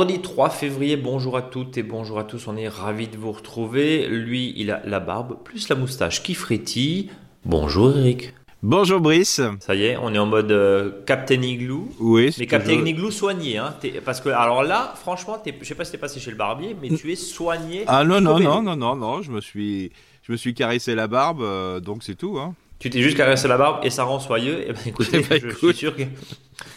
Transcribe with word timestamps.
Vendredi 0.00 0.22
3 0.22 0.48
février, 0.48 0.96
bonjour 0.96 1.36
à 1.36 1.42
toutes 1.42 1.76
et 1.76 1.82
bonjour 1.82 2.18
à 2.18 2.24
tous, 2.24 2.48
on 2.48 2.56
est 2.56 2.68
ravis 2.68 3.06
de 3.06 3.18
vous 3.18 3.32
retrouver. 3.32 4.08
Lui, 4.08 4.54
il 4.56 4.70
a 4.70 4.80
la 4.86 4.98
barbe 4.98 5.36
plus 5.44 5.68
la 5.68 5.76
moustache 5.76 6.22
qui 6.22 6.32
frétille. 6.32 7.10
Bonjour 7.44 7.94
Eric. 7.94 8.32
Bonjour 8.62 8.98
Brice. 8.98 9.42
Ça 9.60 9.74
y 9.74 9.84
est, 9.84 9.98
on 9.98 10.14
est 10.14 10.18
en 10.18 10.24
mode 10.24 10.52
euh, 10.52 10.90
Captain 11.04 11.42
Igloo. 11.42 11.86
Oui. 12.00 12.34
Mais 12.38 12.46
Captain 12.46 12.82
Igloo 12.82 13.10
soigné, 13.10 13.58
hein. 13.58 13.74
Parce 14.02 14.22
que 14.22 14.30
alors 14.30 14.62
là, 14.62 14.94
franchement, 14.96 15.36
je 15.44 15.66
sais 15.66 15.74
pas 15.74 15.84
si 15.84 15.92
t'es 15.92 15.98
passé 15.98 16.18
chez 16.18 16.30
le 16.30 16.38
barbier, 16.38 16.74
mais 16.80 16.88
tu 16.96 17.12
es 17.12 17.16
soigné. 17.16 17.84
Ah 17.86 18.02
non 18.02 18.22
non 18.22 18.40
non 18.40 18.62
non 18.62 18.76
non 18.76 18.96
non, 18.96 19.20
je 19.20 19.30
me 19.30 19.42
suis 19.42 19.92
je 20.22 20.32
me 20.32 20.38
suis 20.38 20.54
caressé 20.54 20.94
la 20.94 21.08
barbe, 21.08 21.42
euh, 21.42 21.78
donc 21.78 22.04
c'est 22.04 22.16
tout. 22.16 22.38
Hein. 22.38 22.54
Tu 22.78 22.88
t'es 22.88 23.02
juste 23.02 23.18
caressé 23.18 23.46
la 23.48 23.58
barbe 23.58 23.84
et 23.84 23.90
ça 23.90 24.04
rend 24.04 24.18
soyeux. 24.18 24.60
Et 24.60 24.66
eh 24.70 24.72
ben 24.72 24.80
écoutez, 24.86 25.20
eh 25.20 25.28
ben, 25.28 25.40
je 25.42 25.54
suis 25.54 25.74
sûr 25.74 25.94
que 25.94 26.04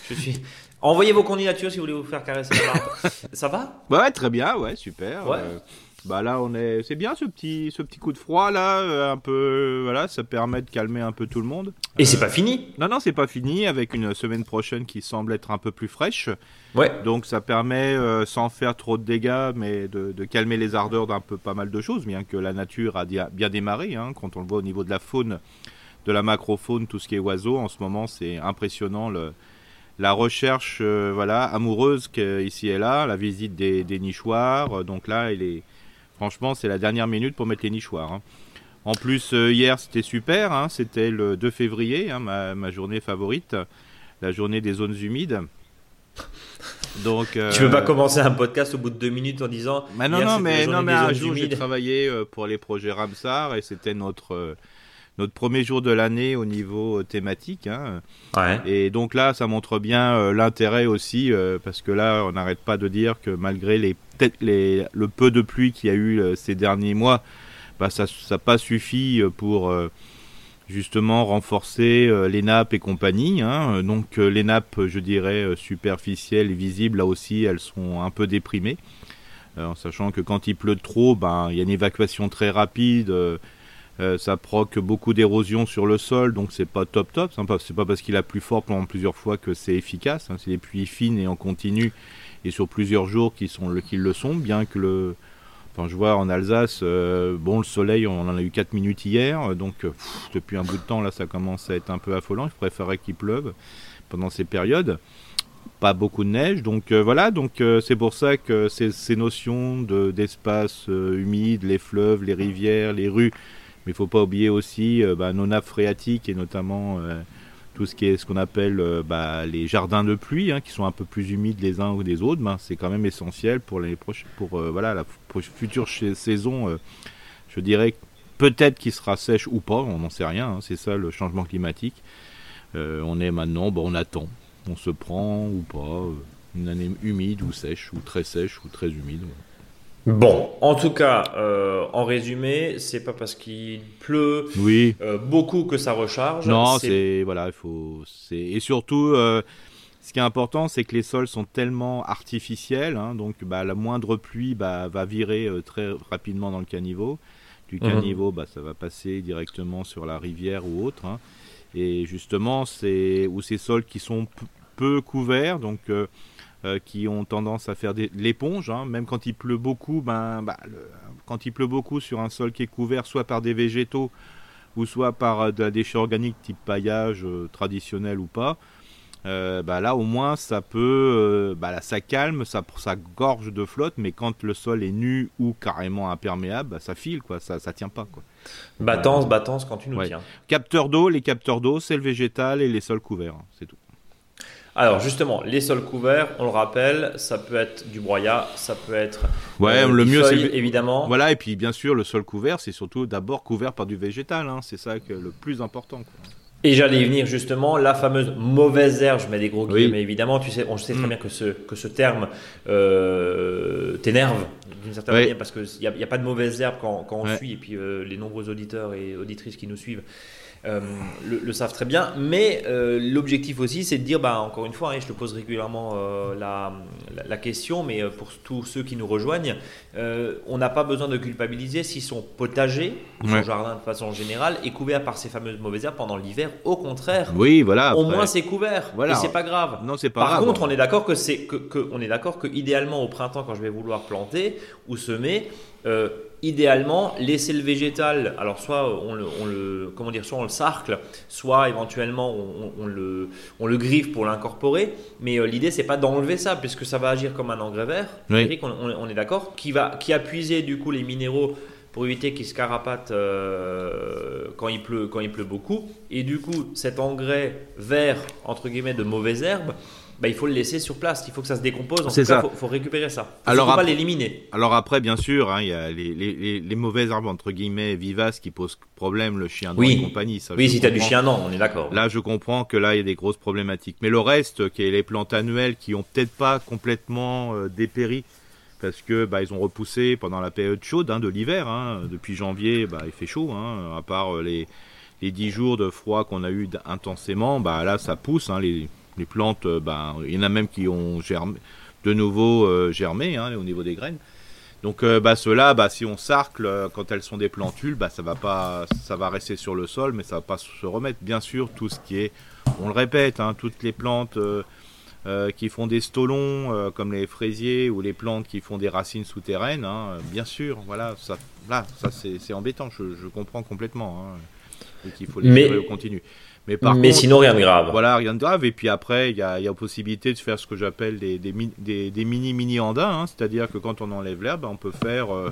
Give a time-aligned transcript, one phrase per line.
[0.09, 0.41] je suis.
[0.83, 2.89] Envoyez vos candidatures si vous voulez vous faire caresser la barbe.
[3.31, 5.25] ça va Ouais, très bien, ouais, super.
[5.27, 5.37] Ouais.
[5.39, 5.59] Euh,
[6.03, 9.13] bah là, on est, c'est bien ce petit, ce petit coup de froid là, euh,
[9.13, 11.73] un peu, voilà, ça permet de calmer un peu tout le monde.
[11.97, 15.31] Et c'est pas fini Non, non, c'est pas fini, avec une semaine prochaine qui semble
[15.31, 16.27] être un peu plus fraîche.
[16.75, 16.91] Ouais.
[17.05, 21.07] Donc ça permet, euh, sans faire trop de dégâts, mais de, de calmer les ardeurs
[21.07, 24.35] d'un peu pas mal de choses, bien que la nature a bien démarré, hein, quand
[24.35, 25.39] on le voit au niveau de la faune,
[26.05, 29.31] de la macrofaune, tout ce qui est oiseaux, en ce moment, c'est impressionnant le
[29.99, 34.83] la recherche euh, voilà amoureuse ici et là, la visite des, nichoirs.
[34.83, 35.63] Donc là, il est
[36.15, 38.11] franchement, c'est la dernière minute pour mettre les nichoirs.
[38.11, 38.21] Hein.
[38.85, 40.51] En plus, euh, hier, c'était super.
[40.51, 40.67] Hein.
[40.69, 43.55] c'était le 2 février, hein, ma, journée favorite,
[44.21, 45.41] la journée des zones humides.
[47.03, 49.85] Donc, tu veux pas euh, commencer un podcast au bout de deux minutes en disant
[49.95, 53.63] bah non, non, mais, non, mais un jour j'ai travaillé pour les projets Ramsar et
[53.63, 54.55] c'était notre
[55.17, 57.67] notre premier jour de l'année au niveau euh, thématique.
[57.67, 58.01] Hein.
[58.65, 62.59] Et donc là, ça montre bien euh, l'intérêt aussi, euh, parce que là, on n'arrête
[62.59, 63.95] pas de dire que malgré les,
[64.41, 67.23] les, le peu de pluie qu'il y a eu ces derniers mois,
[67.79, 69.73] bah, ça n'a pas suffi pour
[70.69, 73.41] justement renforcer les nappes et compagnie.
[73.41, 73.83] Hein.
[73.83, 78.77] Donc les nappes, je dirais, superficielles et visibles, là aussi, elles sont un peu déprimées.
[79.57, 83.13] en sachant que quand il pleut trop, ben, il y a une évacuation très rapide
[83.99, 87.31] euh, ça provoque beaucoup d'érosion sur le sol, donc c'est pas top top.
[87.35, 90.29] C'est pas parce qu'il a plus fort pendant plusieurs fois que c'est efficace.
[90.29, 90.37] Hein.
[90.39, 91.93] C'est des pluies fines et en continu
[92.43, 95.15] et sur plusieurs jours qui sont le, qui le sont, bien que le.
[95.75, 99.05] Enfin, je vois en Alsace, euh, bon, le soleil, on en a eu 4 minutes
[99.05, 99.91] hier, donc euh,
[100.31, 102.47] depuis un bout de temps, là, ça commence à être un peu affolant.
[102.47, 103.53] Je préférerais qu'il pleuve
[104.09, 104.99] pendant ces périodes.
[105.79, 111.63] Pas beaucoup de neige, donc voilà, donc c'est pour ça que ces notions d'espace humide,
[111.63, 113.31] les fleuves, les rivières, les rues,
[113.85, 117.21] mais il ne faut pas oublier aussi euh, bah, nos nappes phréatiques et notamment euh,
[117.73, 120.71] tout ce qui est ce qu'on appelle euh, bah, les jardins de pluie, hein, qui
[120.71, 122.41] sont un peu plus humides les uns ou des autres.
[122.41, 125.05] Ben, c'est quand même essentiel pour les pour voilà la
[125.41, 126.77] future saison.
[127.49, 127.93] je dirais
[128.37, 130.47] peut-être qu'il sera sèche ou pas, on n'en sait rien.
[130.47, 132.01] Hein, c'est ça le changement climatique.
[132.75, 134.29] on est maintenant, on attend,
[134.69, 136.05] on se prend ou pas
[136.55, 139.23] une année humide ou sèche ou très sèche ou très humide.
[140.05, 144.95] Bon, en tout cas, euh, en résumé, c'est pas parce qu'il pleut oui.
[145.01, 146.45] Euh, beaucoup que ça recharge.
[146.45, 148.03] Non, c'est voilà, il faut.
[148.31, 149.41] Et surtout, euh,
[150.01, 153.75] ce qui est important, c'est que les sols sont tellement artificiels, hein, donc bah, la
[153.75, 157.17] moindre pluie bah, va virer très rapidement dans le caniveau.
[157.69, 157.89] Du mhm.
[157.89, 161.05] caniveau, bah, ça va passer directement sur la rivière ou autre.
[161.05, 161.19] Hein.
[161.75, 164.27] Et justement, c'est ou ces sols qui sont
[164.75, 165.79] peu couverts, donc
[166.65, 168.85] euh, qui ont tendance à faire de l'éponge, hein.
[168.85, 170.55] même quand il pleut beaucoup, ben, bah,
[171.25, 174.11] quand il pleut beaucoup sur un sol qui est couvert soit par des végétaux
[174.77, 178.57] ou soit par euh, de la déchet organique type paillage euh, traditionnel ou pas,
[179.25, 183.95] bah, là au moins ça peut, bah, là, ça calme, ça, ça gorge de flotte,
[183.97, 187.73] mais quand le sol est nu ou carrément imperméable, bah, ça file, quoi, ça, ça
[187.73, 188.07] tient pas.
[188.09, 188.23] Quoi.
[188.79, 190.21] Battance, battance quand tu nous tiens.
[190.47, 193.75] Capteur d'eau, les capteurs d'eau, c'est le végétal et les sols couverts, hein, c'est tout.
[194.75, 198.95] Alors justement, les sols couverts, on le rappelle, ça peut être du broyat, ça peut
[198.95, 199.21] être
[199.59, 201.05] ouais, euh, le mieux c'est évidemment.
[201.07, 204.49] Voilà, et puis bien sûr le sol couvert, c'est surtout d'abord couvert par du végétal,
[204.49, 204.61] hein.
[204.63, 206.01] c'est ça que le plus important.
[206.63, 210.01] Et j'allais y venir justement, la fameuse mauvaise herbe, je mets des gros guillemets mais
[210.01, 211.09] évidemment, tu sais, on sait très mm.
[211.09, 212.29] bien que ce, que ce terme
[212.67, 214.43] euh, t'énerve
[214.83, 217.35] d'une certaine manière parce qu'il n'y a, a, pas de mauvaise herbe quand, quand on
[217.35, 220.01] suit, et puis euh, les nombreux auditeurs et auditrices qui nous suivent
[220.65, 220.79] euh,
[221.25, 222.13] le, savent très bien.
[222.17, 225.33] Mais euh, l'objectif aussi, c'est de dire, bah, encore une fois, hein, je te pose
[225.33, 226.71] régulièrement euh, la,
[227.27, 229.55] la, question, mais pour tous ceux qui nous rejoignent,
[230.47, 232.93] on n'a pas besoin de culpabiliser si son potager
[233.23, 236.49] ou son jardin de façon générale est couvert par ces fameuses mauvaises herbes pendant l'hiver.
[236.63, 238.91] Au contraire, oui, voilà, au moins c'est couvert.
[238.95, 239.13] Voilà.
[239.13, 239.79] Et c'est pas grave.
[239.83, 240.45] Non, c'est pas par grave.
[240.45, 243.43] contre, on est d'accord que c'est que, que, on est d'accord que idéalement au printemps,
[243.43, 244.57] quand je vais vouloir planter
[244.87, 245.49] ou semer,
[246.43, 250.49] idéalement, laisser le végétal, alors soit on le, on le, comment dire, soit on le
[250.49, 250.99] sarcle,
[251.29, 252.35] soit éventuellement
[252.77, 253.29] on, le,
[253.61, 254.93] on le griffe pour l'incorporer.
[255.21, 258.09] Mais euh, l'idée, c'est pas d'enlever ça, puisque ça va agir comme un engrais vert.
[258.29, 261.55] on, est d'accord, qui va, qui a puisé du coup les minéraux
[261.93, 265.89] pour éviter qu'ils se carapatent euh, quand il pleut, quand il pleut beaucoup.
[266.11, 269.73] Et du coup, cet engrais vert entre guillemets de mauvaises herbes
[270.19, 271.25] bah, il faut le laisser sur place.
[271.27, 272.07] Il faut que ça se décompose.
[272.09, 272.41] Ça.
[272.43, 273.37] Il faut, récupérer ça.
[273.45, 274.47] Alors, faut pas l'éliminer.
[274.51, 277.95] Alors après, bien sûr, hein, il y a les, les, les, mauvaises arbres entre guillemets
[277.95, 279.93] vivaces qui posent problème, le chien oui.
[279.93, 280.39] et compagnie.
[280.39, 281.93] Ça, oui, si tu as du chien non, on est d'accord.
[281.93, 283.97] Là, je comprends que là, il y a des grosses problématiques.
[284.01, 288.23] Mais le reste, qui est les plantes annuelles, qui ont peut-être pas complètement euh, dépéri
[288.81, 291.67] parce que bah, ils ont repoussé pendant la période chaude hein, de l'hiver.
[291.67, 292.01] Hein.
[292.11, 294.67] Depuis janvier, bah, il fait chaud, hein, à part euh, les
[295.23, 298.51] les 10 jours de froid qu'on a eu intensément, bah là ça pousse.
[298.59, 301.59] les, les plantes, euh, ben, il y en a même qui ont germé,
[302.03, 304.17] de nouveau euh, germé hein, au niveau des graines.
[304.81, 308.21] Donc euh, bah, ceux-là, bah, si on sarcle quand elles sont des plantules, bah, ça
[308.21, 311.19] va pas, ça va rester sur le sol, mais ça va pas se remettre.
[311.21, 312.31] Bien sûr, tout ce qui est,
[312.81, 314.37] on le répète, hein, toutes les plantes
[315.55, 319.85] qui font des stolons, comme les fraisiers ou les plantes qui font des racines souterraines,
[319.85, 321.37] hein, bien sûr, voilà, ça,
[321.69, 324.35] là, ça c'est embêtant, je, comprends complètement,
[325.07, 325.77] et qu'il faut les mais...
[325.77, 326.21] au continu.
[326.67, 327.89] Mais, par mais sinon, rien de grave.
[327.91, 328.63] Voilà, rien de grave.
[328.63, 331.37] Et puis après, il y a, y a possibilité de faire ce que j'appelle des,
[331.37, 333.21] des, des, mini-mini andins.
[333.21, 333.25] Hein.
[333.27, 335.51] C'est-à-dire que quand on enlève l'herbe, on peut faire, euh,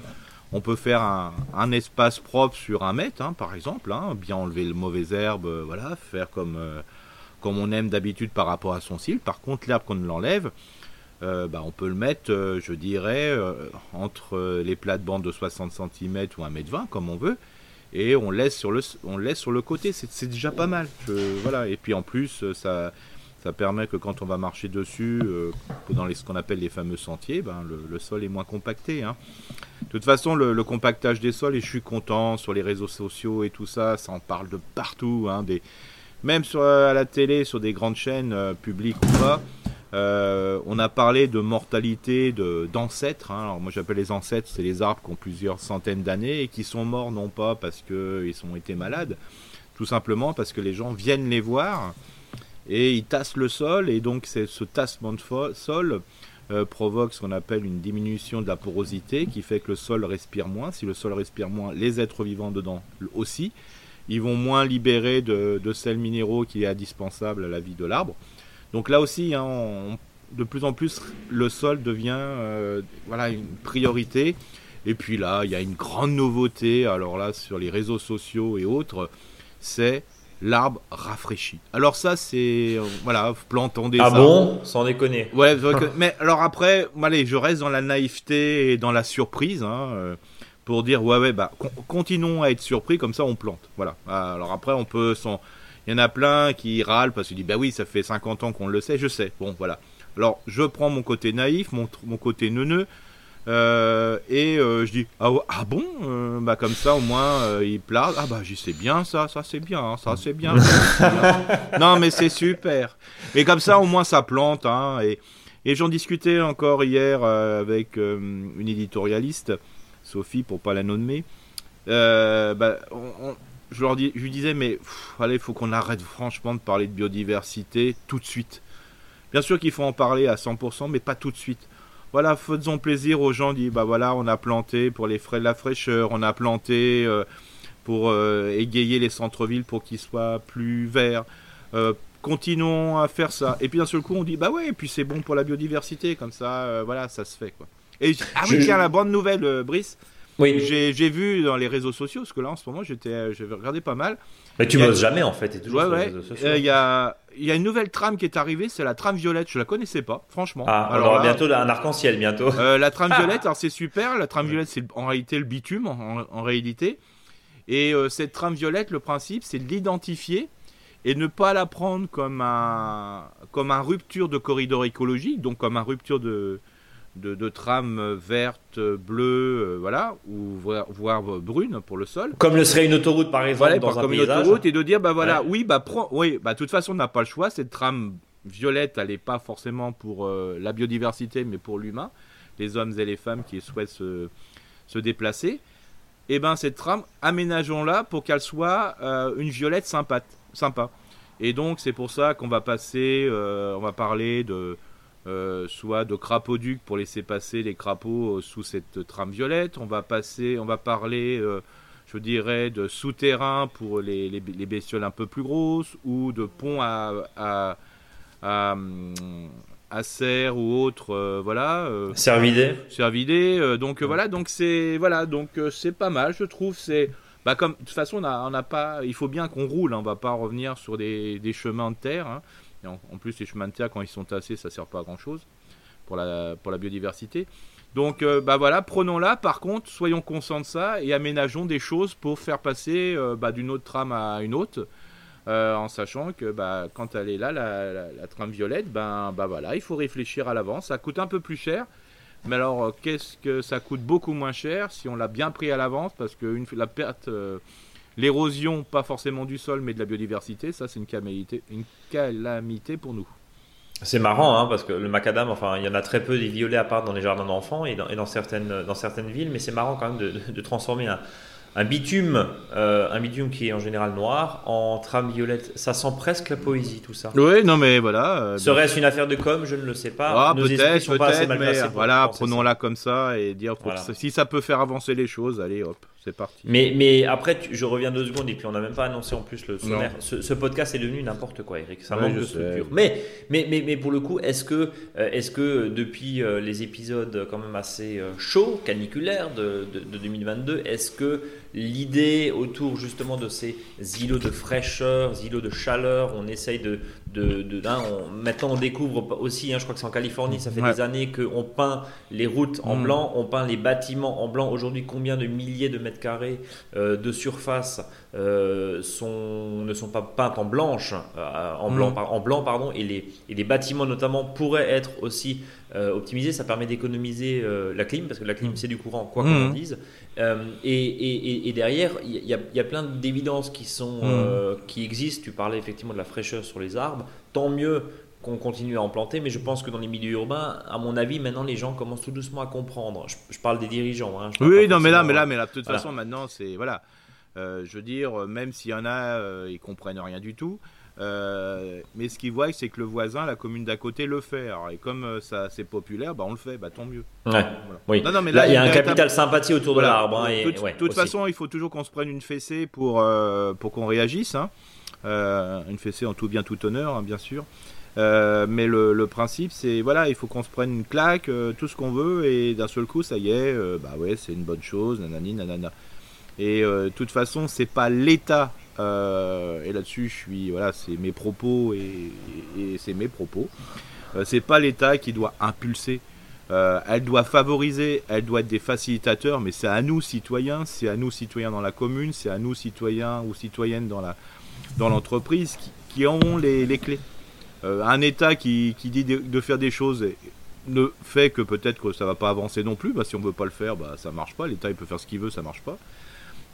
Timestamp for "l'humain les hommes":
191.80-192.98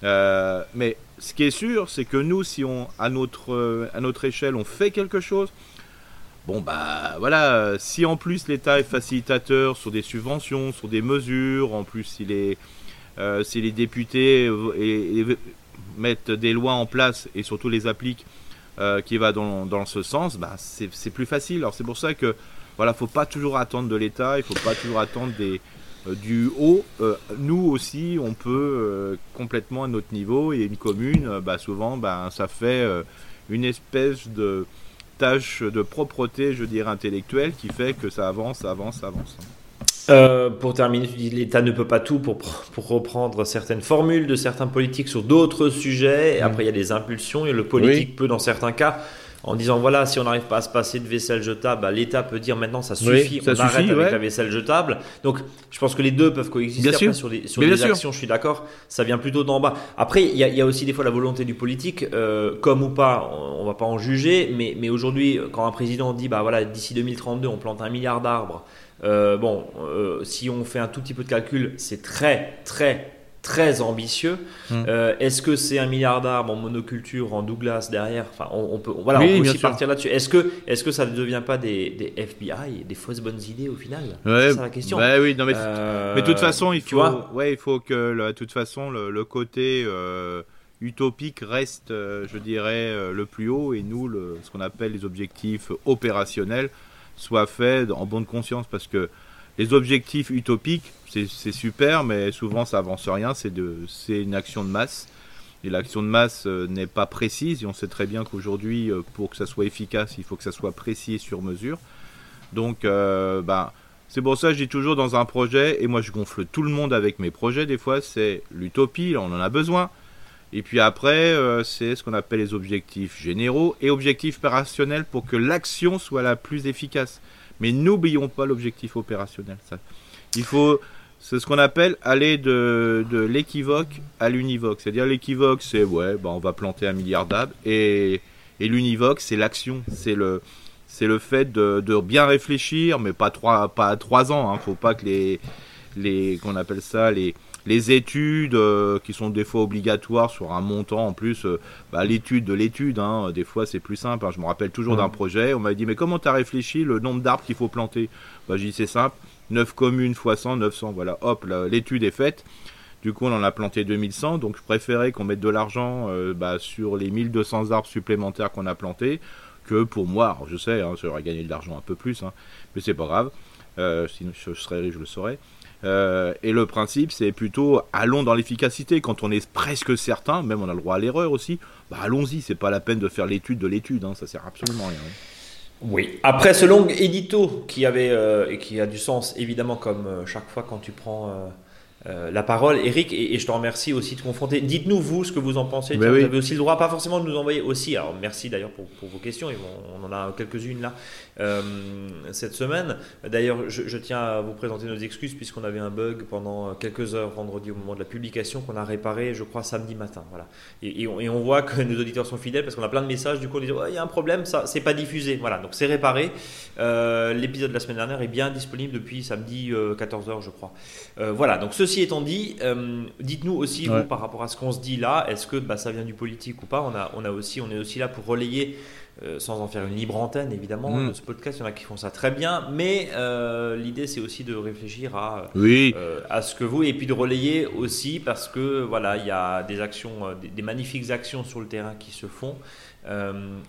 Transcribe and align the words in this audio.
Euh, 0.04 0.64
mais 0.76 0.98
ce 1.20 1.34
qui 1.34 1.44
est 1.44 1.52
sûr, 1.52 1.90
c'est 1.90 2.06
que 2.06 2.18
nous, 2.18 2.44
si 2.44 2.64
on 2.64 2.88
à 3.00 3.10
notre 3.10 3.90
à 3.94 4.02
notre 4.02 4.26
échelle, 4.26 4.56
on 4.56 4.64
fait 4.64 4.92
quelque 4.92 5.20
chose. 5.20 5.50
Bon 6.48 6.62
bah 6.62 7.16
voilà, 7.20 7.76
si 7.78 8.06
en 8.06 8.16
plus 8.16 8.48
l'État 8.48 8.80
est 8.80 8.84
facilitateur 8.84 9.76
sur 9.76 9.92
des 9.92 10.02
subventions, 10.02 10.72
sur 10.72 10.88
des 10.88 11.02
mesures, 11.02 11.74
en 11.74 11.84
plus 11.84 12.06
si 12.06 12.24
les, 12.24 12.58
euh, 13.18 13.44
les 13.54 13.72
députés 13.72 14.50
mettent 15.98 16.32
des 16.32 16.54
lois 16.54 16.74
en 16.74 16.86
place 16.86 17.28
et 17.36 17.44
surtout 17.44 17.68
les 17.68 17.86
appliquent 17.86 18.26
euh, 18.80 19.02
qui 19.02 19.18
va 19.18 19.34
dans, 19.34 19.66
dans 19.66 19.86
ce 19.86 20.04
sens, 20.04 20.38
bah, 20.38 20.56
c'est 20.58 21.10
plus 21.10 21.26
facile. 21.26 21.58
Alors 21.58 21.74
c'est 21.74 21.84
pour 21.84 21.98
ça 21.98 22.14
que 22.14 22.36
voilà, 22.78 22.94
faut 22.94 23.08
pas 23.08 23.26
toujours 23.26 23.58
attendre 23.58 23.90
de 23.90 23.96
l'État, 23.96 24.38
il 24.38 24.44
faut 24.44 24.54
pas 24.54 24.76
toujours 24.76 25.00
attendre 25.00 25.34
des, 25.38 25.56
euh, 25.56 25.60
du 26.16 26.50
haut. 26.60 26.84
Euh, 27.02 27.16
nous 27.38 27.70
aussi, 27.72 28.18
on 28.22 28.34
peut 28.34 29.18
complètement 29.34 29.84
à 29.84 29.88
notre 29.88 30.14
niveau 30.14 30.54
et 30.54 30.64
une 30.64 30.78
commune, 30.78 31.40
bah, 31.44 31.58
souvent, 31.58 31.98
bah, 31.98 32.30
ça 32.32 32.48
fait 32.48 32.86
une 33.50 33.66
espèce 33.66 34.28
de 34.28 34.66
tâche 35.18 35.64
de 35.64 35.82
propreté, 35.82 36.54
je 36.54 36.64
dirais, 36.64 36.92
intellectuelle 36.92 37.54
qui 37.58 37.70
fait 37.70 37.94
que 37.94 38.10
ça 38.10 38.28
avance, 38.28 38.64
avance, 38.66 39.04
avance. 39.04 39.38
Euh, 40.10 40.50
pour 40.50 40.74
terminer, 40.74 41.08
tu 41.08 41.18
dis 41.18 41.30
l'État 41.30 41.62
ne 41.62 41.72
peut 41.72 41.88
pas 41.88 42.00
tout 42.00 42.20
pour, 42.20 42.38
pour 42.38 42.88
reprendre 42.88 43.44
certaines 43.46 43.82
formules 43.82 44.26
de 44.26 44.36
certains 44.36 44.68
politiques 44.68 45.10
sur 45.10 45.24
d'autres 45.24 45.70
sujets. 45.70 46.38
Et 46.38 46.42
après, 46.42 46.64
il 46.64 46.66
y 46.66 46.70
a 46.70 46.74
des 46.74 46.92
impulsions 46.92 47.46
et 47.46 47.52
le 47.52 47.66
politique 47.66 48.16
peut, 48.16 48.28
dans 48.28 48.40
certains 48.40 48.72
cas, 48.72 49.00
en 49.48 49.56
disant 49.56 49.80
voilà, 49.80 50.06
si 50.06 50.20
on 50.20 50.26
n'arrive 50.26 50.44
pas 50.44 50.58
à 50.58 50.62
se 50.62 50.70
passer 50.70 51.00
de 51.00 51.08
vaisselle 51.08 51.42
jetable, 51.42 51.82
bah, 51.82 51.92
l'État 51.92 52.22
peut 52.22 52.40
dire 52.40 52.56
maintenant 52.56 52.82
ça 52.82 52.96
suffit, 52.96 53.42
on 53.48 53.60
arrête 53.60 53.90
avec 53.90 54.12
la 54.12 54.18
vaisselle 54.18 54.52
jetable. 54.52 55.00
Donc, 55.24 55.40
je 55.72 55.80
pense 55.80 55.96
que 55.96 56.02
les 56.02 56.12
deux 56.12 56.32
peuvent 56.32 56.50
coexister. 56.50 56.90
Après, 56.90 57.14
sur 57.14 57.30
des, 57.30 57.48
sur 57.48 57.62
des 57.62 57.84
actions, 57.84 58.12
je 58.12 58.18
suis 58.18 58.28
d'accord, 58.28 58.66
ça 58.90 59.04
vient 59.04 59.18
plutôt 59.18 59.44
d'en 59.44 59.60
bas. 59.60 59.74
Après, 59.98 60.24
il 60.24 60.36
y, 60.36 60.40
y, 60.40 60.62
a 60.62 60.66
aussi 60.66 60.86
des 60.86 60.94
fois 60.94 61.04
la 61.04 61.10
volonté 61.10 61.46
du 61.46 61.54
politique, 61.54 62.06
euh, 62.14 62.56
comme 62.60 62.84
ou 62.84 62.90
pas, 62.90 63.32
on, 63.34 63.62
on, 63.62 63.66
va 63.66 63.74
pas 63.74 63.86
en 63.86 63.98
juger, 63.98 64.54
mais, 64.56 64.76
mais 64.78 64.90
aujourd'hui, 64.90 65.40
quand 65.52 65.66
un 65.66 65.72
président 65.72 66.14
dit 66.14 66.28
bah 66.28 66.42
voilà, 66.42 66.64
d'ici 66.66 66.94
2032, 66.94 67.48
on 67.48 67.58
plante 67.58 67.82
un 67.82 67.90
milliard 67.90 68.22
d'arbres. 68.22 68.66
Euh, 69.04 69.38
bon, 69.38 69.66
euh, 69.80 70.24
si 70.24 70.50
on 70.50 70.64
fait 70.64 70.80
un 70.80 70.88
tout 70.88 71.02
petit 71.02 71.14
peu 71.14 71.24
de 71.24 71.30
calcul, 71.30 71.74
c'est 71.78 72.02
très, 72.02 72.60
très, 72.66 73.17
très 73.48 73.80
ambitieux. 73.80 74.38
Hmm. 74.70 74.84
Euh, 74.90 75.16
est-ce 75.22 75.42
que 75.42 75.56
c'est 75.56 75.80
un 75.80 75.86
milliard 75.86 76.20
d'arbres 76.20 76.52
en 76.52 76.58
monoculture, 76.58 77.34
en 77.34 77.42
Douglas 77.42 77.88
derrière? 77.90 78.26
Enfin, 78.30 78.50
on, 78.52 78.78
peut, 78.78 78.92
voilà, 78.92 79.22
on 79.22 79.42
peut 79.42 79.50
aussi 79.50 79.58
partir 79.58 79.88
là-dessus. 79.88 80.10
Est-ce 80.10 80.28
que, 80.28 80.52
est-ce 80.68 80.84
que 80.84 80.92
ça 80.92 81.06
ne 81.06 81.16
devient 81.16 81.42
pas 81.46 81.58
des, 81.58 81.90
des, 81.92 82.14
FBI, 82.18 82.84
des 82.84 82.96
fausses 82.96 83.22
bonnes 83.22 83.42
idées 83.42 83.70
au 83.70 83.76
final? 83.76 84.04
C'est 84.26 84.52
ça 84.52 84.62
la 84.64 84.70
question. 84.70 84.98
Bah 84.98 85.20
oui, 85.22 85.34
non, 85.34 85.46
mais, 85.46 85.54
mais 85.54 86.22
de 86.22 86.26
toute 86.26 86.40
façon, 86.40 86.74
il 86.74 86.82
faut, 86.82 87.02
ouais, 87.34 87.54
il 87.54 87.58
faut 87.58 87.80
que, 87.80 88.28
de 88.28 88.32
toute 88.34 88.52
façon, 88.52 88.90
le, 88.92 89.24
côté 89.24 89.88
utopique 90.82 91.40
reste, 91.42 91.90
je 91.90 92.38
dirais, 92.38 92.94
le 93.14 93.26
plus 93.26 93.48
haut, 93.48 93.74
et 93.74 93.82
nous, 93.82 94.10
le, 94.10 94.38
ce 94.44 94.52
qu'on 94.52 94.62
appelle 94.62 94.92
les 94.92 95.06
objectifs 95.06 95.72
opérationnels 95.86 96.70
soit 97.16 97.48
fait 97.48 97.90
en 97.92 98.06
bonne 98.06 98.26
conscience 98.26 98.66
parce 98.70 98.88
que 98.88 99.10
les 99.58 99.74
objectifs 99.74 100.30
utopiques, 100.30 100.92
c'est 101.10 101.52
super, 101.52 102.04
mais 102.04 102.32
souvent 102.32 102.66
ça 102.66 102.80
avance 102.80 103.08
rien, 103.08 103.34
c'est 103.34 103.52
une 104.22 104.36
action 104.36 104.64
de 104.64 104.70
masse. 104.70 105.08
Et 105.64 105.70
l'action 105.70 106.04
de 106.04 106.08
masse 106.08 106.44
euh, 106.46 106.68
n'est 106.68 106.88
pas 106.88 107.08
précise, 107.08 107.64
et 107.64 107.66
on 107.66 107.74
sait 107.74 107.88
très 107.88 108.06
bien 108.06 108.24
qu'aujourd'hui, 108.24 108.92
euh, 108.92 109.02
pour 109.16 109.32
que 109.32 109.36
ça 109.36 109.46
soit 109.46 109.66
efficace, 109.66 110.16
il 110.18 110.24
faut 110.24 110.36
que 110.36 110.44
ça 110.44 110.52
soit 110.52 110.72
précis 110.72 111.16
et 111.16 111.18
sur 111.18 111.42
mesure. 111.42 111.80
Donc, 112.54 112.86
euh, 112.86 113.42
ben, 113.42 113.72
c'est 114.08 114.22
pour 114.22 114.38
ça 114.38 114.50
que 114.50 114.54
je 114.54 114.66
toujours 114.66 114.96
dans 114.96 115.16
un 115.16 115.26
projet, 115.26 115.84
et 115.84 115.88
moi 115.88 116.02
je 116.02 116.12
gonfle 116.12 116.46
tout 116.46 116.62
le 116.62 116.70
monde 116.70 116.94
avec 116.94 117.20
mes 117.20 117.32
projets, 117.32 117.66
des 117.66 117.78
fois, 117.78 118.02
c'est 118.02 118.44
l'utopie, 118.52 119.16
on 119.18 119.26
en 119.26 119.40
a 119.40 119.50
besoin. 119.50 119.90
Et 120.54 120.62
puis 120.62 120.80
après, 120.80 121.36
c'est 121.66 121.98
ce 121.98 122.06
qu'on 122.06 122.14
appelle 122.14 122.40
les 122.40 122.54
objectifs 122.54 123.22
généraux 123.22 123.76
et 123.82 123.90
objectifs 123.90 124.38
opérationnels 124.38 125.04
pour 125.04 125.26
que 125.26 125.36
l'action 125.36 126.00
soit 126.00 126.22
la 126.22 126.38
plus 126.38 126.68
efficace. 126.68 127.20
Mais 127.60 127.74
n'oublions 127.74 128.30
pas 128.30 128.46
l'objectif 128.46 128.96
opérationnel. 128.96 129.58
Ça. 129.70 129.78
Il 130.36 130.44
faut, 130.44 130.80
c'est 131.20 131.40
ce 131.40 131.46
qu'on 131.46 131.58
appelle 131.58 131.98
aller 132.04 132.38
de, 132.38 133.06
de 133.10 133.20
l'équivoque 133.20 134.02
à 134.20 134.30
l'univoque. 134.30 134.82
C'est-à-dire 134.82 135.06
l'équivoque, 135.06 135.62
c'est 135.62 135.84
ouais, 135.84 136.16
bah 136.16 136.30
on 136.30 136.40
va 136.40 136.54
planter 136.54 136.88
un 136.88 136.94
milliard 136.94 137.26
d'arbres 137.26 137.54
et, 137.66 138.22
et 138.60 138.68
l'univoque, 138.68 139.20
c'est 139.20 139.36
l'action, 139.36 139.84
c'est 139.92 140.16
le 140.16 140.42
c'est 140.90 141.08
le 141.08 141.20
fait 141.20 141.52
de, 141.52 141.84
de, 141.86 142.00
bien 142.00 142.26
réfléchir, 142.26 142.98
mais 143.00 143.14
pas 143.14 143.30
trois 143.30 143.68
pas 143.70 143.96
trois 143.98 144.32
ans. 144.32 144.52
Hein. 144.52 144.58
Faut 144.60 144.76
pas 144.76 144.94
que 144.94 145.06
les 145.06 145.40
les 145.96 146.38
qu'on 146.38 146.56
appelle 146.56 146.82
ça 146.82 147.12
les 147.12 147.34
les 147.68 147.92
études 147.92 148.56
euh, 148.56 148.98
qui 149.00 149.12
sont 149.12 149.30
des 149.30 149.44
fois 149.44 149.62
obligatoires 149.62 150.30
sur 150.32 150.54
un 150.54 150.62
montant 150.62 151.08
en 151.08 151.14
plus, 151.14 151.46
euh, 151.46 151.60
bah, 151.92 152.06
l'étude 152.06 152.46
de 152.46 152.54
l'étude, 152.54 152.98
hein, 152.98 153.32
des 153.32 153.44
fois 153.44 153.66
c'est 153.66 153.82
plus 153.82 153.98
simple. 153.98 154.26
Hein. 154.26 154.32
Je 154.34 154.40
me 154.40 154.46
rappelle 154.46 154.72
toujours 154.72 154.96
d'un 154.96 155.10
projet, 155.10 155.54
on 155.54 155.60
m'a 155.60 155.74
dit 155.74 155.86
mais 155.86 155.96
comment 155.96 156.18
tu 156.18 156.30
as 156.30 156.32
réfléchi 156.32 156.86
le 156.86 157.00
nombre 157.00 157.22
d'arbres 157.22 157.44
qu'il 157.44 157.56
faut 157.56 157.68
planter? 157.68 158.10
Bah, 158.48 158.56
J'ai 158.56 158.68
dit 158.68 158.72
c'est 158.72 158.88
simple, 158.88 159.18
9 159.50 159.74
communes 159.74 160.16
fois 160.16 160.36
100, 160.36 160.58
900, 160.58 160.92
voilà, 160.92 161.18
hop, 161.22 161.46
l'étude 161.70 162.04
est 162.04 162.12
faite. 162.12 162.44
Du 163.02 163.14
coup, 163.14 163.26
on 163.26 163.34
en 163.34 163.44
a 163.44 163.52
planté 163.52 163.86
2100, 163.86 164.40
donc 164.40 164.58
je 164.58 164.64
préférais 164.64 165.12
qu'on 165.12 165.24
mette 165.24 165.40
de 165.40 165.50
l'argent 165.50 166.08
euh, 166.10 166.34
bah, 166.34 166.58
sur 166.60 166.98
les 166.98 167.12
1200 167.12 167.72
arbres 167.72 167.88
supplémentaires 167.88 168.52
qu'on 168.52 168.66
a 168.66 168.76
plantés 168.76 169.20
que 169.66 169.84
pour 169.84 170.08
moi. 170.08 170.40
Je 170.48 170.58
sais, 170.58 170.82
hein, 170.82 170.94
j'aurais 171.00 171.22
gagné 171.22 171.44
de 171.44 171.50
l'argent 171.50 171.78
un 171.78 171.82
peu 171.82 171.96
plus, 171.96 172.24
hein, 172.24 172.34
mais 172.76 172.82
c'est 172.82 172.96
pas 172.96 173.06
grave. 173.06 173.32
Euh, 173.78 174.08
sinon, 174.08 174.32
je 174.34 174.54
serais 174.54 174.80
riche, 174.80 174.96
je 174.96 175.00
le 175.00 175.06
saurais. 175.06 175.38
Euh, 175.84 176.34
et 176.42 176.52
le 176.52 176.66
principe, 176.66 177.12
c'est 177.12 177.32
plutôt 177.32 177.82
allons 177.94 178.24
dans 178.24 178.34
l'efficacité. 178.34 179.00
Quand 179.00 179.22
on 179.22 179.30
est 179.30 179.48
presque 179.48 179.96
certain, 179.96 180.42
même 180.42 180.64
on 180.64 180.70
a 180.70 180.74
le 180.74 180.82
droit 180.82 180.96
à 180.96 181.00
l'erreur 181.00 181.32
aussi, 181.32 181.60
bah 181.92 181.98
allons-y. 182.02 182.42
C'est 182.42 182.56
pas 182.56 182.72
la 182.72 182.80
peine 182.80 182.98
de 182.98 183.08
faire 183.08 183.28
l'étude 183.28 183.60
de 183.60 183.68
l'étude, 183.68 184.04
hein, 184.04 184.16
ça 184.16 184.26
sert 184.26 184.46
absolument 184.48 184.86
à 184.86 184.90
rien. 184.90 184.98
Oui. 185.82 186.20
Après 186.24 186.54
ce 186.54 186.66
long 186.66 186.88
édito 186.88 187.66
qui 187.68 187.86
avait 187.86 188.10
euh, 188.10 188.50
et 188.50 188.58
qui 188.58 188.82
a 188.82 188.88
du 188.88 188.98
sens 188.98 189.36
évidemment 189.38 189.76
comme 189.76 190.08
euh, 190.08 190.26
chaque 190.26 190.50
fois 190.50 190.66
quand 190.68 190.80
tu 190.80 190.92
prends 190.92 191.52
euh, 192.06 192.30
la 192.30 192.44
parole, 192.44 192.78
Eric, 192.86 193.12
et, 193.12 193.38
je 193.40 193.46
te 193.46 193.52
remercie 193.52 193.92
aussi 193.92 194.16
de 194.16 194.22
confronter. 194.22 194.62
Dites-nous, 194.62 195.00
vous, 195.00 195.24
ce 195.24 195.32
que 195.32 195.40
vous 195.40 195.58
en 195.58 195.66
pensez. 195.66 195.98
Ben 195.98 196.10
vous 196.10 196.24
avez 196.24 196.38
aussi 196.38 196.52
le 196.52 196.60
droit, 196.60 196.78
pas 196.78 196.90
forcément 196.90 197.20
de 197.20 197.28
nous 197.28 197.36
envoyer 197.36 197.60
aussi. 197.62 197.98
Alors, 197.98 198.16
merci 198.22 198.50
d'ailleurs 198.50 198.70
pour, 198.70 198.86
vos 199.02 199.18
questions. 199.18 199.50
On, 200.00 200.06
en 200.06 200.12
a 200.12 200.32
quelques-unes 200.38 200.82
là 200.82 200.94
euh, 201.40 201.62
cette 202.32 202.54
semaine. 202.54 202.98
D'ailleurs, 203.28 203.68
je, 203.68 203.98
tiens 203.98 204.20
à 204.20 204.42
vous 204.42 204.54
présenter 204.54 204.86
nos 204.86 204.98
excuses 204.98 205.34
puisqu'on 205.34 205.64
avait 205.64 205.80
un 205.80 205.90
bug 205.90 206.24
pendant 206.26 206.76
quelques 206.76 207.16
heures 207.16 207.32
vendredi 207.32 207.72
au 207.72 207.76
moment 207.76 207.96
de 207.96 208.00
la 208.00 208.06
publication 208.06 208.62
qu'on 208.62 208.76
a 208.76 208.84
réparé, 208.84 209.34
je 209.34 209.44
crois, 209.44 209.64
samedi 209.64 209.96
matin. 209.96 210.24
Voilà. 210.30 210.48
Et, 210.84 211.08
on, 211.08 211.40
voit 211.40 211.64
que 211.64 211.82
nos 211.82 212.00
auditeurs 212.00 212.28
sont 212.28 212.38
fidèles 212.38 212.64
parce 212.64 212.76
qu'on 212.76 212.84
a 212.84 212.90
plein 212.90 213.02
de 213.02 213.08
messages. 213.08 213.40
Du 213.40 213.50
coup, 213.50 213.58
on 213.58 213.62
dit 213.62 213.72
il 213.90 213.96
y 213.96 213.98
a 213.98 214.04
un 214.04 214.08
problème, 214.08 214.46
ça, 214.46 214.68
c'est 214.68 214.82
pas 214.82 214.94
diffusé. 214.94 215.38
Voilà, 215.38 215.58
donc 215.58 215.72
c'est 215.72 215.88
réparé. 215.88 216.32
Euh, 216.78 217.34
l'épisode 217.34 217.70
de 217.70 217.74
la 217.74 217.80
semaine 217.80 217.98
dernière 217.98 218.22
est 218.22 218.28
bien 218.28 218.52
disponible 218.52 218.94
depuis 218.94 219.24
samedi 219.24 219.72
14h, 219.72 220.44
je 220.44 220.52
crois. 220.52 220.74
voilà, 221.18 221.58
donc 221.58 221.74
ce 221.74 221.87
Ceci 221.88 222.02
étant 222.02 222.20
dit, 222.20 222.58
euh, 222.64 223.06
dites-nous 223.22 223.56
aussi, 223.56 223.88
vous, 223.88 224.04
par 224.04 224.20
rapport 224.20 224.44
à 224.44 224.50
ce 224.50 224.58
qu'on 224.58 224.74
se 224.74 224.82
dit 224.82 224.98
là, 224.98 225.26
est-ce 225.30 225.48
que 225.48 225.56
bah, 225.56 225.78
ça 225.78 225.94
vient 225.94 226.04
du 226.04 226.14
politique 226.14 226.62
ou 226.62 226.66
pas 226.66 226.82
on, 226.82 226.94
a, 226.94 227.12
on, 227.16 227.24
a 227.24 227.32
aussi, 227.32 227.62
on 227.62 227.72
est 227.72 227.78
aussi 227.78 227.98
là 227.98 228.10
pour 228.10 228.26
relayer, 228.26 228.78
euh, 229.24 229.40
sans 229.40 229.62
en 229.62 229.70
faire 229.70 229.86
une 229.86 229.96
libre 229.96 230.18
antenne 230.18 230.52
évidemment, 230.52 230.90
mm. 230.90 231.14
ce 231.14 231.22
podcast, 231.22 231.60
il 231.60 231.62
y 231.62 231.64
en 231.64 231.68
a 231.68 231.72
qui 231.72 231.86
font 231.86 231.96
ça 231.96 232.12
très 232.12 232.30
bien, 232.30 232.68
mais 232.74 233.08
euh, 233.16 233.78
l'idée 233.78 234.06
c'est 234.06 234.20
aussi 234.20 234.44
de 234.44 234.54
réfléchir 234.54 235.16
à, 235.16 235.50
oui. 235.56 235.96
à 236.30 236.42
ce 236.42 236.56
que 236.56 236.66
vous, 236.66 236.84
et 236.84 236.92
puis 236.92 237.08
de 237.08 237.14
relayer 237.14 237.66
aussi 237.66 238.20
parce 238.20 238.50
que 238.50 238.82
voilà, 238.82 239.16
il 239.16 239.26
y 239.26 239.32
a 239.32 239.64
des 239.64 239.80
actions, 239.80 240.36
des, 240.42 240.62
magnifiques 240.62 241.10
actions 241.10 241.46
sur 241.46 241.62
le 241.62 241.68
terrain 241.68 241.96
qui 241.98 242.12
se 242.12 242.26
font, 242.26 242.58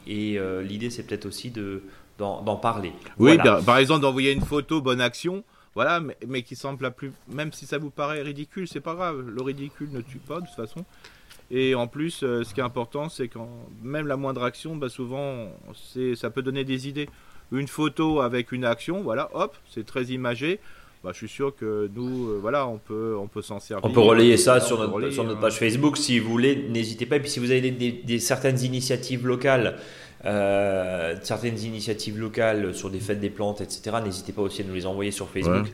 et 0.08 0.40
l'idée 0.64 0.90
c'est 0.90 1.04
peut-être 1.04 1.26
aussi 1.26 1.52
de 1.52 1.82
d'en 2.18 2.56
parler. 2.56 2.92
Oui, 3.20 3.38
par 3.64 3.78
exemple 3.78 4.00
d'envoyer 4.00 4.32
une 4.32 4.40
photo 4.40 4.80
bonne 4.82 5.00
action. 5.00 5.44
Voilà, 5.78 6.00
mais, 6.26 6.42
qui 6.42 6.56
semble 6.56 6.82
la 6.82 6.90
plus. 6.90 7.12
Même 7.28 7.52
si 7.52 7.64
ça 7.64 7.78
vous 7.78 7.90
paraît 7.90 8.20
ridicule, 8.20 8.66
c'est 8.66 8.80
pas 8.80 8.96
grave. 8.96 9.20
Le 9.20 9.40
ridicule 9.40 9.88
ne 9.92 10.00
tue 10.00 10.18
pas 10.18 10.40
de 10.40 10.46
toute 10.46 10.56
façon. 10.56 10.84
Et 11.52 11.76
en 11.76 11.86
plus, 11.86 12.24
euh, 12.24 12.42
ce 12.42 12.52
qui 12.52 12.58
est 12.58 12.64
important, 12.64 13.08
c'est 13.08 13.28
quand 13.28 13.48
même 13.84 14.08
la 14.08 14.16
moindre 14.16 14.42
action, 14.42 14.74
bah 14.74 14.88
souvent, 14.88 15.52
ça 16.16 16.30
peut 16.30 16.42
donner 16.42 16.64
des 16.64 16.88
idées. 16.88 17.08
Une 17.52 17.68
photo 17.68 18.22
avec 18.22 18.50
une 18.50 18.64
action, 18.64 19.02
voilà, 19.02 19.30
hop, 19.34 19.56
c'est 19.72 19.86
très 19.86 20.06
imagé. 20.06 20.58
Bah, 21.04 21.10
je 21.12 21.18
suis 21.18 21.28
sûr 21.28 21.54
que 21.54 21.88
nous, 21.94 22.28
euh, 22.28 22.38
voilà, 22.42 22.66
on 22.66 22.78
peut, 22.78 23.14
on 23.16 23.28
peut 23.28 23.40
s'en 23.40 23.60
servir. 23.60 23.88
On 23.88 23.92
peut 23.94 24.00
relayer 24.00 24.36
ça 24.36 24.58
sur, 24.58 24.80
notre, 24.80 25.10
sur 25.10 25.22
notre, 25.22 25.38
page 25.38 25.60
Facebook 25.60 25.96
si 25.96 26.18
vous 26.18 26.28
voulez. 26.28 26.56
N'hésitez 26.70 27.06
pas. 27.06 27.18
Et 27.18 27.20
puis 27.20 27.30
si 27.30 27.38
vous 27.38 27.52
avez 27.52 27.70
des 27.70 28.18
certaines 28.18 28.64
initiatives 28.64 29.28
locales 29.28 29.78
euh, 30.24 31.14
certaines 31.22 31.58
initiatives 31.60 32.18
locales 32.18 32.74
sur 32.74 32.90
des 32.90 32.98
fêtes 32.98 33.20
des 33.20 33.30
plantes, 33.30 33.60
etc. 33.60 33.96
N'hésitez 34.04 34.32
pas 34.32 34.42
aussi 34.42 34.62
à 34.62 34.64
nous 34.64 34.74
les 34.74 34.86
envoyer 34.86 35.10
sur 35.10 35.28
Facebook, 35.28 35.66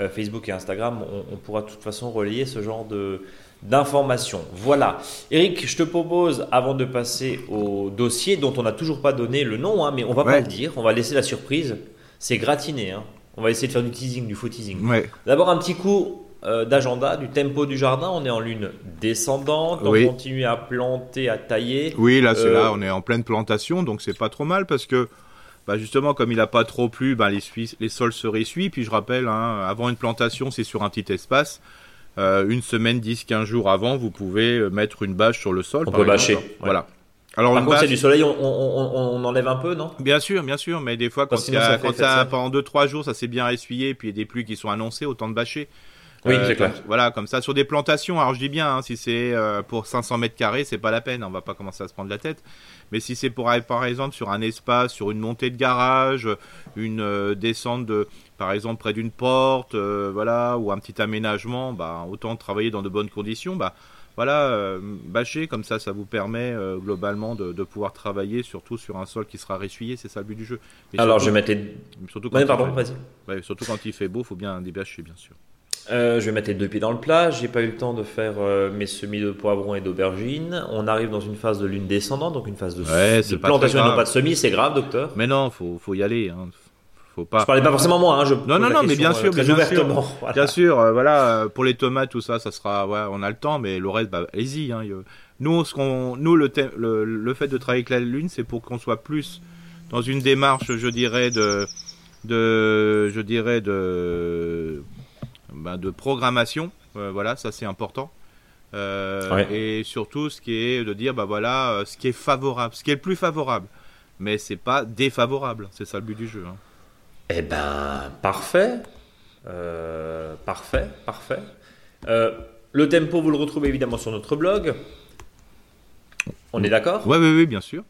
euh, 0.00 0.08
Facebook 0.08 0.48
et 0.48 0.52
Instagram. 0.52 1.04
On, 1.32 1.36
pourra 1.36 1.62
de 1.62 1.68
toute 1.68 1.82
façon 1.82 2.10
relayer 2.10 2.44
ce 2.46 2.62
genre 2.62 2.84
de 2.84 3.22
d'informations. 3.62 4.40
Voilà. 4.54 4.98
Eric, 5.30 5.68
je 5.68 5.76
te 5.76 5.84
propose, 5.84 6.48
avant 6.50 6.74
de 6.74 6.84
passer 6.84 7.38
au 7.48 7.90
dossier 7.90 8.36
dont 8.36 8.52
on 8.56 8.64
n'a 8.64 8.72
toujours 8.72 9.00
pas 9.00 9.12
donné 9.12 9.44
le 9.44 9.56
nom, 9.56 9.84
hein, 9.84 9.92
mais 9.94 10.02
on 10.02 10.14
va 10.14 10.24
pas 10.24 10.40
le 10.40 10.46
dire, 10.46 10.72
on 10.74 10.82
va 10.82 10.92
laisser 10.92 11.14
la 11.14 11.22
surprise. 11.22 11.76
C'est 12.18 12.38
gratiné. 12.38 12.90
Hein. 12.90 13.04
On 13.36 13.42
va 13.42 13.50
essayer 13.50 13.68
de 13.68 13.72
faire 13.72 13.84
du 13.84 13.90
teasing, 13.90 14.26
du 14.26 14.34
faux 14.34 14.48
teasing. 14.48 14.78
D'abord 15.26 15.48
un 15.48 15.58
petit 15.58 15.74
coup 15.74 16.21
euh, 16.44 16.64
d'agenda, 16.64 17.16
du 17.16 17.28
tempo 17.28 17.66
du 17.66 17.78
jardin. 17.78 18.10
On 18.12 18.24
est 18.24 18.30
en 18.30 18.40
lune 18.40 18.70
descendante, 19.00 19.80
on 19.84 19.92
continue 20.06 20.44
à 20.44 20.56
planter, 20.56 21.28
à 21.28 21.38
tailler. 21.38 21.94
Oui, 21.98 22.20
là 22.20 22.34
c'est 22.34 22.50
là, 22.50 22.66
euh, 22.66 22.72
on 22.72 22.82
est 22.82 22.90
en 22.90 23.00
pleine 23.00 23.24
plantation, 23.24 23.82
donc 23.82 24.02
c'est 24.02 24.16
pas 24.16 24.28
trop 24.28 24.44
mal 24.44 24.66
parce 24.66 24.86
que 24.86 25.08
bah 25.66 25.78
justement 25.78 26.14
comme 26.14 26.32
il 26.32 26.38
n'a 26.38 26.48
pas 26.48 26.64
trop 26.64 26.88
plu, 26.88 27.14
bah, 27.14 27.30
les, 27.30 27.40
les 27.78 27.88
sols 27.88 28.12
se 28.12 28.26
ressuient. 28.26 28.70
Puis 28.70 28.84
je 28.84 28.90
rappelle, 28.90 29.28
hein, 29.28 29.60
avant 29.66 29.88
une 29.88 29.96
plantation, 29.96 30.50
c'est 30.50 30.64
sur 30.64 30.82
un 30.82 30.90
petit 30.90 31.12
espace. 31.12 31.60
Euh, 32.18 32.44
une 32.48 32.60
semaine, 32.60 33.00
10, 33.00 33.24
15 33.24 33.44
jours 33.46 33.70
avant, 33.70 33.96
vous 33.96 34.10
pouvez 34.10 34.68
mettre 34.70 35.02
une 35.02 35.14
bâche 35.14 35.40
sur 35.40 35.52
le 35.52 35.62
sol. 35.62 35.84
On 35.88 35.92
peut 35.92 36.04
bâcher. 36.04 36.36
Voilà. 36.60 36.86
Alors, 37.36 37.54
Par 37.54 37.64
contre, 37.64 37.78
c'est 37.78 37.86
du 37.86 37.96
soleil, 37.96 38.22
on, 38.22 38.36
on, 38.38 39.16
on, 39.16 39.24
enlève 39.24 39.48
un 39.48 39.56
peu, 39.56 39.74
non? 39.74 39.92
Bien 40.00 40.20
sûr, 40.20 40.42
bien 40.42 40.58
sûr, 40.58 40.80
mais 40.80 40.98
des 40.98 41.08
fois, 41.08 41.26
quand, 41.26 41.48
il 41.48 41.54
y 41.54 41.56
a, 41.56 41.78
quand 41.78 41.94
ça, 41.94 42.26
pendant 42.26 42.50
2-3 42.50 42.88
jours, 42.88 43.04
ça 43.04 43.14
s'est 43.14 43.26
bien 43.26 43.48
essuyé, 43.48 43.94
puis 43.94 44.08
il 44.08 44.10
y 44.10 44.14
a 44.14 44.16
des 44.16 44.26
pluies 44.26 44.44
qui 44.44 44.56
sont 44.56 44.68
annoncées, 44.68 45.06
autant 45.06 45.28
de 45.28 45.34
bâcher. 45.34 45.68
Oui, 46.24 46.34
euh, 46.34 46.46
c'est 46.46 46.54
clair. 46.54 46.72
Voilà, 46.86 47.10
comme 47.10 47.26
ça 47.26 47.40
sur 47.40 47.52
des 47.52 47.64
plantations. 47.64 48.20
Alors 48.20 48.34
je 48.34 48.38
dis 48.38 48.48
bien, 48.48 48.76
hein, 48.76 48.82
si 48.82 48.96
c'est 48.96 49.32
euh, 49.34 49.62
pour 49.62 49.86
500 49.86 50.18
mètres 50.18 50.36
carrés, 50.36 50.62
c'est 50.64 50.78
pas 50.78 50.92
la 50.92 51.00
peine. 51.00 51.24
On 51.24 51.30
va 51.30 51.40
pas 51.40 51.54
commencer 51.54 51.82
à 51.82 51.88
se 51.88 51.94
prendre 51.94 52.10
la 52.10 52.18
tête. 52.18 52.44
Mais 52.92 53.00
si 53.00 53.16
c'est 53.16 53.30
pour 53.30 53.50
par 53.66 53.84
exemple 53.84 54.14
sur 54.14 54.30
un 54.30 54.40
espace, 54.40 54.92
sur 54.92 55.10
une 55.10 55.18
montée 55.18 55.50
de 55.50 55.56
garage, 55.56 56.28
une 56.76 57.00
euh, 57.00 57.34
descente 57.34 57.86
de, 57.86 58.06
par 58.38 58.52
exemple 58.52 58.80
près 58.80 58.92
d'une 58.92 59.10
porte, 59.10 59.74
voilà, 59.74 60.58
ou 60.58 60.70
un 60.70 60.78
petit 60.78 61.00
aménagement, 61.02 61.72
bah 61.72 62.06
autant 62.08 62.36
travailler 62.36 62.70
dans 62.70 62.82
de 62.82 62.88
bonnes 62.88 63.10
conditions. 63.10 63.56
Bah 63.56 63.74
voilà, 64.16 64.76
bâcher 65.06 65.48
comme 65.48 65.64
ça, 65.64 65.78
ça 65.78 65.90
vous 65.90 66.04
permet 66.04 66.54
globalement 66.76 67.34
de, 67.34 67.52
de, 67.52 67.62
pouvoir 67.64 67.94
travailler 67.94 68.42
surtout 68.42 68.76
sur 68.76 68.98
un 68.98 69.06
sol 69.06 69.24
qui 69.24 69.38
sera 69.38 69.56
ressuyé, 69.56 69.96
c'est 69.96 70.08
ça 70.08 70.20
le 70.20 70.26
but 70.26 70.34
du 70.34 70.44
jeu. 70.44 70.60
Alors 70.98 71.18
je 71.18 71.30
mettais. 71.30 71.74
Surtout 72.10 72.28
quand, 72.28 72.46
pardon, 72.46 72.72
ouais, 73.26 73.42
surtout 73.42 73.64
quand 73.64 73.84
il 73.86 73.92
fait 73.94 74.08
beau, 74.08 74.22
faut 74.22 74.36
bien 74.36 74.60
débâcher 74.60 75.00
bien 75.02 75.16
sûr. 75.16 75.34
Euh, 75.90 76.20
je 76.20 76.26
vais 76.26 76.32
mettre 76.32 76.48
les 76.48 76.54
deux 76.54 76.68
pieds 76.68 76.80
dans 76.80 76.92
le 76.92 76.98
plat. 76.98 77.30
J'ai 77.30 77.48
pas 77.48 77.62
eu 77.62 77.66
le 77.66 77.76
temps 77.76 77.92
de 77.92 78.02
faire 78.02 78.34
euh, 78.38 78.70
mes 78.70 78.86
semis 78.86 79.20
de 79.20 79.30
poivrons 79.30 79.74
et 79.74 79.80
d'aubergines. 79.80 80.64
On 80.70 80.86
arrive 80.86 81.10
dans 81.10 81.20
une 81.20 81.36
phase 81.36 81.58
de 81.58 81.66
lune 81.66 81.86
descendante, 81.86 82.34
donc 82.34 82.46
une 82.46 82.56
phase 82.56 82.76
de, 82.76 82.82
plantation 83.36 83.80
et 83.80 83.88
non 83.88 83.96
pas 83.96 84.04
de 84.04 84.08
semis. 84.08 84.36
C'est 84.36 84.50
grave, 84.50 84.74
docteur 84.74 85.10
Mais 85.16 85.26
non, 85.26 85.50
faut, 85.50 85.78
faut 85.80 85.94
y 85.94 86.02
aller. 86.02 86.30
Hein. 86.30 86.48
Faut 87.14 87.24
pas. 87.24 87.40
Je 87.40 87.44
parlais 87.44 87.62
pas 87.62 87.70
forcément 87.70 87.98
moi. 87.98 88.20
Hein, 88.20 88.24
je 88.24 88.34
non, 88.34 88.58
non, 88.58 88.70
non, 88.70 88.82
mais 88.86 88.96
bien 88.96 89.12
sûr, 89.12 89.32
bien 89.32 89.48
ouvertement. 89.48 90.02
Sûr, 90.02 90.32
Bien 90.32 90.46
sûr, 90.46 90.76
voilà. 90.92 91.46
Pour 91.52 91.64
les 91.64 91.74
tomates, 91.74 92.10
tout 92.10 92.20
ça, 92.20 92.38
ça 92.38 92.50
sera. 92.50 92.86
Ouais, 92.86 93.00
on 93.10 93.22
a 93.22 93.28
le 93.28 93.36
temps, 93.36 93.58
mais 93.58 93.78
le 93.78 93.88
reste, 93.88 94.10
bah, 94.10 94.26
allez-y. 94.32 94.72
Hein, 94.72 94.82
nous, 95.40 95.64
ce 95.64 95.74
qu'on, 95.74 96.16
nous, 96.16 96.36
le, 96.36 96.50
le, 96.76 97.04
le, 97.04 97.34
fait 97.34 97.48
de 97.48 97.58
travailler 97.58 97.80
avec 97.80 97.90
la 97.90 97.98
lune, 97.98 98.28
c'est 98.28 98.44
pour 98.44 98.62
qu'on 98.62 98.78
soit 98.78 99.02
plus 99.02 99.42
dans 99.90 100.00
une 100.00 100.20
démarche, 100.20 100.74
je 100.76 100.88
dirais, 100.88 101.30
de, 101.30 101.66
de, 102.24 103.08
je 103.08 103.20
dirais, 103.20 103.60
de 103.60 104.82
ben, 105.54 105.76
de 105.76 105.90
programmation. 105.90 106.70
Euh, 106.96 107.10
voilà, 107.12 107.36
ça 107.36 107.52
c'est 107.52 107.66
important. 107.66 108.10
Euh, 108.74 109.44
et 109.50 109.82
surtout, 109.84 110.30
ce 110.30 110.40
qui 110.40 110.54
est 110.54 110.84
de 110.84 110.92
dire, 110.94 111.14
bah 111.14 111.24
voilà, 111.24 111.72
euh, 111.72 111.84
ce 111.84 111.96
qui 111.96 112.08
est 112.08 112.12
favorable, 112.12 112.74
ce 112.74 112.82
qui 112.82 112.90
est 112.90 112.94
le 112.94 113.00
plus 113.00 113.16
favorable. 113.16 113.66
Mais 114.18 114.38
c'est 114.38 114.56
pas 114.56 114.84
défavorable. 114.84 115.68
C'est 115.72 115.84
ça 115.84 115.98
le 115.98 116.04
but 116.04 116.16
du 116.16 116.26
jeu. 116.26 116.44
Hein. 116.46 116.56
Eh 117.28 117.42
ben, 117.42 118.12
parfait. 118.22 118.80
parfait, 120.44 120.88
parfait. 121.04 121.40
le 122.06 122.88
tempo, 122.88 123.20
vous 123.20 123.30
le 123.30 123.36
retrouvez 123.36 123.68
évidemment 123.68 123.98
sur 123.98 124.10
notre 124.10 124.36
blog. 124.36 124.74
On 126.52 126.62
est 126.62 126.68
d'accord? 126.68 127.02
Oui, 127.06 127.18
oui, 127.18 127.34
oui, 127.34 127.46
bien 127.46 127.60
sûr. 127.60 127.84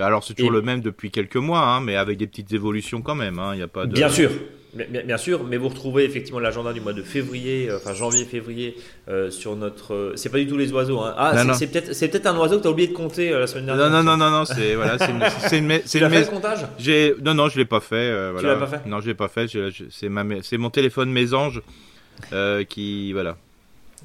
Alors 0.00 0.24
c'est 0.24 0.34
toujours 0.34 0.50
le 0.50 0.62
même 0.62 0.80
depuis 0.80 1.10
quelques 1.10 1.36
mois, 1.36 1.60
hein, 1.60 1.80
mais 1.80 1.96
avec 1.96 2.18
des 2.18 2.26
petites 2.26 2.52
évolutions 2.52 3.02
quand 3.02 3.14
même. 3.14 3.38
Hein. 3.38 3.52
Il 3.54 3.60
y 3.60 3.62
a 3.62 3.68
pas 3.68 3.86
de... 3.86 3.92
Bien 3.92 4.08
sûr, 4.08 4.30
Bien, 4.74 5.16
sûr, 5.18 5.44
mais 5.44 5.56
vous 5.56 5.68
retrouvez 5.68 6.04
effectivement 6.04 6.40
l'agenda 6.40 6.72
du 6.72 6.80
mois 6.80 6.92
de 6.92 7.02
février, 7.02 7.70
euh, 7.70 7.76
enfin 7.76 7.94
janvier-février, 7.94 8.76
euh, 9.08 9.30
sur 9.30 9.54
notre. 9.54 9.94
Euh, 9.94 10.12
c'est 10.16 10.30
pas 10.30 10.38
du 10.38 10.48
tout 10.48 10.56
les 10.56 10.72
oiseaux. 10.72 11.00
Hein. 11.00 11.14
Ah, 11.16 11.54
c'est 11.54 11.68
peut-être 11.68 11.94
c'est 11.94 12.08
peut-être 12.08 12.26
un 12.26 12.36
oiseau 12.36 12.56
que 12.56 12.62
tu 12.62 12.68
as 12.68 12.70
oublié 12.72 12.88
de 12.88 12.92
compter 12.92 13.30
la 13.30 13.46
semaine 13.46 13.66
dernière. 13.66 13.88
Non, 13.88 14.02
non, 14.02 14.16
non, 14.16 14.16
non, 14.16 14.30
non 14.30 14.44
c'est 14.44 14.74
voilà, 14.74 14.98
c'est 14.98 15.10
une, 15.58 15.80
Tu 15.88 16.00
l'as 16.00 16.10
fait 16.10 16.20
le 16.20 16.26
comptage? 16.26 16.66
J'ai 16.78 17.14
non, 17.22 17.34
non, 17.34 17.48
je 17.48 17.58
l'ai 17.58 17.64
pas 17.64 17.80
fait. 17.80 18.12
Tu 18.38 18.46
l'as 18.46 18.56
pas 18.56 18.66
fait? 18.66 18.80
Non, 18.86 19.00
je 19.00 19.06
l'ai 19.06 19.14
pas 19.14 19.28
fait. 19.28 19.46
C'est 19.90 20.08
ma, 20.08 20.24
c'est 20.42 20.58
mon 20.58 20.70
téléphone 20.70 21.12
mésange 21.12 21.62
qui 22.68 23.12
voilà 23.12 23.36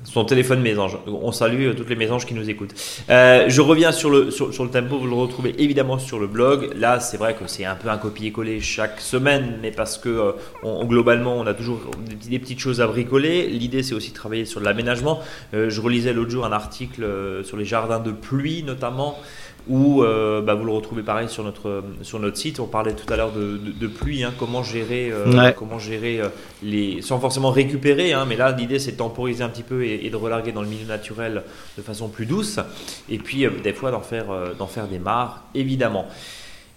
son 0.03 0.23
téléphone 0.23 0.61
mésange. 0.61 0.97
On 1.07 1.31
salue 1.31 1.67
euh, 1.67 1.73
toutes 1.73 1.89
les 1.89 1.95
mésanges 1.95 2.25
qui 2.25 2.33
nous 2.33 2.49
écoutent. 2.49 2.73
Euh, 3.09 3.45
je 3.47 3.61
reviens 3.61 3.91
sur 3.91 4.09
le, 4.09 4.31
sur, 4.31 4.47
le 4.47 4.69
tempo, 4.69 4.97
vous 4.97 5.07
le 5.07 5.13
retrouvez 5.13 5.55
évidemment 5.61 5.99
sur 5.99 6.19
le 6.19 6.27
blog. 6.27 6.71
Là, 6.75 6.99
c'est 6.99 7.17
vrai 7.17 7.35
que 7.35 7.47
c'est 7.47 7.65
un 7.65 7.75
peu 7.75 7.89
un 7.89 7.97
copier-coller 7.97 8.61
chaque 8.61 9.01
semaine, 9.01 9.59
mais 9.61 9.71
parce 9.71 9.97
que 9.97 10.09
euh, 10.09 10.83
globalement, 10.85 11.35
on 11.37 11.45
a 11.47 11.53
toujours 11.53 11.81
des, 12.29 12.39
petites 12.39 12.59
choses 12.59 12.79
à 12.79 12.87
bricoler. 12.87 13.47
L'idée, 13.47 13.83
c'est 13.83 13.93
aussi 13.93 14.11
de 14.11 14.15
travailler 14.15 14.45
sur 14.45 14.61
l'aménagement. 14.61 15.19
je 15.53 15.81
relisais 15.81 16.13
l'autre 16.13 16.31
jour 16.31 16.45
un 16.45 16.51
article 16.51 17.05
sur 17.43 17.57
les 17.57 17.65
jardins 17.65 17.99
de 17.99 18.11
pluie, 18.11 18.63
notamment 18.63 19.17
ou 19.67 20.03
euh, 20.03 20.41
bah, 20.41 20.55
vous 20.55 20.65
le 20.65 20.71
retrouvez 20.71 21.03
pareil 21.03 21.29
sur 21.29 21.43
notre, 21.43 21.83
sur 22.01 22.19
notre 22.19 22.37
site. 22.37 22.59
On 22.59 22.67
parlait 22.67 22.93
tout 22.93 23.11
à 23.11 23.17
l'heure 23.17 23.31
de, 23.31 23.87
pluie, 23.87 24.23
hein, 24.23 24.33
comment 24.37 24.63
gérer, 24.63 25.11
euh, 25.11 25.51
comment 25.51 25.79
gérer 25.79 26.21
euh, 26.21 26.29
les, 26.63 27.01
sans 27.01 27.19
forcément 27.19 27.51
récupérer, 27.51 28.13
hein, 28.13 28.25
mais 28.27 28.35
là 28.35 28.51
l'idée 28.51 28.79
c'est 28.79 28.93
de 28.93 28.97
temporiser 28.97 29.43
un 29.43 29.49
petit 29.49 29.63
peu 29.63 29.85
et, 29.85 30.09
de 30.09 30.15
relarguer 30.15 30.51
dans 30.51 30.61
le 30.61 30.67
milieu 30.67 30.87
naturel 30.87 31.43
de 31.77 31.81
façon 31.81 32.07
plus 32.07 32.25
douce, 32.25 32.59
et 33.09 33.17
puis 33.17 33.45
des 33.63 33.73
fois 33.73 33.91
d'en 33.91 34.01
faire, 34.01 34.27
d'en 34.57 34.67
faire 34.67 34.87
des 34.87 34.99
mares, 34.99 35.43
évidemment. 35.53 36.07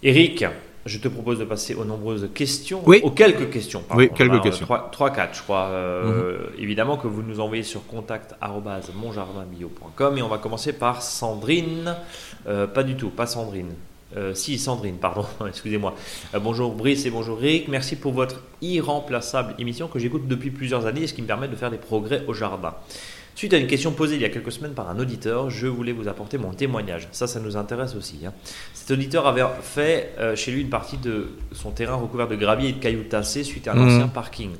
Eric, 0.03 0.45
je 0.85 0.97
te 0.97 1.07
propose 1.07 1.39
de 1.39 1.45
passer 1.45 1.75
aux 1.75 1.85
nombreuses 1.85 2.27
questions, 2.33 2.81
oui. 2.85 2.99
aux 3.03 3.11
quelques 3.11 3.49
questions. 3.49 3.85
Oui, 3.95 4.09
quelques 4.13 4.41
questions. 4.41 4.65
3-4, 4.65 5.29
je 5.33 5.41
crois. 5.41 5.69
Mhm. 5.69 6.35
Évidemment 6.59 6.97
que 6.97 7.07
vous 7.07 7.23
nous 7.23 7.39
envoyez 7.39 7.63
sur 7.63 7.87
contact.monjardinbio.com 7.87 10.17
et 10.17 10.21
on 10.21 10.27
va 10.27 10.37
commencer 10.37 10.73
par 10.73 11.01
Sandrine. 11.01 11.95
Euh, 12.47 12.67
pas 12.67 12.83
du 12.83 12.95
tout, 12.95 13.09
pas 13.09 13.25
Sandrine. 13.25 13.73
Euh, 14.15 14.33
si, 14.35 14.59
Sandrine, 14.59 14.97
pardon, 14.97 15.25
excusez-moi. 15.47 15.95
Euh, 16.35 16.39
bonjour 16.39 16.73
Brice 16.73 17.05
et 17.05 17.09
bonjour 17.09 17.37
Rick. 17.37 17.67
Merci 17.67 17.95
pour 17.95 18.13
votre 18.13 18.41
irremplaçable 18.61 19.55
émission 19.57 19.87
que 19.87 19.99
j'écoute 19.99 20.27
depuis 20.27 20.51
plusieurs 20.51 20.85
années 20.85 21.03
et 21.03 21.07
ce 21.07 21.13
qui 21.13 21.21
me 21.21 21.27
permet 21.27 21.47
de 21.47 21.55
faire 21.55 21.71
des 21.71 21.77
progrès 21.77 22.23
au 22.27 22.33
jardin. 22.33 22.73
Suite 23.35 23.53
à 23.53 23.57
une 23.57 23.67
question 23.67 23.91
posée 23.91 24.15
il 24.15 24.21
y 24.21 24.25
a 24.25 24.29
quelques 24.29 24.51
semaines 24.51 24.73
par 24.73 24.89
un 24.89 24.99
auditeur, 24.99 25.49
je 25.49 25.67
voulais 25.67 25.91
vous 25.91 26.07
apporter 26.07 26.37
mon 26.37 26.53
témoignage. 26.53 27.07
Ça, 27.11 27.27
ça 27.27 27.39
nous 27.39 27.57
intéresse 27.57 27.95
aussi. 27.95 28.19
Hein. 28.25 28.33
Cet 28.73 28.91
auditeur 28.91 29.27
avait 29.27 29.43
fait 29.61 30.15
chez 30.35 30.51
lui 30.51 30.61
une 30.61 30.69
partie 30.69 30.97
de 30.97 31.29
son 31.51 31.71
terrain 31.71 31.95
recouvert 31.95 32.27
de 32.27 32.35
gravier 32.35 32.69
et 32.69 32.73
de 32.73 32.79
cailloux 32.79 33.03
tassés 33.03 33.43
suite 33.43 33.67
à 33.67 33.73
un 33.73 33.75
mmh. 33.75 33.87
ancien 33.87 34.07
parking. 34.07 34.51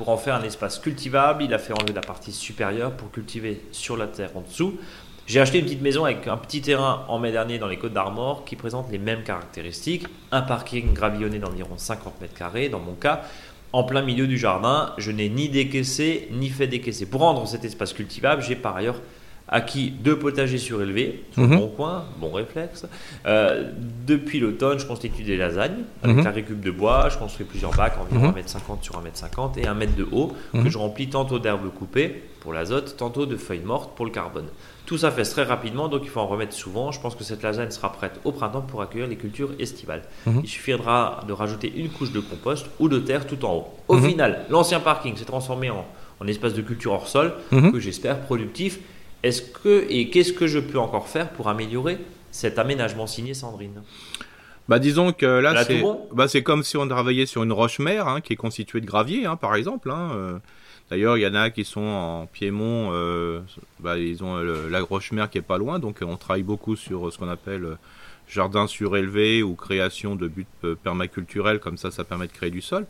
Pour 0.00 0.08
en 0.08 0.16
faire 0.16 0.36
un 0.36 0.42
espace 0.42 0.78
cultivable, 0.78 1.42
il 1.42 1.52
a 1.52 1.58
fait 1.58 1.74
enlever 1.74 1.92
la 1.92 2.00
partie 2.00 2.32
supérieure 2.32 2.92
pour 2.92 3.10
cultiver 3.10 3.60
sur 3.70 3.98
la 3.98 4.06
terre 4.06 4.30
en 4.34 4.40
dessous. 4.40 4.78
J'ai 5.26 5.40
acheté 5.40 5.58
une 5.58 5.66
petite 5.66 5.82
maison 5.82 6.06
avec 6.06 6.26
un 6.26 6.38
petit 6.38 6.62
terrain 6.62 7.04
en 7.06 7.18
mai 7.18 7.30
dernier 7.32 7.58
dans 7.58 7.68
les 7.68 7.76
Côtes 7.76 7.92
d'Armor 7.92 8.44
qui 8.44 8.56
présente 8.56 8.90
les 8.90 8.98
mêmes 8.98 9.22
caractéristiques. 9.22 10.06
Un 10.32 10.42
parking 10.42 10.92
gravillonné 10.94 11.38
d'environ 11.38 11.76
50 11.76 12.20
mètres 12.20 12.34
carrés 12.34 12.68
dans 12.68 12.80
mon 12.80 12.94
cas, 12.94 13.22
en 13.72 13.84
plein 13.84 14.02
milieu 14.02 14.26
du 14.26 14.38
jardin. 14.38 14.92
Je 14.98 15.10
n'ai 15.10 15.28
ni 15.28 15.48
décaissé 15.48 16.28
ni 16.32 16.48
fait 16.48 16.66
décaisser. 16.66 17.06
Pour 17.06 17.20
rendre 17.20 17.46
cet 17.46 17.64
espace 17.64 17.92
cultivable, 17.92 18.42
j'ai 18.42 18.56
par 18.56 18.76
ailleurs 18.76 19.00
acquis 19.50 19.90
deux 19.90 20.16
potagers 20.16 20.58
surélevés 20.58 21.24
sur 21.32 21.42
le 21.42 21.48
mhm. 21.48 21.58
bon 21.58 21.68
coin, 21.68 22.04
bon 22.18 22.30
réflexe. 22.30 22.86
Euh, 23.26 23.72
depuis 24.06 24.38
l'automne, 24.38 24.78
je 24.78 24.86
constitue 24.86 25.24
des 25.24 25.36
lasagnes 25.36 25.82
avec 26.02 26.16
mhm. 26.16 26.24
la 26.24 26.30
récup 26.30 26.60
de 26.60 26.70
bois. 26.70 27.08
Je 27.08 27.18
construis 27.18 27.44
plusieurs 27.44 27.74
bacs 27.74 27.94
environ 28.00 28.30
1m50 28.30 28.54
mhm. 28.54 28.82
sur 28.82 29.02
1m50 29.02 29.58
et 29.58 29.66
1 29.66 29.74
mètre 29.74 29.96
de 29.96 30.06
haut 30.10 30.32
que 30.52 30.70
je 30.70 30.78
remplis 30.78 31.08
tantôt 31.08 31.38
d'herbes 31.38 31.68
coupées 31.70 32.22
pour 32.40 32.52
l'azote, 32.52 32.96
tantôt 32.96 33.26
de 33.26 33.36
feuilles 33.36 33.60
mortes 33.60 33.94
pour 33.96 34.06
le 34.06 34.12
carbone. 34.12 34.46
Tout 34.90 34.98
ça 34.98 35.12
fait 35.12 35.22
très 35.22 35.44
rapidement, 35.44 35.86
donc 35.86 36.00
il 36.02 36.10
faut 36.10 36.18
en 36.18 36.26
remettre 36.26 36.52
souvent. 36.52 36.90
Je 36.90 37.00
pense 37.00 37.14
que 37.14 37.22
cette 37.22 37.44
lasagne 37.44 37.70
sera 37.70 37.92
prête 37.92 38.18
au 38.24 38.32
printemps 38.32 38.62
pour 38.62 38.82
accueillir 38.82 39.06
les 39.06 39.14
cultures 39.14 39.50
estivales. 39.60 40.02
Mhm. 40.26 40.40
Il 40.42 40.48
suffira 40.48 41.20
de 41.28 41.32
rajouter 41.32 41.72
une 41.76 41.90
couche 41.90 42.10
de 42.10 42.18
compost 42.18 42.66
ou 42.80 42.88
de 42.88 42.98
terre 42.98 43.24
tout 43.24 43.44
en 43.44 43.54
haut. 43.54 43.68
Au 43.86 43.94
mhm. 43.94 44.08
final, 44.08 44.40
l'ancien 44.50 44.80
parking 44.80 45.16
s'est 45.16 45.24
transformé 45.24 45.70
en, 45.70 46.26
espace 46.26 46.54
de 46.54 46.62
culture 46.62 46.90
hors 46.90 47.06
sol, 47.06 47.34
mhm. 47.52 47.70
que 47.70 47.78
j'espère 47.78 48.18
productif. 48.22 48.80
Est-ce 49.22 49.42
que 49.42 49.86
et 49.88 50.10
qu'est-ce 50.10 50.32
que 50.32 50.48
je 50.48 50.58
peux 50.58 50.80
encore 50.80 51.06
faire 51.06 51.28
pour 51.28 51.46
améliorer 51.46 51.98
cet 52.32 52.58
aménagement 52.58 53.06
signé 53.06 53.32
Sandrine? 53.32 53.82
Bah 54.68 54.80
disons 54.80 55.12
que 55.12 55.24
là, 55.24 55.64
c'est 55.64 55.84
bah, 56.12 56.26
comme 56.44 56.64
si 56.64 56.76
on 56.76 56.88
travaillait 56.88 57.26
sur 57.26 57.44
une 57.44 57.52
roche-mère 57.52 58.08
hein, 58.08 58.20
qui 58.20 58.32
est 58.32 58.36
constituée 58.36 58.80
de 58.80 58.86
gravier, 58.86 59.24
hein, 59.24 59.36
par 59.36 59.54
exemple. 59.54 59.88
Hein, 59.92 60.10
euh. 60.16 60.38
D'ailleurs, 60.90 61.16
il 61.16 61.20
y 61.20 61.26
en 61.26 61.34
a 61.36 61.50
qui 61.50 61.64
sont 61.64 61.80
en 61.80 62.26
Piémont, 62.26 62.90
euh, 62.92 63.40
bah, 63.78 63.96
ils 63.96 64.24
ont 64.24 64.38
la 64.38 64.82
Roche-Mer 64.82 65.30
qui 65.30 65.38
est 65.38 65.42
pas 65.42 65.56
loin, 65.56 65.78
donc 65.78 65.98
on 66.02 66.16
travaille 66.16 66.42
beaucoup 66.42 66.74
sur 66.74 67.12
ce 67.12 67.18
qu'on 67.18 67.28
appelle 67.28 67.64
euh, 67.64 67.74
jardin 68.26 68.66
surélevé 68.66 69.44
ou 69.44 69.54
création 69.54 70.16
de 70.16 70.26
buts 70.26 70.46
euh, 70.64 70.74
permaculturels, 70.74 71.60
comme 71.60 71.76
ça, 71.76 71.92
ça 71.92 72.02
permet 72.02 72.26
de 72.26 72.32
créer 72.32 72.50
du 72.50 72.60
sol. 72.60 72.88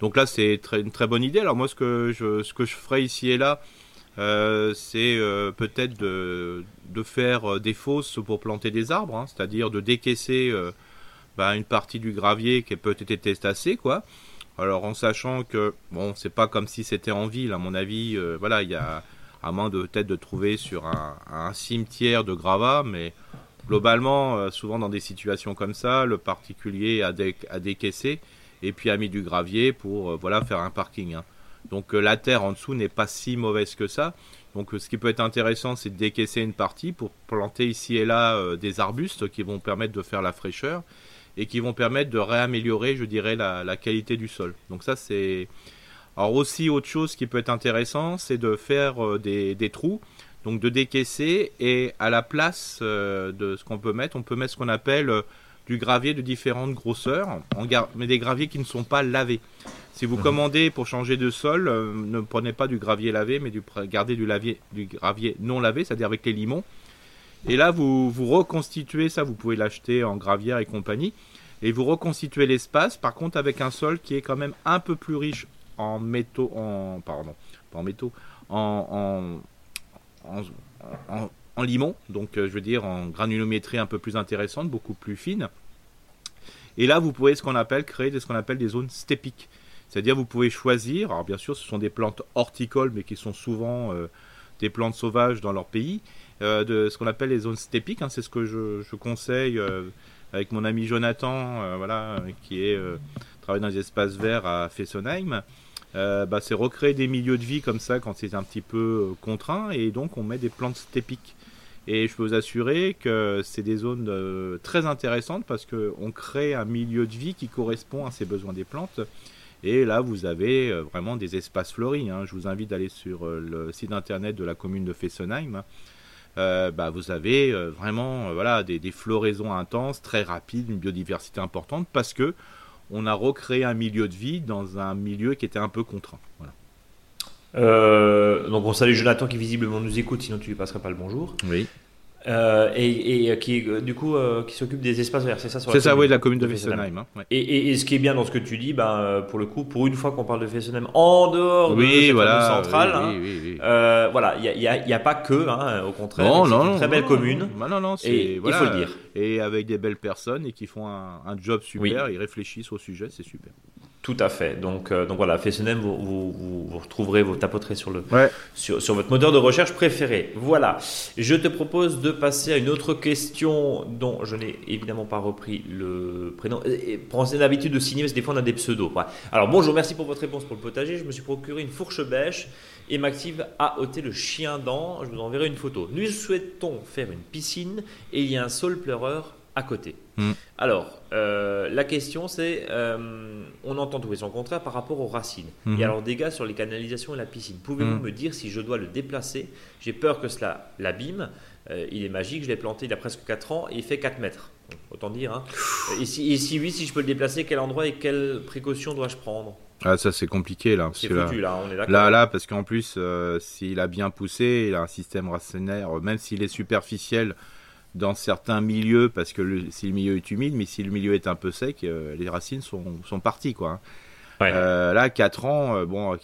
Donc 0.00 0.14
là, 0.14 0.26
c'est 0.26 0.60
une 0.74 0.90
très 0.90 1.06
bonne 1.06 1.22
idée. 1.22 1.40
Alors 1.40 1.56
moi, 1.56 1.68
ce 1.68 1.74
que 1.74 2.12
je, 2.14 2.42
ce 2.42 2.52
que 2.52 2.66
je 2.66 2.74
ferai 2.74 3.00
ici 3.02 3.30
et 3.30 3.38
là, 3.38 3.62
c'est 4.74 5.18
peut-être 5.56 5.98
de, 5.98 6.64
faire 7.02 7.60
des 7.60 7.72
fosses 7.72 8.18
pour 8.24 8.40
planter 8.40 8.70
des 8.70 8.92
arbres, 8.92 9.16
hein, 9.16 9.26
c'est-à-dire 9.26 9.70
de 9.70 9.80
décaisser 9.80 10.52
bah, 11.36 11.56
une 11.56 11.64
partie 11.64 11.98
du 11.98 12.12
gravier 12.12 12.62
qui 12.62 12.76
peut 12.76 12.94
être 12.98 13.22
testacé, 13.22 13.76
quoi 13.76 14.04
alors 14.58 14.84
en 14.84 14.92
sachant 14.92 15.44
que 15.44 15.72
bon, 15.92 16.14
c'est 16.16 16.34
pas 16.34 16.48
comme 16.48 16.66
si 16.66 16.82
c'était 16.82 17.12
en 17.12 17.28
ville, 17.28 17.52
à 17.52 17.58
mon 17.58 17.74
avis, 17.74 18.16
euh, 18.16 18.36
voilà, 18.38 18.62
il 18.62 18.70
y 18.70 18.74
a 18.74 19.04
à 19.40 19.52
moins 19.52 19.70
de 19.70 19.82
peut-être 19.82 20.08
de 20.08 20.16
trouver 20.16 20.56
sur 20.56 20.84
un, 20.84 21.52
cimetière 21.54 22.24
de 22.24 22.34
gravats, 22.34 22.82
mais 22.84 23.12
globalement, 23.68 24.36
euh, 24.36 24.50
souvent 24.50 24.80
dans 24.80 24.88
des 24.88 24.98
situations 24.98 25.54
comme 25.54 25.74
ça, 25.74 26.04
le 26.06 26.18
particulier 26.18 27.02
a, 27.02 27.12
décaissé 27.60 28.18
et 28.62 28.72
puis 28.72 28.90
a 28.90 28.96
mis 28.96 29.08
du 29.08 29.22
gravier 29.22 29.72
pour 29.72 30.10
euh, 30.10 30.18
voilà 30.20 30.44
faire 30.44 30.58
un 30.58 30.70
parking. 30.70 31.14
Hein. 31.14 31.24
Donc 31.70 31.92
la 31.92 32.16
terre 32.16 32.42
en 32.42 32.52
dessous 32.52 32.74
n'est 32.74 32.88
pas 32.88 33.06
si 33.06 33.36
mauvaise 33.36 33.76
que 33.76 33.86
ça. 33.86 34.14
Donc 34.56 34.70
ce 34.76 34.88
qui 34.88 34.98
peut 34.98 35.08
être 35.08 35.20
intéressant, 35.20 35.76
c'est 35.76 35.90
de 35.90 35.96
décaisser 35.96 36.40
une 36.40 36.54
partie 36.54 36.90
pour 36.90 37.10
planter 37.28 37.68
ici 37.68 37.96
et 37.96 38.04
là 38.04 38.56
des 38.56 38.80
arbustes 38.80 39.28
qui 39.28 39.42
vont 39.42 39.60
permettre 39.60 39.92
de 39.92 40.02
faire 40.02 40.22
la 40.22 40.32
fraîcheur 40.32 40.82
et 41.38 41.46
qui 41.46 41.60
vont 41.60 41.72
permettre 41.72 42.10
de 42.10 42.18
réaméliorer, 42.18 42.96
je 42.96 43.04
dirais, 43.04 43.36
la, 43.36 43.76
qualité 43.76 44.16
du 44.16 44.28
sol. 44.28 44.54
Donc 44.68 44.82
ça, 44.82 44.96
c'est... 44.96 45.48
Alors 46.16 46.34
aussi, 46.34 46.68
autre 46.68 46.88
chose 46.88 47.14
qui 47.14 47.28
peut 47.28 47.38
être 47.38 47.48
intéressant, 47.48 48.18
c'est 48.18 48.38
de 48.38 48.56
faire 48.56 49.04
euh, 49.04 49.18
des, 49.20 49.70
trous, 49.70 50.00
donc 50.42 50.60
de 50.60 50.68
décaisser, 50.68 51.52
et 51.60 51.92
à 52.00 52.10
la 52.10 52.22
place 52.22 52.80
euh, 52.82 53.30
de 53.30 53.54
ce 53.54 53.62
qu'on 53.62 53.78
peut 53.78 53.92
mettre, 53.92 54.16
on 54.16 54.22
peut 54.22 54.34
mettre 54.34 54.54
ce 54.54 54.56
qu'on 54.56 54.68
appelle 54.68 55.10
euh, 55.10 55.22
du 55.68 55.78
gravier 55.78 56.14
de 56.14 56.20
différentes 56.20 56.74
grosseurs, 56.74 57.40
mais 57.94 58.08
des 58.08 58.18
graviers 58.18 58.48
qui 58.48 58.58
ne 58.58 58.64
sont 58.64 58.82
pas 58.82 59.04
lavés. 59.04 59.38
Si 59.92 60.06
vous 60.06 60.16
mhm. 60.16 60.22
commandez 60.22 60.70
pour 60.70 60.88
changer 60.88 61.16
de 61.16 61.30
sol, 61.30 61.70
ne 61.94 62.20
prenez 62.20 62.52
pas 62.52 62.66
du 62.66 62.78
gravier 62.78 63.12
lavé, 63.12 63.38
mais 63.38 63.50
du, 63.50 63.62
gardez 63.84 64.16
du, 64.16 64.26
lavier, 64.26 64.58
du 64.72 64.86
gravier 64.86 65.36
non 65.38 65.60
lavé, 65.60 65.84
c'est-à-dire 65.84 66.06
avec 66.06 66.26
les 66.26 66.32
limons. 66.32 66.64
Et 67.46 67.56
là, 67.56 67.70
vous, 67.70 68.10
vous 68.10 68.26
reconstituez 68.26 69.08
ça, 69.08 69.22
vous 69.22 69.34
pouvez 69.34 69.56
l'acheter 69.56 70.04
en 70.04 70.16
gravière 70.16 70.58
et 70.58 70.66
compagnie. 70.66 71.12
Et 71.62 71.72
vous 71.72 71.84
reconstituez 71.84 72.46
l'espace, 72.46 72.96
par 72.96 73.14
contre, 73.14 73.36
avec 73.36 73.60
un 73.60 73.70
sol 73.70 73.98
qui 73.98 74.14
est 74.14 74.22
quand 74.22 74.36
même 74.36 74.54
un 74.64 74.80
peu 74.80 74.96
plus 74.96 75.16
riche 75.16 75.46
en 75.76 75.98
métaux, 75.98 76.50
en, 76.54 77.00
pardon, 77.04 77.34
pas 77.70 77.78
en 77.78 77.82
métaux, 77.82 78.12
en, 78.48 79.40
limon, 81.58 81.96
donc 82.08 82.38
euh, 82.38 82.46
je 82.46 82.52
veux 82.52 82.60
dire 82.60 82.84
en 82.84 83.06
granulométrie 83.06 83.78
un 83.78 83.86
peu 83.86 83.98
plus 83.98 84.16
intéressante, 84.16 84.70
beaucoup 84.70 84.94
plus 84.94 85.16
fine. 85.16 85.48
Et 86.76 86.86
là, 86.86 87.00
vous 87.00 87.12
pouvez 87.12 87.34
ce 87.34 87.42
qu'on 87.42 87.56
appelle 87.56 87.84
créer 87.84 88.18
ce 88.18 88.26
qu'on 88.26 88.36
appelle 88.36 88.58
des 88.58 88.68
zones 88.68 88.90
stépiques. 88.90 89.48
C'est-à-dire, 89.88 90.14
vous 90.14 90.26
pouvez 90.26 90.50
choisir, 90.50 91.10
alors 91.10 91.24
bien 91.24 91.38
sûr, 91.38 91.56
ce 91.56 91.66
sont 91.66 91.78
des 91.78 91.90
plantes 91.90 92.22
horticoles, 92.34 92.92
mais 92.94 93.02
qui 93.02 93.16
sont 93.16 93.32
souvent 93.32 93.92
euh, 93.92 94.08
des 94.60 94.70
plantes 94.70 94.94
sauvages 94.94 95.40
dans 95.40 95.52
leur 95.52 95.64
pays, 95.64 96.00
de 96.40 96.88
ce 96.90 96.98
qu'on 96.98 97.06
appelle 97.06 97.30
les 97.30 97.40
zones 97.40 97.56
stépiques. 97.56 98.02
Hein, 98.02 98.08
c'est 98.08 98.22
ce 98.22 98.28
que 98.28 98.44
je, 98.44 98.96
conseille 98.96 99.60
avec 100.32 100.52
mon 100.52 100.64
ami 100.64 100.86
Jonathan, 100.86 101.62
euh, 101.62 101.76
voilà, 101.76 102.22
qui 102.42 102.74
euh, 102.74 102.96
travaille 103.40 103.60
dans 103.60 103.68
les 103.68 103.78
espaces 103.78 104.16
verts 104.16 104.46
à 104.46 104.68
Fessenheim. 104.68 105.42
Euh, 105.94 106.26
bah, 106.26 106.40
c'est 106.40 106.54
recréer 106.54 106.92
des 106.92 107.08
milieux 107.08 107.38
de 107.38 107.44
vie 107.44 107.62
comme 107.62 107.80
ça 107.80 107.98
quand 107.98 108.14
c'est 108.14 108.34
un 108.34 108.42
petit 108.42 108.60
peu 108.60 109.14
contraint 109.22 109.70
et 109.70 109.90
donc 109.90 110.18
on 110.18 110.22
met 110.22 110.38
des 110.38 110.50
plantes 110.50 110.76
stépiques. 110.76 111.34
Et 111.86 112.06
je 112.06 112.14
peux 112.14 112.22
vous 112.22 112.34
assurer 112.34 112.94
que 113.00 113.40
c'est 113.42 113.62
des 113.62 113.78
zones 113.78 114.58
très 114.62 114.84
intéressantes 114.84 115.46
parce 115.46 115.64
qu'on 115.64 116.12
crée 116.12 116.52
un 116.52 116.66
milieu 116.66 117.06
de 117.06 117.14
vie 117.14 117.32
qui 117.32 117.48
correspond 117.48 118.04
à 118.04 118.10
ces 118.10 118.26
besoins 118.26 118.52
des 118.52 118.64
plantes. 118.64 119.00
Et 119.64 119.86
là, 119.86 120.02
vous 120.02 120.26
avez 120.26 120.70
vraiment 120.82 121.16
des 121.16 121.34
espaces 121.36 121.72
fleuris. 121.72 122.10
Hein. 122.10 122.26
Je 122.26 122.34
vous 122.34 122.46
invite 122.46 122.72
à 122.72 122.74
aller 122.74 122.90
sur 122.90 123.24
le 123.24 123.72
site 123.72 123.92
internet 123.92 124.36
de 124.36 124.44
la 124.44 124.54
commune 124.54 124.84
de 124.84 124.92
Fessenheim 124.92 125.62
bah, 126.36 126.90
vous 126.90 127.10
avez 127.10 127.52
vraiment 127.52 128.32
voilà 128.32 128.62
des, 128.62 128.78
des, 128.78 128.92
floraisons 128.92 129.52
intenses, 129.52 130.02
très 130.02 130.22
rapides, 130.22 130.70
une 130.70 130.78
biodiversité 130.78 131.40
importante 131.40 131.88
parce 131.92 132.12
que 132.12 132.34
on 132.90 133.06
a 133.06 133.12
recréé 133.12 133.64
un 133.64 133.74
milieu 133.74 134.08
de 134.08 134.14
vie 134.14 134.40
dans 134.40 134.78
un 134.78 134.94
milieu 134.94 135.34
qui 135.34 135.44
était 135.44 135.58
un 135.58 135.68
peu 135.68 135.82
contraint. 135.84 136.20
Voilà. 136.38 136.52
donc 138.48 138.64
on 138.64 138.72
salue 138.72 138.92
Jonathan 138.92 139.26
qui 139.26 139.36
visiblement 139.36 139.80
nous 139.80 139.98
écoute, 139.98 140.22
sinon 140.22 140.38
tu 140.38 140.50
lui 140.50 140.56
passerais 140.56 140.78
pas 140.78 140.90
le 140.90 140.96
bonjour. 140.96 141.36
Oui. 141.48 141.66
Euh, 142.26 142.72
et, 142.74 143.30
et, 143.30 143.38
qui 143.38 143.64
du 143.80 143.94
coup 143.94 144.16
euh, 144.16 144.42
qui 144.42 144.56
s'occupe 144.56 144.80
des 144.80 145.00
espaces 145.00 145.24
verts, 145.24 145.38
c'est 145.38 145.48
ça 145.48 145.60
C'est 145.60 145.80
ça, 145.80 145.94
oui, 145.94 146.06
de 146.06 146.10
la 146.10 146.18
commune 146.18 146.40
de 146.40 146.48
Fessenheim. 146.48 146.98
Hein, 146.98 147.22
et, 147.30 147.70
et, 147.70 147.76
ce 147.76 147.84
qui 147.84 147.94
est 147.94 148.00
bien 148.00 148.14
dans 148.14 148.24
ce 148.24 148.32
que 148.32 148.38
tu 148.38 148.58
dis, 148.58 148.72
ben, 148.72 149.24
pour 149.28 149.38
le 149.38 149.46
coup, 149.46 149.64
pour 149.64 149.86
une 149.86 149.94
fois 149.94 150.10
qu'on 150.10 150.24
parle 150.24 150.40
de 150.40 150.46
Fessenheim 150.48 150.88
en 150.94 151.30
dehors 151.30 151.76
de 151.76 152.12
voilà, 152.12 152.42
centrale, 152.42 152.92
hein, 152.92 153.14
euh, 153.62 154.08
voilà, 154.10 154.34
il 154.36 154.58
n'y 154.58 154.66
a, 154.66 154.86
y 154.86 154.92
a, 154.92 154.98
pas 154.98 155.14
que, 155.14 155.48
hein, 155.48 155.84
au 155.84 155.92
contraire, 155.92 156.44
c'est 156.44 156.54
une 156.54 156.76
très 156.76 156.88
belle 156.88 157.04
commune. 157.04 157.48
Non, 157.56 157.80
non, 157.80 157.94
et 158.02 158.34
il 158.34 158.40
faut 158.40 158.64
le 158.64 158.76
dire. 158.76 158.96
Et 159.14 159.40
avec 159.40 159.66
des 159.66 159.78
belles 159.78 159.96
personnes 159.96 160.46
et 160.46 160.52
qui 160.52 160.66
font 160.66 160.86
un, 160.86 161.20
un 161.24 161.36
job 161.40 161.62
super, 161.62 162.10
ils 162.10 162.18
réfléchissent 162.18 162.72
au 162.72 162.78
sujet, 162.78 163.06
c'est 163.10 163.22
super. 163.24 163.52
Tout 164.08 164.16
à 164.20 164.30
fait. 164.30 164.58
Donc, 164.58 164.90
euh, 164.90 165.04
donc 165.04 165.18
voilà, 165.18 165.36
FSNM, 165.36 165.80
vous, 165.80 165.98
vous, 165.98 166.32
vous, 166.66 166.78
retrouverez, 166.78 167.22
vous 167.22 167.36
tapoterez 167.36 167.74
sur, 167.74 167.90
le, 167.90 168.02
sur, 168.54 168.80
sur, 168.80 168.94
votre 168.94 169.10
moteur 169.10 169.32
de 169.32 169.36
recherche 169.36 169.74
préféré. 169.74 170.32
Voilà. 170.34 170.78
Je 171.18 171.34
te 171.34 171.46
propose 171.46 172.00
de 172.00 172.10
passer 172.10 172.54
à 172.54 172.56
une 172.56 172.70
autre 172.70 172.94
question 172.94 173.84
dont 173.84 174.24
je 174.24 174.34
n'ai 174.36 174.58
évidemment 174.66 175.04
pas 175.04 175.18
repris 175.18 175.62
le 175.68 176.34
prénom. 176.38 176.62
Prenez 177.10 177.36
l'habitude 177.36 177.70
de 177.70 177.78
signer 177.78 178.02
parce 178.02 178.12
que 178.12 178.14
des 178.14 178.22
fois 178.22 178.32
on 178.32 178.38
a 178.38 178.42
des 178.42 178.54
pseudos. 178.54 178.90
Alors 179.30 179.48
bonjour, 179.48 179.74
merci 179.74 179.94
pour 179.94 180.06
votre 180.06 180.22
réponse 180.22 180.44
pour 180.44 180.56
le 180.56 180.62
potager. 180.62 180.96
Je 180.96 181.04
me 181.04 181.12
suis 181.12 181.20
procuré 181.20 181.60
une 181.60 181.68
fourche 181.68 182.02
bêche 182.02 182.48
et 182.88 182.96
m'active 182.96 183.44
à 183.58 183.78
ôter 183.78 184.00
le 184.00 184.12
chien 184.12 184.58
dent. 184.58 185.04
Je 185.04 185.10
vous 185.10 185.20
enverrai 185.20 185.48
une 185.48 185.56
photo. 185.56 185.86
Nous 185.92 186.06
souhaitons 186.06 186.80
faire 186.82 187.12
une 187.12 187.18
piscine 187.18 187.82
et 188.14 188.22
il 188.22 188.32
y 188.32 188.38
a 188.38 188.44
un 188.46 188.48
saule 188.48 188.78
pleureur 188.78 189.34
à 189.54 189.62
côté. 189.62 189.96
Hmm. 190.18 190.32
Alors, 190.58 191.00
euh, 191.12 191.68
la 191.70 191.84
question 191.84 192.26
c'est, 192.26 192.66
euh, 192.70 193.44
on 193.64 193.78
entend 193.78 194.00
tout 194.00 194.12
et 194.12 194.16
son 194.16 194.30
contraire 194.30 194.60
par 194.60 194.72
rapport 194.72 195.00
aux 195.00 195.06
racines. 195.06 195.48
Hmm. 195.64 195.78
Et 195.78 195.84
alors, 195.84 196.02
dégâts 196.02 196.30
sur 196.30 196.44
les 196.44 196.54
canalisations 196.54 197.14
et 197.14 197.18
la 197.18 197.24
piscine. 197.24 197.56
Pouvez-vous 197.62 197.94
hmm. 197.94 198.02
me 198.02 198.12
dire 198.12 198.34
si 198.34 198.50
je 198.50 198.60
dois 198.60 198.76
le 198.76 198.88
déplacer? 198.88 199.48
J'ai 199.80 199.92
peur 199.92 200.20
que 200.20 200.28
cela 200.28 200.72
l'abîme. 200.78 201.30
Euh, 201.70 201.86
il 201.92 202.04
est 202.04 202.08
magique, 202.08 202.42
je 202.42 202.48
l'ai 202.48 202.56
planté 202.56 202.86
il 202.86 202.90
y 202.90 202.94
a 202.94 202.96
presque 202.96 203.24
4 203.26 203.52
ans 203.52 203.68
et 203.70 203.76
il 203.76 203.82
fait 203.82 203.98
4 203.98 204.18
mètres. 204.18 204.50
autant 204.90 205.10
dire. 205.10 205.32
Hein. 205.32 205.44
Et, 206.00 206.04
si, 206.04 206.58
oui, 206.58 206.72
si 206.72 206.86
je 206.86 206.92
peux 206.92 207.00
le 207.00 207.06
déplacer, 207.06 207.44
quel 207.44 207.60
endroit 207.60 207.86
et 207.86 207.92
quelles 207.92 208.42
précautions 208.44 208.94
dois-je 208.94 209.16
prendre? 209.16 209.56
Ah 209.84 209.96
ça 209.96 210.10
c'est 210.10 210.26
compliqué 210.26 210.74
là. 210.74 210.90
C'est 210.92 211.06
foutu 211.06 211.40
là, 211.40 211.56
on 211.64 211.70
est 211.70 211.76
d'accord. 211.76 211.92
Là, 211.92 212.10
là, 212.10 212.26
parce 212.26 212.48
qu'en 212.48 212.64
plus, 212.64 212.98
s'il 213.38 213.78
a 213.78 213.86
bien 213.86 214.10
poussé, 214.10 214.66
il 214.68 214.74
a 214.74 214.80
un 214.80 214.88
système 214.88 215.28
racinaire, 215.28 215.88
même 216.00 216.18
s'il 216.18 216.42
est 216.42 216.48
superficiel, 216.48 217.36
dans 217.98 218.14
certains 218.14 218.60
milieux, 218.60 219.08
parce 219.08 219.32
que 219.32 219.64
si 219.70 219.88
le 219.88 219.92
milieu 219.92 220.16
est 220.16 220.30
humide, 220.30 220.54
mais 220.54 220.64
si 220.64 220.82
le 220.82 220.90
milieu 220.90 221.14
est 221.14 221.26
un 221.26 221.34
peu 221.34 221.50
sec, 221.50 221.84
euh, 221.84 222.16
les 222.16 222.28
racines 222.28 222.62
sont, 222.62 222.84
sont 223.04 223.20
parties. 223.20 223.54
Quoi. 223.54 223.80
Euh, 224.40 224.92
là, 224.92 225.10
4 225.10 225.44
ans, 225.44 225.76
euh, 225.76 225.84
bon, 225.84 226.16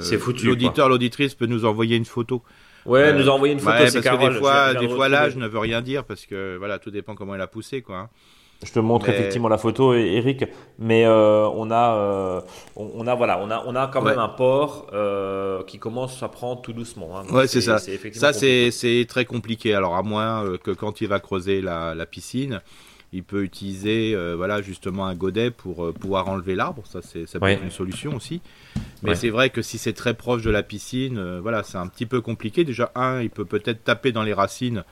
c'est 0.00 0.18
foutu. 0.18 0.46
L'auditeur, 0.46 0.88
l'auditrice 0.88 1.34
peut 1.34 1.46
nous 1.46 1.64
envoyer 1.64 1.96
une 1.96 2.04
photo. 2.04 2.42
Ouais, 2.86 3.12
nous 3.12 3.28
envoyer 3.28 3.52
une 3.52 3.60
photo, 3.60 3.86
c'est 3.88 4.00
Des 4.00 4.30
fois, 4.38 4.74
des 4.74 4.88
fois 4.88 5.08
l'âge 5.08 5.36
ne 5.36 5.48
veut 5.48 5.58
rien 5.58 5.82
dire 5.82 6.04
parce 6.04 6.24
que 6.24 6.56
voilà, 6.56 6.78
tout 6.78 6.90
dépend 6.90 7.14
comment 7.16 7.34
elle 7.34 7.40
a 7.40 7.48
poussé, 7.48 7.82
quoi. 7.82 7.96
Hein. 7.98 8.08
Je 8.62 8.72
te 8.72 8.78
montre 8.78 9.08
effectivement 9.10 9.48
la 9.48 9.58
photo, 9.58 9.92
Eric, 9.92 10.46
mais 10.78 11.04
euh, 11.04 11.46
on 11.48 11.70
a, 11.70 11.94
euh, 11.94 12.40
on, 12.74 13.06
a 13.06 13.14
voilà, 13.14 13.38
on 13.42 13.50
a, 13.50 13.62
on 13.66 13.74
a 13.74 13.86
quand 13.86 14.00
même 14.00 14.18
un 14.18 14.28
port 14.28 14.86
euh, 14.94 15.62
qui 15.64 15.78
commence 15.78 16.22
à 16.22 16.28
prendre 16.28 16.62
tout 16.62 16.72
doucement. 16.72 17.18
Hein. 17.18 17.24
ouais, 17.32 17.46
c'est 17.48 17.60
ça. 17.60 17.78
Ça, 18.12 18.32
c'est 18.32 19.06
très 19.08 19.26
compliqué. 19.26 19.74
Alors 19.74 19.94
à 19.94 20.02
moins 20.02 20.56
que 20.62 20.70
quand 20.70 21.02
il 21.02 21.08
va 21.08 21.20
creuser 21.20 21.60
la, 21.60 21.94
la 21.94 22.06
piscine, 22.06 22.62
il 23.12 23.24
peut 23.24 23.42
utiliser, 23.42 24.16
voilà, 24.36 24.62
justement 24.62 25.06
un 25.06 25.14
godet 25.14 25.50
pour 25.50 25.92
pouvoir 25.92 26.28
enlever 26.28 26.54
l'arbre. 26.54 26.82
Ça, 26.86 27.00
c'est 27.02 27.26
ça 27.26 27.38
peut 27.38 27.48
être 27.48 27.62
une 27.62 27.70
solution 27.70 28.16
aussi. 28.16 28.40
Mais 29.02 29.14
c'est 29.14 29.30
vrai 29.30 29.50
que 29.50 29.60
si 29.60 29.76
c'est 29.76 29.92
très 29.92 30.14
proche 30.14 30.42
de 30.42 30.50
la 30.50 30.62
piscine, 30.62 31.40
voilà, 31.40 31.62
c'est 31.62 31.78
un 31.78 31.88
petit 31.88 32.06
peu 32.06 32.22
compliqué. 32.22 32.64
Déjà, 32.64 32.90
un, 32.94 33.20
il 33.20 33.28
peut 33.28 33.44
peut-être 33.44 33.84
taper 33.84 34.12
dans 34.12 34.22
les 34.22 34.32
racines 34.32 34.82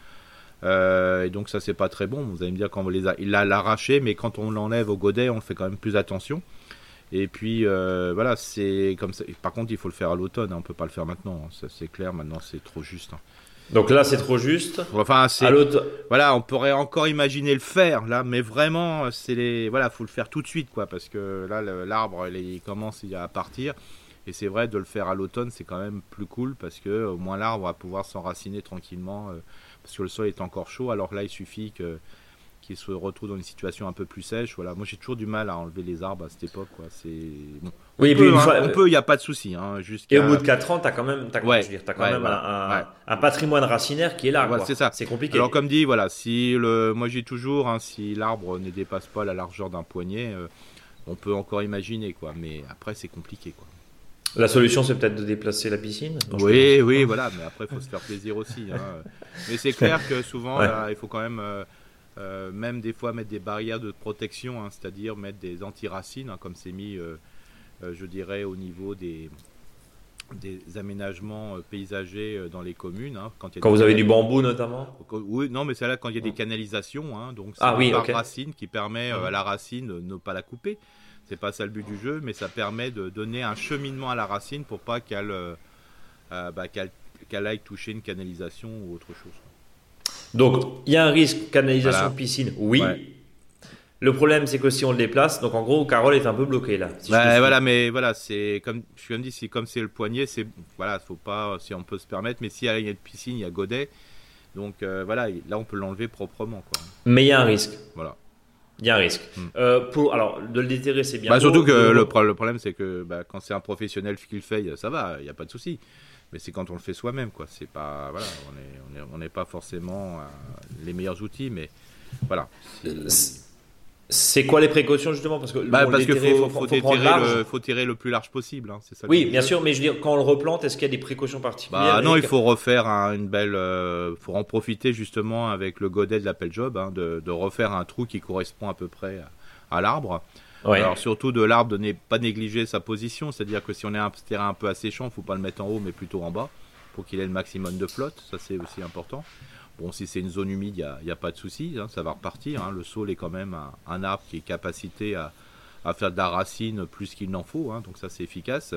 euh, 0.62 1.24
et 1.24 1.30
donc 1.30 1.48
ça 1.48 1.60
c'est 1.60 1.74
pas 1.74 1.88
très 1.88 2.06
bon. 2.06 2.22
Vous 2.24 2.42
allez 2.42 2.52
me 2.52 2.56
dire 2.56 2.70
quand 2.70 2.84
on 2.84 2.88
les 2.88 3.06
a, 3.06 3.14
il 3.18 3.30
l'a 3.30 3.40
arraché, 3.40 4.00
mais 4.00 4.14
quand 4.14 4.38
on 4.38 4.50
l'enlève 4.50 4.88
au 4.88 4.96
godet, 4.96 5.28
on 5.30 5.40
fait 5.40 5.54
quand 5.54 5.64
même 5.64 5.76
plus 5.76 5.96
attention. 5.96 6.42
Et 7.12 7.28
puis 7.28 7.66
euh, 7.66 8.12
voilà, 8.14 8.36
c'est 8.36 8.96
comme 8.98 9.12
ça. 9.12 9.24
Par 9.42 9.52
contre, 9.52 9.72
il 9.72 9.76
faut 9.76 9.88
le 9.88 9.94
faire 9.94 10.10
à 10.10 10.16
l'automne. 10.16 10.52
Hein, 10.52 10.56
on 10.58 10.62
peut 10.62 10.74
pas 10.74 10.84
le 10.84 10.90
faire 10.90 11.06
maintenant. 11.06 11.42
Hein, 11.44 11.48
ça 11.50 11.66
c'est 11.68 11.88
clair. 11.88 12.12
Maintenant, 12.12 12.38
c'est 12.40 12.62
trop 12.62 12.82
juste. 12.82 13.12
Hein. 13.12 13.20
Donc 13.70 13.90
là, 13.90 14.04
c'est 14.04 14.18
trop 14.18 14.36
juste. 14.36 14.82
Enfin, 14.92 15.26
c'est 15.28 15.50
voilà, 16.08 16.34
on 16.34 16.42
pourrait 16.42 16.72
encore 16.72 17.08
imaginer 17.08 17.54
le 17.54 17.60
faire 17.60 18.06
là, 18.06 18.22
mais 18.22 18.42
vraiment, 18.42 19.10
c'est 19.10 19.34
les 19.34 19.68
voilà, 19.70 19.88
faut 19.88 20.04
le 20.04 20.08
faire 20.08 20.28
tout 20.28 20.42
de 20.42 20.46
suite 20.46 20.68
quoi, 20.70 20.86
parce 20.86 21.08
que 21.08 21.46
là, 21.48 21.62
l'arbre 21.62 22.28
il 22.28 22.60
commence 22.60 23.04
à 23.14 23.26
partir. 23.28 23.74
Et 24.26 24.32
c'est 24.32 24.46
vrai 24.48 24.68
de 24.68 24.78
le 24.78 24.84
faire 24.84 25.08
à 25.08 25.14
l'automne, 25.14 25.50
c'est 25.50 25.64
quand 25.64 25.78
même 25.78 26.00
plus 26.10 26.26
cool 26.26 26.54
parce 26.56 26.80
que 26.80 27.04
au 27.04 27.18
moins 27.18 27.36
l'arbre 27.36 27.66
va 27.66 27.74
pouvoir 27.74 28.06
s'enraciner 28.06 28.62
tranquillement. 28.62 29.30
Euh, 29.30 29.40
parce 29.84 29.96
que 29.96 30.02
le 30.02 30.08
sol 30.08 30.26
est 30.26 30.40
encore 30.40 30.68
chaud. 30.68 30.90
Alors 30.90 31.14
là, 31.14 31.22
il 31.22 31.28
suffit 31.28 31.70
que 31.70 31.98
qu'il 32.64 32.78
se 32.78 32.90
retrouve 32.90 33.28
dans 33.28 33.36
une 33.36 33.42
situation 33.42 33.86
un 33.86 33.92
peu 33.92 34.06
plus 34.06 34.22
sèche. 34.22 34.54
Voilà, 34.56 34.74
moi 34.74 34.86
j'ai 34.88 34.96
toujours 34.96 35.16
du 35.16 35.26
mal 35.26 35.50
à 35.50 35.56
enlever 35.58 35.82
les 35.82 36.02
arbres 36.02 36.24
à 36.24 36.28
cette 36.30 36.44
époque. 36.44 36.68
Quoi. 36.74 36.86
C'est 36.88 37.08
bon. 37.60 37.70
Oui, 37.98 38.14
on, 38.14 38.18
peut, 38.18 38.34
hein, 38.34 38.68
peut, 38.68 38.86
il 38.88 38.90
n'y 38.90 38.96
a 38.96 39.02
pas 39.02 39.16
de 39.16 39.20
souci. 39.20 39.54
Hein, 39.54 39.80
et 40.10 40.18
au 40.18 40.22
bout 40.22 40.38
de 40.38 40.42
4 40.42 40.70
ans, 40.70 40.78
tu 40.80 40.88
as 40.88 40.92
quand 40.92 41.04
même, 41.04 41.28
as, 41.32 41.44
ouais, 41.44 41.60
as 41.86 41.94
quand 41.94 42.10
même 42.10 42.24
un, 42.24 42.86
un, 43.06 43.16
patrimoine 43.18 43.64
racinaire 43.64 44.16
qui 44.16 44.28
est 44.28 44.30
là. 44.30 44.48
c'est 44.64 44.74
ça. 44.74 44.90
C'est 44.94 45.04
compliqué. 45.04 45.34
Alors 45.34 45.50
comme 45.50 45.68
dit, 45.68 45.84
voilà, 45.84 46.08
si 46.08 46.54
le, 46.54 46.94
moi 46.94 47.08
j'ai 47.08 47.22
toujours, 47.22 47.68
hein, 47.68 47.78
si 47.78 48.14
l'arbre 48.14 48.58
ne 48.58 48.70
dépasse 48.70 49.06
pas 49.08 49.26
la 49.26 49.34
largeur 49.34 49.68
d'un 49.68 49.82
poignet, 49.82 50.32
euh, 50.32 50.48
on 51.06 51.16
peut 51.16 51.34
encore 51.34 51.62
imaginer 51.62 52.14
quoi. 52.14 52.32
Mais 52.34 52.64
après 52.70 52.94
c'est 52.94 53.08
compliqué 53.08 53.52
quoi. 53.52 53.66
La 54.36 54.48
solution, 54.48 54.82
c'est 54.82 54.96
peut-être 54.96 55.14
de 55.14 55.24
déplacer 55.24 55.70
la 55.70 55.78
piscine 55.78 56.18
Oui, 56.40 56.80
oui, 56.80 57.04
voilà, 57.04 57.30
mais 57.36 57.44
après, 57.44 57.66
il 57.70 57.74
faut 57.74 57.80
se 57.80 57.88
faire 57.88 58.00
plaisir 58.00 58.36
aussi. 58.36 58.66
Hein. 58.72 58.78
Mais 59.50 59.56
c'est 59.56 59.72
clair 59.72 60.00
que 60.08 60.22
souvent, 60.22 60.60
il 60.88 60.96
faut 60.96 61.06
quand 61.06 61.20
même, 61.20 61.40
euh, 61.40 61.64
euh, 62.18 62.52
même 62.52 62.80
des 62.80 62.92
fois, 62.92 63.12
mettre 63.12 63.30
des 63.30 63.38
barrières 63.38 63.80
de 63.80 63.92
protection, 63.92 64.62
hein, 64.62 64.68
c'est-à-dire 64.70 65.16
mettre 65.16 65.38
des 65.38 65.62
anti-racines, 65.62 66.30
hein, 66.30 66.36
comme 66.38 66.54
c'est 66.54 66.72
mis, 66.72 66.96
euh, 66.96 67.16
je 67.92 68.06
dirais, 68.06 68.44
au 68.44 68.56
niveau 68.56 68.94
des, 68.94 69.30
des 70.40 70.60
aménagements 70.76 71.56
paysagers 71.70 72.48
dans 72.50 72.62
les 72.62 72.74
communes. 72.74 73.18
quand, 73.38 73.70
vous 73.70 73.82
avez 73.82 73.94
du 73.94 74.04
bambou 74.04 74.42
notamment? 74.42 74.96
Oui, 75.10 75.48
non, 75.50 75.64
mais 75.64 75.74
c'est 75.74 75.86
là 75.86 75.96
quand 75.96 76.08
il 76.08 76.14
y 76.16 76.18
a 76.18 76.22
des 76.22 76.32
canalisations, 76.32 77.32
donc 77.32 77.54
c'est 77.56 77.64
ah, 77.64 77.76
oui, 77.76 77.92
racine 77.92 78.52
qui 78.54 78.66
permet 78.66 79.10
à 79.10 79.30
la 79.30 79.42
racine 79.42 79.88
de 79.88 80.00
ne 80.00 80.16
pas 80.16 80.32
la 80.32 80.42
couper. 80.42 80.78
C'est 81.28 81.38
pas 81.38 81.52
ça 81.52 81.64
le 81.64 81.70
but 81.70 81.86
du 81.86 81.96
jeu, 81.98 82.20
mais 82.22 82.32
ça 82.32 82.48
permet 82.48 82.90
de 82.90 83.08
donner 83.08 83.42
un 83.42 83.54
cheminement 83.54 84.10
à 84.10 84.14
la 84.14 84.26
racine 84.26 84.64
pour 84.64 84.80
pas 84.80 85.00
qu'elle 85.00 85.30
euh, 85.30 85.54
euh, 86.32 86.50
bah, 86.50 86.64
aille 87.32 87.58
toucher 87.60 87.92
une 87.92 88.02
canalisation 88.02 88.68
ou 88.68 88.94
autre 88.94 89.08
chose. 89.08 89.32
Donc, 90.34 90.82
il 90.86 90.92
y 90.92 90.96
a 90.96 91.06
un 91.06 91.10
risque 91.10 91.50
canalisation 91.50 92.10
piscine, 92.10 92.52
oui. 92.58 92.82
Le 94.00 94.12
problème, 94.12 94.46
c'est 94.46 94.58
que 94.58 94.68
si 94.68 94.84
on 94.84 94.90
le 94.90 94.98
déplace, 94.98 95.40
donc 95.40 95.54
en 95.54 95.62
gros, 95.62 95.86
Carole 95.86 96.14
est 96.14 96.26
un 96.26 96.34
peu 96.34 96.44
bloquée 96.44 96.76
là. 96.76 96.90
bah, 97.08 97.38
voilà, 97.38 97.60
mais 97.62 97.88
voilà, 97.88 98.12
c'est 98.12 98.60
comme 98.62 98.82
je 98.96 99.02
suis 99.02 99.18
dit, 99.18 99.32
si 99.32 99.48
comme 99.48 99.66
c'est 99.66 99.80
le 99.80 99.88
poignet, 99.88 100.26
c'est 100.26 100.46
voilà, 100.76 100.98
faut 100.98 101.14
pas, 101.14 101.56
si 101.58 101.72
on 101.72 101.82
peut 101.82 101.96
se 101.96 102.06
permettre, 102.06 102.40
mais 102.42 102.50
s'il 102.50 102.66
y 102.66 102.68
a 102.68 102.78
une 102.78 102.96
piscine, 102.96 103.38
il 103.38 103.40
y 103.40 103.44
a 103.44 103.50
godet, 103.50 103.88
donc 104.54 104.82
euh, 104.82 105.04
voilà, 105.06 105.28
là 105.48 105.58
on 105.58 105.64
peut 105.64 105.76
l'enlever 105.76 106.08
proprement 106.08 106.62
quoi. 106.70 106.82
Mais 107.06 107.24
il 107.24 107.28
y 107.28 107.32
a 107.32 107.40
un 107.40 107.44
risque. 107.44 107.72
Voilà. 107.94 108.16
Il 108.80 108.86
y 108.86 108.90
a 108.90 108.96
un 108.96 108.98
risque. 108.98 109.20
Hmm. 109.36 109.46
Euh, 109.56 109.80
pour, 109.90 110.14
alors, 110.14 110.40
de 110.42 110.60
le 110.60 110.66
déterrer, 110.66 111.04
c'est 111.04 111.18
bien. 111.18 111.30
Bah, 111.30 111.40
surtout 111.40 111.64
que 111.64 111.90
le, 111.90 112.04
problème, 112.06 112.58
c'est 112.58 112.72
que 112.72 113.04
bah, 113.04 113.22
quand 113.24 113.40
c'est 113.40 113.54
un 113.54 113.60
professionnel 113.60 114.16
qui 114.16 114.34
le 114.34 114.40
fait, 114.40 114.76
ça 114.76 114.90
va, 114.90 115.16
il 115.20 115.24
n'y 115.24 115.30
a 115.30 115.34
pas 115.34 115.44
de 115.44 115.50
souci. 115.50 115.78
Mais 116.32 116.38
c'est 116.40 116.50
quand 116.50 116.68
on 116.70 116.72
le 116.72 116.80
fait 116.80 116.94
soi-même, 116.94 117.30
quoi. 117.30 117.46
C'est 117.48 117.68
pas, 117.68 118.10
voilà, 118.10 118.26
on 119.12 119.18
n'est 119.18 119.28
pas 119.28 119.44
forcément 119.44 120.18
euh, 120.18 120.24
les 120.84 120.92
meilleurs 120.92 121.22
outils, 121.22 121.50
mais 121.50 121.70
voilà. 122.26 122.48
C'est 124.10 124.44
quoi 124.44 124.60
les 124.60 124.68
précautions 124.68 125.12
justement? 125.12 125.38
Parce 125.38 125.52
que 125.52 125.60
bah, 125.60 125.86
parce 125.90 126.04
faut, 126.04 126.14
faut, 126.14 126.66
faut, 126.66 127.44
faut, 127.46 127.58
tirer 127.58 127.84
le 127.86 127.94
plus 127.94 128.10
large 128.10 128.30
possible. 128.30 128.70
Hein, 128.70 128.80
ça 128.82 129.06
oui, 129.08 129.24
bien 129.24 129.40
sûr, 129.40 129.62
mais 129.62 129.72
je 129.72 129.78
veux 129.78 129.92
dire, 129.92 130.00
quand 130.00 130.12
on 130.12 130.16
le 130.16 130.22
replante, 130.22 130.62
est-ce 130.64 130.76
qu'il 130.76 130.86
y 130.86 130.90
a 130.90 130.94
des 130.94 130.98
précautions 130.98 131.40
particulières 131.40 131.94
bah, 131.96 132.02
Non, 132.02 132.14
il 132.14 132.22
faut 132.22 132.42
refaire 132.42 132.86
une 132.86 133.28
belle. 133.28 133.50
Il 133.50 133.54
euh, 133.56 134.16
faut 134.16 134.34
en 134.34 134.44
profiter 134.44 134.92
justement 134.92 135.50
avec 135.50 135.80
le 135.80 135.88
godet 135.88 136.20
de 136.20 136.24
l'appel 136.26 136.52
job, 136.52 136.76
hein, 136.76 136.90
de, 136.90 137.22
de, 137.24 137.30
refaire 137.30 137.72
un 137.72 137.84
trou 137.84 138.04
qui 138.04 138.20
correspond 138.20 138.68
à 138.68 138.74
peu 138.74 138.88
près 138.88 139.22
à, 139.70 139.80
l'arbre. 139.80 140.22
Alors 140.64 140.98
surtout 140.98 141.32
de 141.32 141.42
l'arbre, 141.42 141.72
de 141.72 141.76
ne 141.78 141.92
pas 141.92 142.18
négliger 142.18 142.66
sa 142.66 142.80
position, 142.80 143.32
c'est-à-dire 143.32 143.64
que 143.64 143.72
si 143.72 143.84
on 143.86 143.94
est 143.94 143.98
un 143.98 144.10
terrain 144.26 144.48
un 144.48 144.54
peu 144.54 144.68
asséchant, 144.68 145.04
il 145.04 145.08
ne 145.08 145.12
faut 145.12 145.22
pas 145.22 145.34
le 145.34 145.40
mettre 145.40 145.62
en 145.62 145.68
haut, 145.68 145.80
mais 145.82 145.92
plutôt 145.92 146.22
en 146.22 146.30
bas, 146.30 146.48
pour 146.94 147.04
qu'il 147.04 147.20
ait 147.20 147.26
le 147.26 147.32
maximum 147.32 147.76
de 147.76 147.86
flotte. 147.86 148.22
Ça 148.30 148.38
c'est 148.38 148.58
aussi 148.58 148.82
important. 148.82 149.24
Bon, 149.78 149.90
si 149.90 150.06
c'est 150.06 150.20
une 150.20 150.28
zone 150.28 150.50
humide, 150.50 150.76
il 150.76 151.04
n'y 151.04 151.10
a, 151.10 151.16
pas 151.16 151.32
de 151.32 151.36
souci, 151.36 151.76
hein, 151.78 151.88
ça 151.88 152.02
va 152.02 152.12
repartir. 152.12 152.62
Hein. 152.62 152.70
Le 152.70 152.84
saule 152.84 153.10
est 153.10 153.16
quand 153.16 153.30
même 153.30 153.56
un, 153.86 154.04
arbre 154.04 154.22
qui 154.28 154.36
est 154.36 154.40
capacité 154.40 155.16
à, 155.16 155.32
faire 155.94 156.12
de 156.12 156.16
la 156.16 156.28
racine 156.28 156.86
plus 156.86 157.14
qu'il 157.14 157.30
n'en 157.30 157.42
faut, 157.42 157.72
hein, 157.72 157.80
donc 157.80 157.98
ça 157.98 158.08
c'est 158.08 158.22
efficace. 158.22 158.74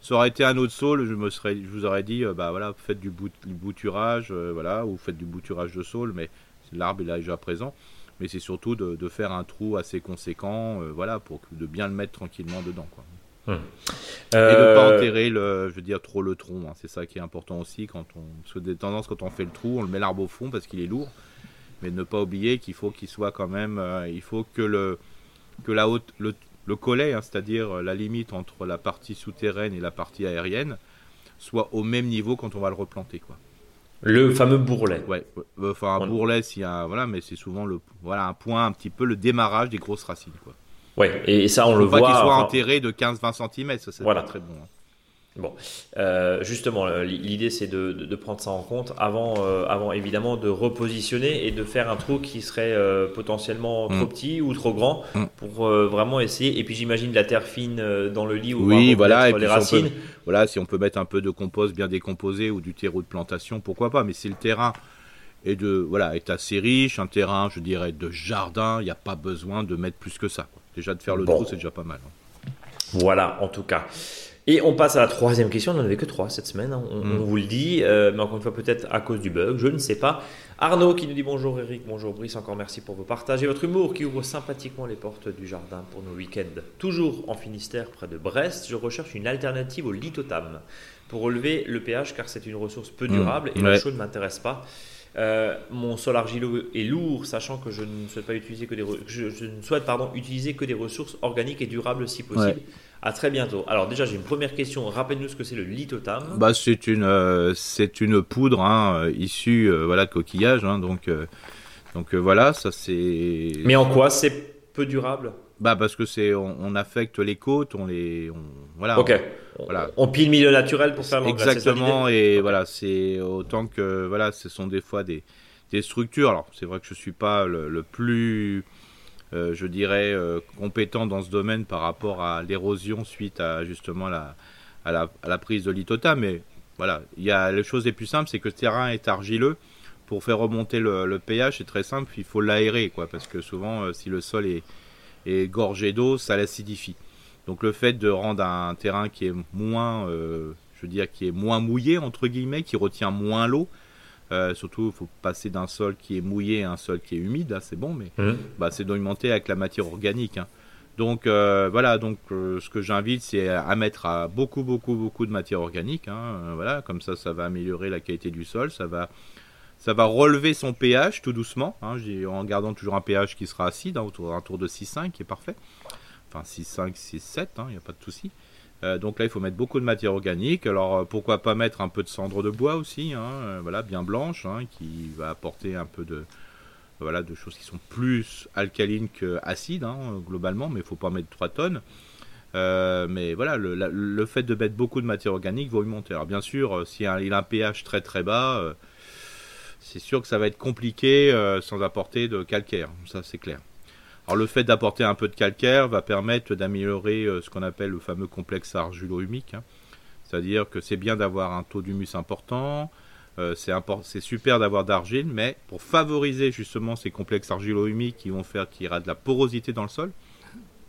ça 0.00 0.14
aurait 0.14 0.28
été 0.28 0.44
un 0.44 0.56
autre 0.58 0.72
saule, 0.72 1.06
je 1.06 1.14
vous 1.14 1.84
aurais 1.86 2.02
dit, 2.02 2.24
bah 2.36 2.50
voilà, 2.50 2.74
faites 2.76 3.00
du, 3.00 3.10
bouturage, 3.10 4.32
voilà, 4.32 4.84
ou 4.86 4.96
faites 4.98 5.16
du 5.16 5.24
bouturage 5.24 5.74
de 5.74 5.82
saule, 5.82 6.12
mais 6.14 6.28
l'arbre 6.72 7.00
est 7.02 7.16
déjà 7.16 7.36
présent. 7.36 7.74
Mais 8.20 8.28
c'est 8.28 8.38
surtout 8.38 8.76
de, 8.76 9.08
faire 9.08 9.32
un 9.32 9.44
trou 9.44 9.76
assez 9.76 10.00
conséquent, 10.00 10.80
voilà, 10.92 11.20
pour 11.20 11.40
de 11.52 11.66
bien 11.66 11.88
le 11.88 11.94
mettre 11.94 12.12
tranquillement 12.12 12.60
dedans. 12.62 12.86
Hum. 13.46 13.60
Et 14.32 14.36
de 14.36 14.40
ne 14.40 14.74
pas 14.74 14.96
enterrer 14.96 15.28
le, 15.28 15.68
je 15.68 15.74
veux 15.74 15.82
dire, 15.82 16.00
trop 16.00 16.22
le 16.22 16.34
tronc. 16.34 16.62
Hein. 16.66 16.72
C'est 16.76 16.88
ça 16.88 17.06
qui 17.06 17.18
est 17.18 17.22
important 17.22 17.60
aussi 17.60 17.86
quand 17.86 18.06
on, 18.16 18.22
parce 18.42 18.54
que 18.54 18.58
des 18.58 18.76
tendances 18.76 19.06
quand 19.06 19.22
on 19.22 19.30
fait 19.30 19.44
le 19.44 19.50
trou, 19.50 19.78
on 19.78 19.82
le 19.82 19.88
met 19.88 19.98
l'arbre 19.98 20.22
au 20.22 20.28
fond 20.28 20.50
parce 20.50 20.66
qu'il 20.66 20.80
est 20.80 20.86
lourd 20.86 21.08
mais 21.84 21.90
ne 21.90 22.02
pas 22.02 22.22
oublier 22.22 22.58
qu'il 22.58 22.74
faut 22.74 22.90
qu'il 22.90 23.08
soit 23.08 23.30
quand 23.30 23.46
même, 23.46 23.78
euh, 23.78 24.08
il 24.08 24.22
faut 24.22 24.46
que 24.54 24.62
le 24.62 24.98
que 25.64 25.70
la 25.70 25.88
haute, 25.88 26.14
le, 26.18 26.34
le 26.64 26.76
collet, 26.76 27.12
hein, 27.12 27.20
c'est-à-dire 27.22 27.82
la 27.82 27.94
limite 27.94 28.32
entre 28.32 28.66
la 28.66 28.78
partie 28.78 29.14
souterraine 29.14 29.72
et 29.74 29.80
la 29.80 29.90
partie 29.90 30.26
aérienne, 30.26 30.78
soit 31.38 31.68
au 31.72 31.84
même 31.84 32.06
niveau 32.06 32.36
quand 32.36 32.56
on 32.56 32.60
va 32.60 32.70
le 32.70 32.74
replanter, 32.74 33.20
quoi. 33.20 33.36
Le 34.00 34.34
fameux 34.34 34.58
bourrelet. 34.58 35.02
Ouais, 35.06 35.24
enfin 35.62 35.96
un 35.96 36.06
bourrelet, 36.06 36.42
s'il 36.42 36.62
y 36.62 36.64
a, 36.64 36.86
voilà, 36.86 37.06
mais 37.06 37.20
c'est 37.20 37.36
souvent 37.36 37.66
le, 37.66 37.80
voilà, 38.02 38.26
un 38.26 38.34
point 38.34 38.66
un 38.66 38.72
petit 38.72 38.90
peu 38.90 39.04
le 39.04 39.16
démarrage 39.16 39.68
des 39.68 39.78
grosses 39.78 40.04
racines, 40.04 40.32
quoi. 40.42 40.54
Ouais, 40.96 41.22
et 41.26 41.48
ça 41.48 41.66
on 41.66 41.76
le 41.76 41.84
voit. 41.84 42.00
Pas 42.00 42.06
qu'il 42.06 42.16
soit 42.16 42.36
enterré 42.36 42.80
de 42.80 42.90
15-20 42.90 43.50
cm, 43.52 43.78
ça 43.78 43.92
c'est 43.92 44.04
pas 44.04 44.22
très 44.22 44.38
bon. 44.38 44.54
Hein. 44.54 44.66
Bon, 45.36 45.52
euh, 45.96 46.44
justement, 46.44 46.86
euh, 46.86 47.02
l'idée 47.02 47.50
c'est 47.50 47.66
de, 47.66 48.14
prendre 48.14 48.40
ça 48.40 48.50
en 48.50 48.62
compte 48.62 48.92
avant, 48.98 49.34
euh, 49.38 49.66
avant 49.66 49.90
évidemment 49.90 50.36
de 50.36 50.48
repositionner 50.48 51.48
et 51.48 51.50
de 51.50 51.64
faire 51.64 51.90
un 51.90 51.96
trou 51.96 52.20
qui 52.20 52.40
serait 52.40 52.76
potentiellement 53.14 53.88
trop 53.88 54.04
mm. 54.04 54.08
petit 54.08 54.40
ou 54.40 54.54
trop 54.54 54.72
grand 54.72 55.02
mm. 55.14 55.24
pour 55.36 55.66
vraiment 55.68 56.20
essayer. 56.20 56.60
Et 56.60 56.62
puis 56.62 56.76
j'imagine 56.76 57.12
la 57.12 57.24
terre 57.24 57.42
fine 57.42 57.82
dans 58.10 58.26
le 58.26 58.36
lit 58.36 58.54
ou 58.54 58.64
oui, 58.64 58.94
voilà, 58.94 59.30
et 59.30 59.32
les 59.32 59.48
racines. 59.48 59.90
voilà, 60.24 60.46
si 60.46 60.60
on 60.60 60.66
peut 60.66 60.78
mettre 60.78 60.98
un 60.98 61.04
peu 61.04 61.20
de 61.20 61.30
compost 61.30 61.74
bien 61.74 61.88
décomposé 61.88 62.52
ou 62.52 62.60
du 62.60 62.72
terreau 62.72 63.02
de 63.02 63.06
plantation, 63.08 63.58
pourquoi 63.58 63.90
pas. 63.90 64.04
Mais 64.04 64.12
si 64.12 64.28
le 64.28 64.36
terrain 64.36 64.72
est 65.44 65.56
de 65.56 65.84
voilà 65.88 66.14
est 66.14 66.30
assez 66.30 66.60
riche, 66.60 67.00
un 67.00 67.08
terrain, 67.08 67.48
je 67.52 67.58
dirais, 67.58 67.90
de 67.90 68.08
jardin, 68.08 68.80
il 68.80 68.84
n'y 68.84 68.90
a 68.90 68.94
pas 68.94 69.16
besoin 69.16 69.64
de 69.64 69.74
mettre 69.74 69.96
plus 69.96 70.16
que 70.16 70.28
ça. 70.28 70.46
Déjà 70.76 70.94
de 70.94 71.02
faire 71.02 71.16
le 71.16 71.24
trou, 71.24 71.44
c'est 71.44 71.56
déjà 71.56 71.70
pas 71.70 71.84
mal. 71.84 72.00
Hein. 72.04 72.50
Voilà, 72.92 73.38
en 73.40 73.48
tout 73.48 73.62
cas. 73.62 73.86
Et 74.46 74.60
on 74.60 74.74
passe 74.74 74.96
à 74.96 75.00
la 75.00 75.08
troisième 75.08 75.48
question. 75.48 75.72
On 75.72 75.76
n'en 75.76 75.84
avait 75.84 75.96
que 75.96 76.04
trois 76.04 76.28
cette 76.28 76.46
semaine, 76.46 76.72
hein. 76.72 76.84
on, 76.90 77.02
mm. 77.04 77.16
vous 77.16 77.36
le 77.36 77.42
dit, 77.42 77.82
euh, 77.82 78.12
mais 78.14 78.20
encore 78.20 78.36
une 78.36 78.42
fois, 78.42 78.54
peut-être 78.54 78.86
à 78.90 79.00
cause 79.00 79.20
du 79.20 79.30
bug, 79.30 79.56
je 79.56 79.68
ne 79.68 79.78
sais 79.78 79.96
pas. 79.96 80.22
Arnaud 80.58 80.94
qui 80.94 81.06
nous 81.08 81.14
dit 81.14 81.22
bonjour 81.22 81.58
Eric, 81.58 81.82
bonjour 81.86 82.12
Brice, 82.12 82.36
encore 82.36 82.54
merci 82.54 82.80
pour 82.80 82.94
vos 82.94 83.02
partages 83.02 83.42
et 83.42 83.46
votre 83.46 83.64
humour 83.64 83.92
qui 83.92 84.04
ouvre 84.04 84.22
sympathiquement 84.22 84.86
les 84.86 84.94
portes 84.94 85.28
du 85.28 85.46
jardin 85.46 85.84
pour 85.90 86.02
nos 86.02 86.12
week-ends. 86.12 86.60
Toujours 86.78 87.24
en 87.28 87.34
Finistère, 87.34 87.90
près 87.90 88.06
de 88.06 88.18
Brest, 88.18 88.68
je 88.68 88.76
recherche 88.76 89.14
une 89.14 89.26
alternative 89.26 89.86
au 89.86 89.92
lithotam 89.92 90.60
pour 91.08 91.22
relever 91.22 91.64
le 91.66 91.82
pH 91.82 92.14
car 92.14 92.28
c'est 92.28 92.46
une 92.46 92.54
ressource 92.54 92.90
peu 92.90 93.06
mm. 93.06 93.12
durable 93.12 93.50
et 93.56 93.60
le 93.60 93.78
chaud 93.78 93.90
ne 93.90 93.96
m'intéresse 93.96 94.38
pas. 94.38 94.64
Euh, 95.16 95.56
mon 95.70 95.96
sol 95.96 96.16
argileux 96.16 96.70
est 96.74 96.82
lourd, 96.82 97.24
sachant 97.24 97.56
que 97.58 97.70
je 97.70 97.82
ne 97.82 98.08
souhaite 98.08 98.26
pas 98.26 98.34
utiliser 98.34 98.66
que 98.66 98.74
des 98.74 98.84
je, 99.06 99.44
ne 99.44 99.62
souhaite 99.62 99.84
pardon 99.84 100.10
utiliser 100.14 100.54
que 100.54 100.64
des 100.64 100.74
ressources 100.74 101.16
organiques 101.22 101.62
et 101.62 101.66
durables 101.66 102.08
si 102.08 102.24
possible. 102.24 102.60
À 103.06 103.12
très 103.12 103.30
bientôt. 103.30 103.64
Alors 103.66 103.86
déjà, 103.86 104.06
j'ai 104.06 104.16
une 104.16 104.22
première 104.22 104.54
question. 104.54 104.88
Rappelle-nous 104.88 105.28
ce 105.28 105.36
que 105.36 105.44
c'est 105.44 105.54
le 105.54 105.64
lithotam. 105.64 106.38
Bah, 106.38 106.54
c'est 106.54 106.86
une, 106.86 107.04
euh, 107.04 107.52
c'est 107.54 108.00
une 108.00 108.22
poudre 108.22 108.62
hein, 108.62 108.94
euh, 108.96 109.12
issue 109.12 109.66
euh, 109.70 109.84
voilà, 109.84 110.06
de 110.06 110.10
coquillage. 110.10 110.64
Hein, 110.64 110.78
donc, 110.78 111.10
donc 111.94 112.14
voilà, 112.14 112.54
ça 112.54 112.72
c'est. 112.72 113.52
Mais 113.62 113.76
en 113.76 113.84
quoi 113.84 114.08
c'est 114.08 114.72
peu 114.72 114.86
durable? 114.86 115.32
Bah 115.64 115.74
parce 115.76 115.96
que 115.96 116.06
c'est, 116.06 116.34
on, 116.34 116.74
affecte 116.76 117.18
les 117.18 117.36
côtes, 117.36 117.74
on 117.74 117.86
les, 117.86 118.30
on, 118.30 118.42
voilà. 118.76 119.00
Ok. 119.00 119.12
On, 119.58 119.64
voilà. 119.64 119.90
On 119.96 120.06
pile 120.06 120.30
milieu 120.30 120.52
naturel 120.52 120.94
pour 120.94 121.04
faire 121.04 121.20
l'engrais. 121.20 121.50
Exactement. 121.50 122.06
et 122.06 122.40
voilà, 122.40 122.66
c'est 122.66 123.20
autant 123.20 123.66
que 123.66 124.06
voilà, 124.06 124.30
ce 124.30 124.48
sont 124.48 124.66
des 124.68 124.80
fois 124.80 125.02
des, 125.02 125.24
des 125.72 125.82
structures. 125.82 126.30
Alors 126.30 126.46
c'est 126.52 126.66
vrai 126.66 126.78
que 126.78 126.86
je 126.86 126.94
suis 126.94 127.12
pas 127.12 127.46
le 127.46 127.82
plus 127.82 128.64
euh, 129.34 129.52
je 129.52 129.66
dirais, 129.66 130.12
euh, 130.12 130.38
compétent 130.58 131.06
dans 131.06 131.20
ce 131.20 131.28
domaine 131.28 131.64
par 131.64 131.80
rapport 131.80 132.22
à 132.22 132.44
l'érosion 132.44 133.04
suite 133.04 133.40
à 133.40 133.64
justement 133.64 134.08
la, 134.08 134.36
à, 134.84 134.92
la, 134.92 135.38
prise 135.38 135.64
de 135.64 135.72
litota. 135.72 136.14
Mais 136.14 136.42
voilà, 136.78 137.02
il 137.16 137.24
y 137.24 137.32
a 137.32 137.50
les 137.50 137.64
choses 137.64 137.84
les 137.84 137.92
plus 137.92 138.06
simples, 138.06 138.28
c'est 138.30 138.38
que 138.38 138.48
le 138.48 138.52
terrain 138.52 138.90
est 138.90 139.08
argileux. 139.08 139.56
Pour 140.06 140.22
faire 140.22 140.38
remonter 140.38 140.78
le, 140.78 141.18
pH, 141.18 141.58
c'est 141.58 141.66
très 141.66 141.82
simple, 141.82 142.12
il 142.16 142.24
faut 142.24 142.42
l'aérer, 142.42 142.90
quoi, 142.90 143.06
parce 143.08 143.26
que 143.26 143.40
souvent, 143.40 143.84
euh, 143.84 143.92
si 143.92 144.10
le 144.10 144.20
sol 144.20 144.46
est, 144.46 144.62
est 145.26 145.48
gorgé 145.48 145.92
d'eau, 145.92 146.18
ça 146.18 146.36
l'acidifie. 146.36 146.96
Donc 147.46 147.62
le 147.62 147.72
fait 147.72 147.92
de 147.94 148.08
rendre 148.08 148.42
un 148.42 148.74
terrain 148.74 149.08
qui 149.08 149.26
est 149.26 149.34
moins, 149.52 150.08
je 150.08 150.80
veux 150.82 150.88
dire, 150.88 151.10
qui 151.10 151.28
est 151.28 151.32
moins 151.32 151.60
mouillé 151.60 151.98
entre 151.98 152.26
guillemets, 152.26 152.62
qui 152.62 152.76
retient 152.76 153.10
moins 153.10 153.46
l'eau, 153.46 153.68
euh, 154.32 154.54
surtout, 154.54 154.86
il 154.86 154.96
faut 154.96 155.08
passer 155.22 155.50
d'un 155.50 155.66
sol 155.66 155.96
qui 155.96 156.18
est 156.18 156.20
mouillé 156.20 156.64
à 156.64 156.72
un 156.72 156.76
sol 156.76 157.00
qui 157.00 157.16
est 157.16 157.18
humide, 157.18 157.52
hein, 157.52 157.60
c'est 157.60 157.76
bon, 157.78 157.92
mais 157.92 158.10
mmh. 158.16 158.32
bah, 158.58 158.70
c'est 158.70 158.84
d'augmenter 158.84 159.30
avec 159.30 159.48
la 159.48 159.54
matière 159.54 159.86
organique. 159.86 160.38
Hein. 160.38 160.46
Donc 160.96 161.26
euh, 161.26 161.68
voilà, 161.70 161.98
donc 161.98 162.18
euh, 162.30 162.60
ce 162.60 162.70
que 162.70 162.80
j'invite, 162.80 163.20
c'est 163.20 163.48
à 163.48 163.74
mettre 163.76 164.06
à 164.06 164.28
beaucoup, 164.28 164.62
beaucoup, 164.62 164.94
beaucoup 164.94 165.26
de 165.26 165.32
matière 165.32 165.60
organique. 165.60 166.08
Hein, 166.08 166.54
voilà, 166.54 166.82
comme 166.82 167.00
ça, 167.00 167.16
ça 167.16 167.32
va 167.32 167.44
améliorer 167.44 167.90
la 167.90 168.00
qualité 168.00 168.30
du 168.30 168.44
sol, 168.44 168.70
ça 168.70 168.86
va, 168.86 169.08
ça 169.84 169.92
va 169.92 170.06
relever 170.06 170.54
son 170.54 170.72
pH 170.72 171.20
tout 171.20 171.34
doucement, 171.34 171.76
en 171.82 172.44
gardant 172.44 172.72
toujours 172.72 172.94
un 172.94 173.02
pH 173.02 173.36
qui 173.36 173.46
sera 173.46 173.66
acide, 173.66 173.98
autour 173.98 174.30
d'un 174.30 174.40
tour 174.40 174.56
de 174.56 174.66
6,5 174.66 175.10
qui 175.10 175.20
est 175.20 175.26
parfait. 175.26 175.56
Enfin 176.32 176.42
6,5, 176.42 176.94
6,7, 176.94 177.48
il 177.68 177.72
n'y 177.72 177.76
a 177.76 177.80
pas 177.80 177.92
de 177.92 178.02
souci. 178.02 178.30
Euh, 178.82 178.96
donc 178.96 179.18
là, 179.18 179.26
il 179.26 179.30
faut 179.30 179.40
mettre 179.40 179.58
beaucoup 179.58 179.78
de 179.80 179.84
matière 179.84 180.14
organique. 180.14 180.66
Alors 180.66 180.96
euh, 180.96 181.04
pourquoi 181.04 181.42
pas 181.42 181.54
mettre 181.54 181.82
un 181.82 181.90
peu 181.90 182.02
de 182.02 182.08
cendre 182.08 182.42
de 182.42 182.48
bois 182.48 182.76
aussi, 182.76 183.12
hein, 183.12 183.20
euh, 183.20 183.60
voilà, 183.62 183.82
bien 183.82 184.02
blanche, 184.02 184.46
hein, 184.46 184.60
qui 184.70 185.10
va 185.18 185.28
apporter 185.28 185.76
un 185.76 185.84
peu 185.84 186.06
de, 186.06 186.24
voilà, 186.98 187.22
de 187.22 187.34
choses 187.34 187.54
qui 187.54 187.64
sont 187.64 187.78
plus 187.90 188.48
alcalines 188.54 189.10
qu'acides 189.10 189.84
hein, 189.84 190.22
globalement, 190.26 190.70
mais 190.70 190.80
il 190.80 190.86
faut 190.86 190.96
pas 190.96 191.10
mettre 191.10 191.28
3 191.28 191.50
tonnes. 191.50 191.82
mais 192.54 193.34
voilà, 193.34 193.58
le, 193.58 194.24
fait 194.24 194.44
de 194.44 194.54
mettre 194.54 194.76
beaucoup 194.76 195.02
de 195.02 195.06
matière 195.06 195.34
organique 195.34 195.70
va 195.70 195.80
augmenter. 195.80 196.14
Alors 196.14 196.24
bien 196.24 196.40
sûr, 196.40 196.86
si 196.86 197.02
il 197.02 197.34
a 197.34 197.38
un 197.38 197.42
pH 197.42 197.84
très 197.84 198.00
très 198.00 198.22
bas, 198.22 198.74
c'est 199.84 199.98
sûr 199.98 200.22
que 200.22 200.26
ça 200.26 200.38
va 200.38 200.46
être 200.46 200.58
compliqué 200.58 201.30
sans 201.62 201.82
apporter 201.82 202.28
de 202.28 202.42
calcaire, 202.42 202.88
ça 203.06 203.22
c'est 203.22 203.38
clair. 203.38 203.58
Alors 204.26 204.36
le 204.36 204.46
fait 204.46 204.64
d'apporter 204.64 205.04
un 205.04 205.14
peu 205.14 205.28
de 205.28 205.34
calcaire 205.34 205.88
va 205.88 206.00
permettre 206.00 206.54
d'améliorer 206.54 207.24
euh, 207.24 207.42
ce 207.42 207.50
qu'on 207.50 207.62
appelle 207.62 207.90
le 207.90 207.98
fameux 207.98 208.26
complexe 208.26 208.74
argilo-humique. 208.74 209.52
Hein. 209.54 209.62
C'est-à-dire 210.24 210.68
que 210.68 210.80
c'est 210.80 210.96
bien 210.96 211.14
d'avoir 211.16 211.52
un 211.52 211.62
taux 211.62 211.82
d'humus 211.82 212.14
important, 212.14 212.90
euh, 213.38 213.54
c'est 213.54 214.20
super 214.20 214.58
d'avoir 214.58 214.84
d'argile, 214.84 215.26
mais 215.26 215.58
pour 215.66 215.82
favoriser 215.82 216.52
justement 216.52 216.96
ces 216.96 217.10
complexes 217.10 217.50
argilo-humiques 217.50 218.16
qui 218.16 218.30
vont 218.30 218.44
faire 218.44 218.70
qu'il 218.70 218.84
y 218.84 218.88
aura 218.88 219.00
de 219.00 219.06
la 219.06 219.14
porosité 219.14 219.74
dans 219.74 219.82
le 219.82 219.88
sol, 219.88 220.12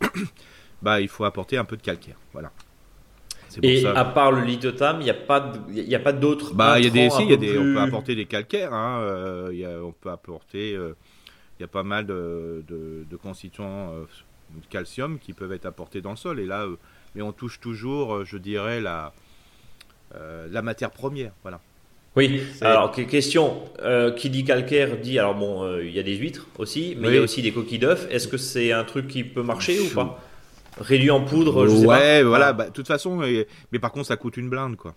bah, 0.81 1.01
il 1.01 1.09
faut 1.09 1.25
apporter 1.25 1.57
un 1.57 1.65
peu 1.65 1.75
de 1.75 1.81
calcaire. 1.81 2.17
Voilà. 2.31 2.51
Et 3.63 3.85
à 3.85 4.05
part 4.05 4.31
le 4.31 4.41
lithotam, 4.43 4.97
il 5.01 5.05
n'y 5.05 5.09
a 5.09 5.13
pas, 5.13 5.53
il 5.73 5.95
a 5.95 5.99
pas 5.99 6.13
d'autres. 6.13 6.53
Bah, 6.53 6.79
il 6.79 6.85
y 6.85 6.87
a 6.87 6.91
des, 6.91 7.07
y 7.23 7.33
a 7.33 7.37
des, 7.37 7.57
on 7.57 7.73
peut 7.73 7.79
apporter 7.79 8.15
des 8.15 8.25
calcaires. 8.25 8.73
Hein, 8.73 8.99
euh, 9.01 9.81
on 9.81 9.91
peut 9.91 10.09
apporter 10.09 10.77
il 11.59 11.63
y 11.63 11.65
a 11.65 11.67
pas 11.67 11.83
mal 11.83 12.05
de, 12.05 13.05
constituants 13.21 13.93
euh, 13.93 14.05
de 14.55 14.65
calcium 14.69 15.19
qui 15.19 15.33
peuvent 15.33 15.53
être 15.53 15.65
apportés 15.65 16.01
dans 16.01 16.11
le 16.11 16.17
sol. 16.17 16.39
Et 16.39 16.45
là, 16.45 16.63
euh, 16.63 16.75
mais 17.15 17.21
on 17.21 17.31
touche 17.31 17.59
toujours, 17.59 18.13
euh, 18.13 18.25
je 18.25 18.37
dirais, 18.37 18.81
la, 18.81 19.13
la 20.49 20.61
matière 20.61 20.91
première. 20.91 21.31
Voilà. 21.43 21.59
Oui, 22.15 22.41
alors 22.61 22.91
question, 22.93 23.63
qui 24.15 24.29
dit 24.29 24.45
calcaire 24.45 24.97
dit, 24.97 25.19
alors 25.19 25.35
bon, 25.35 25.79
il 25.81 25.91
y 25.91 25.99
a 25.99 26.03
des 26.03 26.15
huîtres 26.15 26.47
aussi, 26.57 26.95
mais 26.97 27.09
il 27.09 27.15
y 27.15 27.17
a 27.17 27.21
aussi 27.21 27.41
des 27.41 27.51
coquilles 27.51 27.79
d'œufs. 27.79 28.07
Est-ce 28.09 28.29
que 28.29 28.37
c'est 28.37 28.71
un 28.71 28.85
truc 28.85 29.09
qui 29.09 29.25
peut 29.25 29.43
marcher 29.43 29.77
ou 29.81 29.93
pas? 29.93 30.23
Réduit 30.79 31.11
en 31.11 31.21
poudre, 31.21 31.67
je 31.67 31.75
sais 31.75 31.85
pas. 31.85 31.99
Ouais, 31.99 32.23
voilà, 32.23 32.53
bah, 32.53 32.65
de 32.65 32.71
toute 32.71 32.87
façon, 32.87 33.17
mais 33.71 33.79
par 33.79 33.91
contre 33.91 34.07
ça 34.07 34.17
coûte 34.17 34.37
une 34.37 34.49
blinde 34.49 34.75
quoi. 34.75 34.95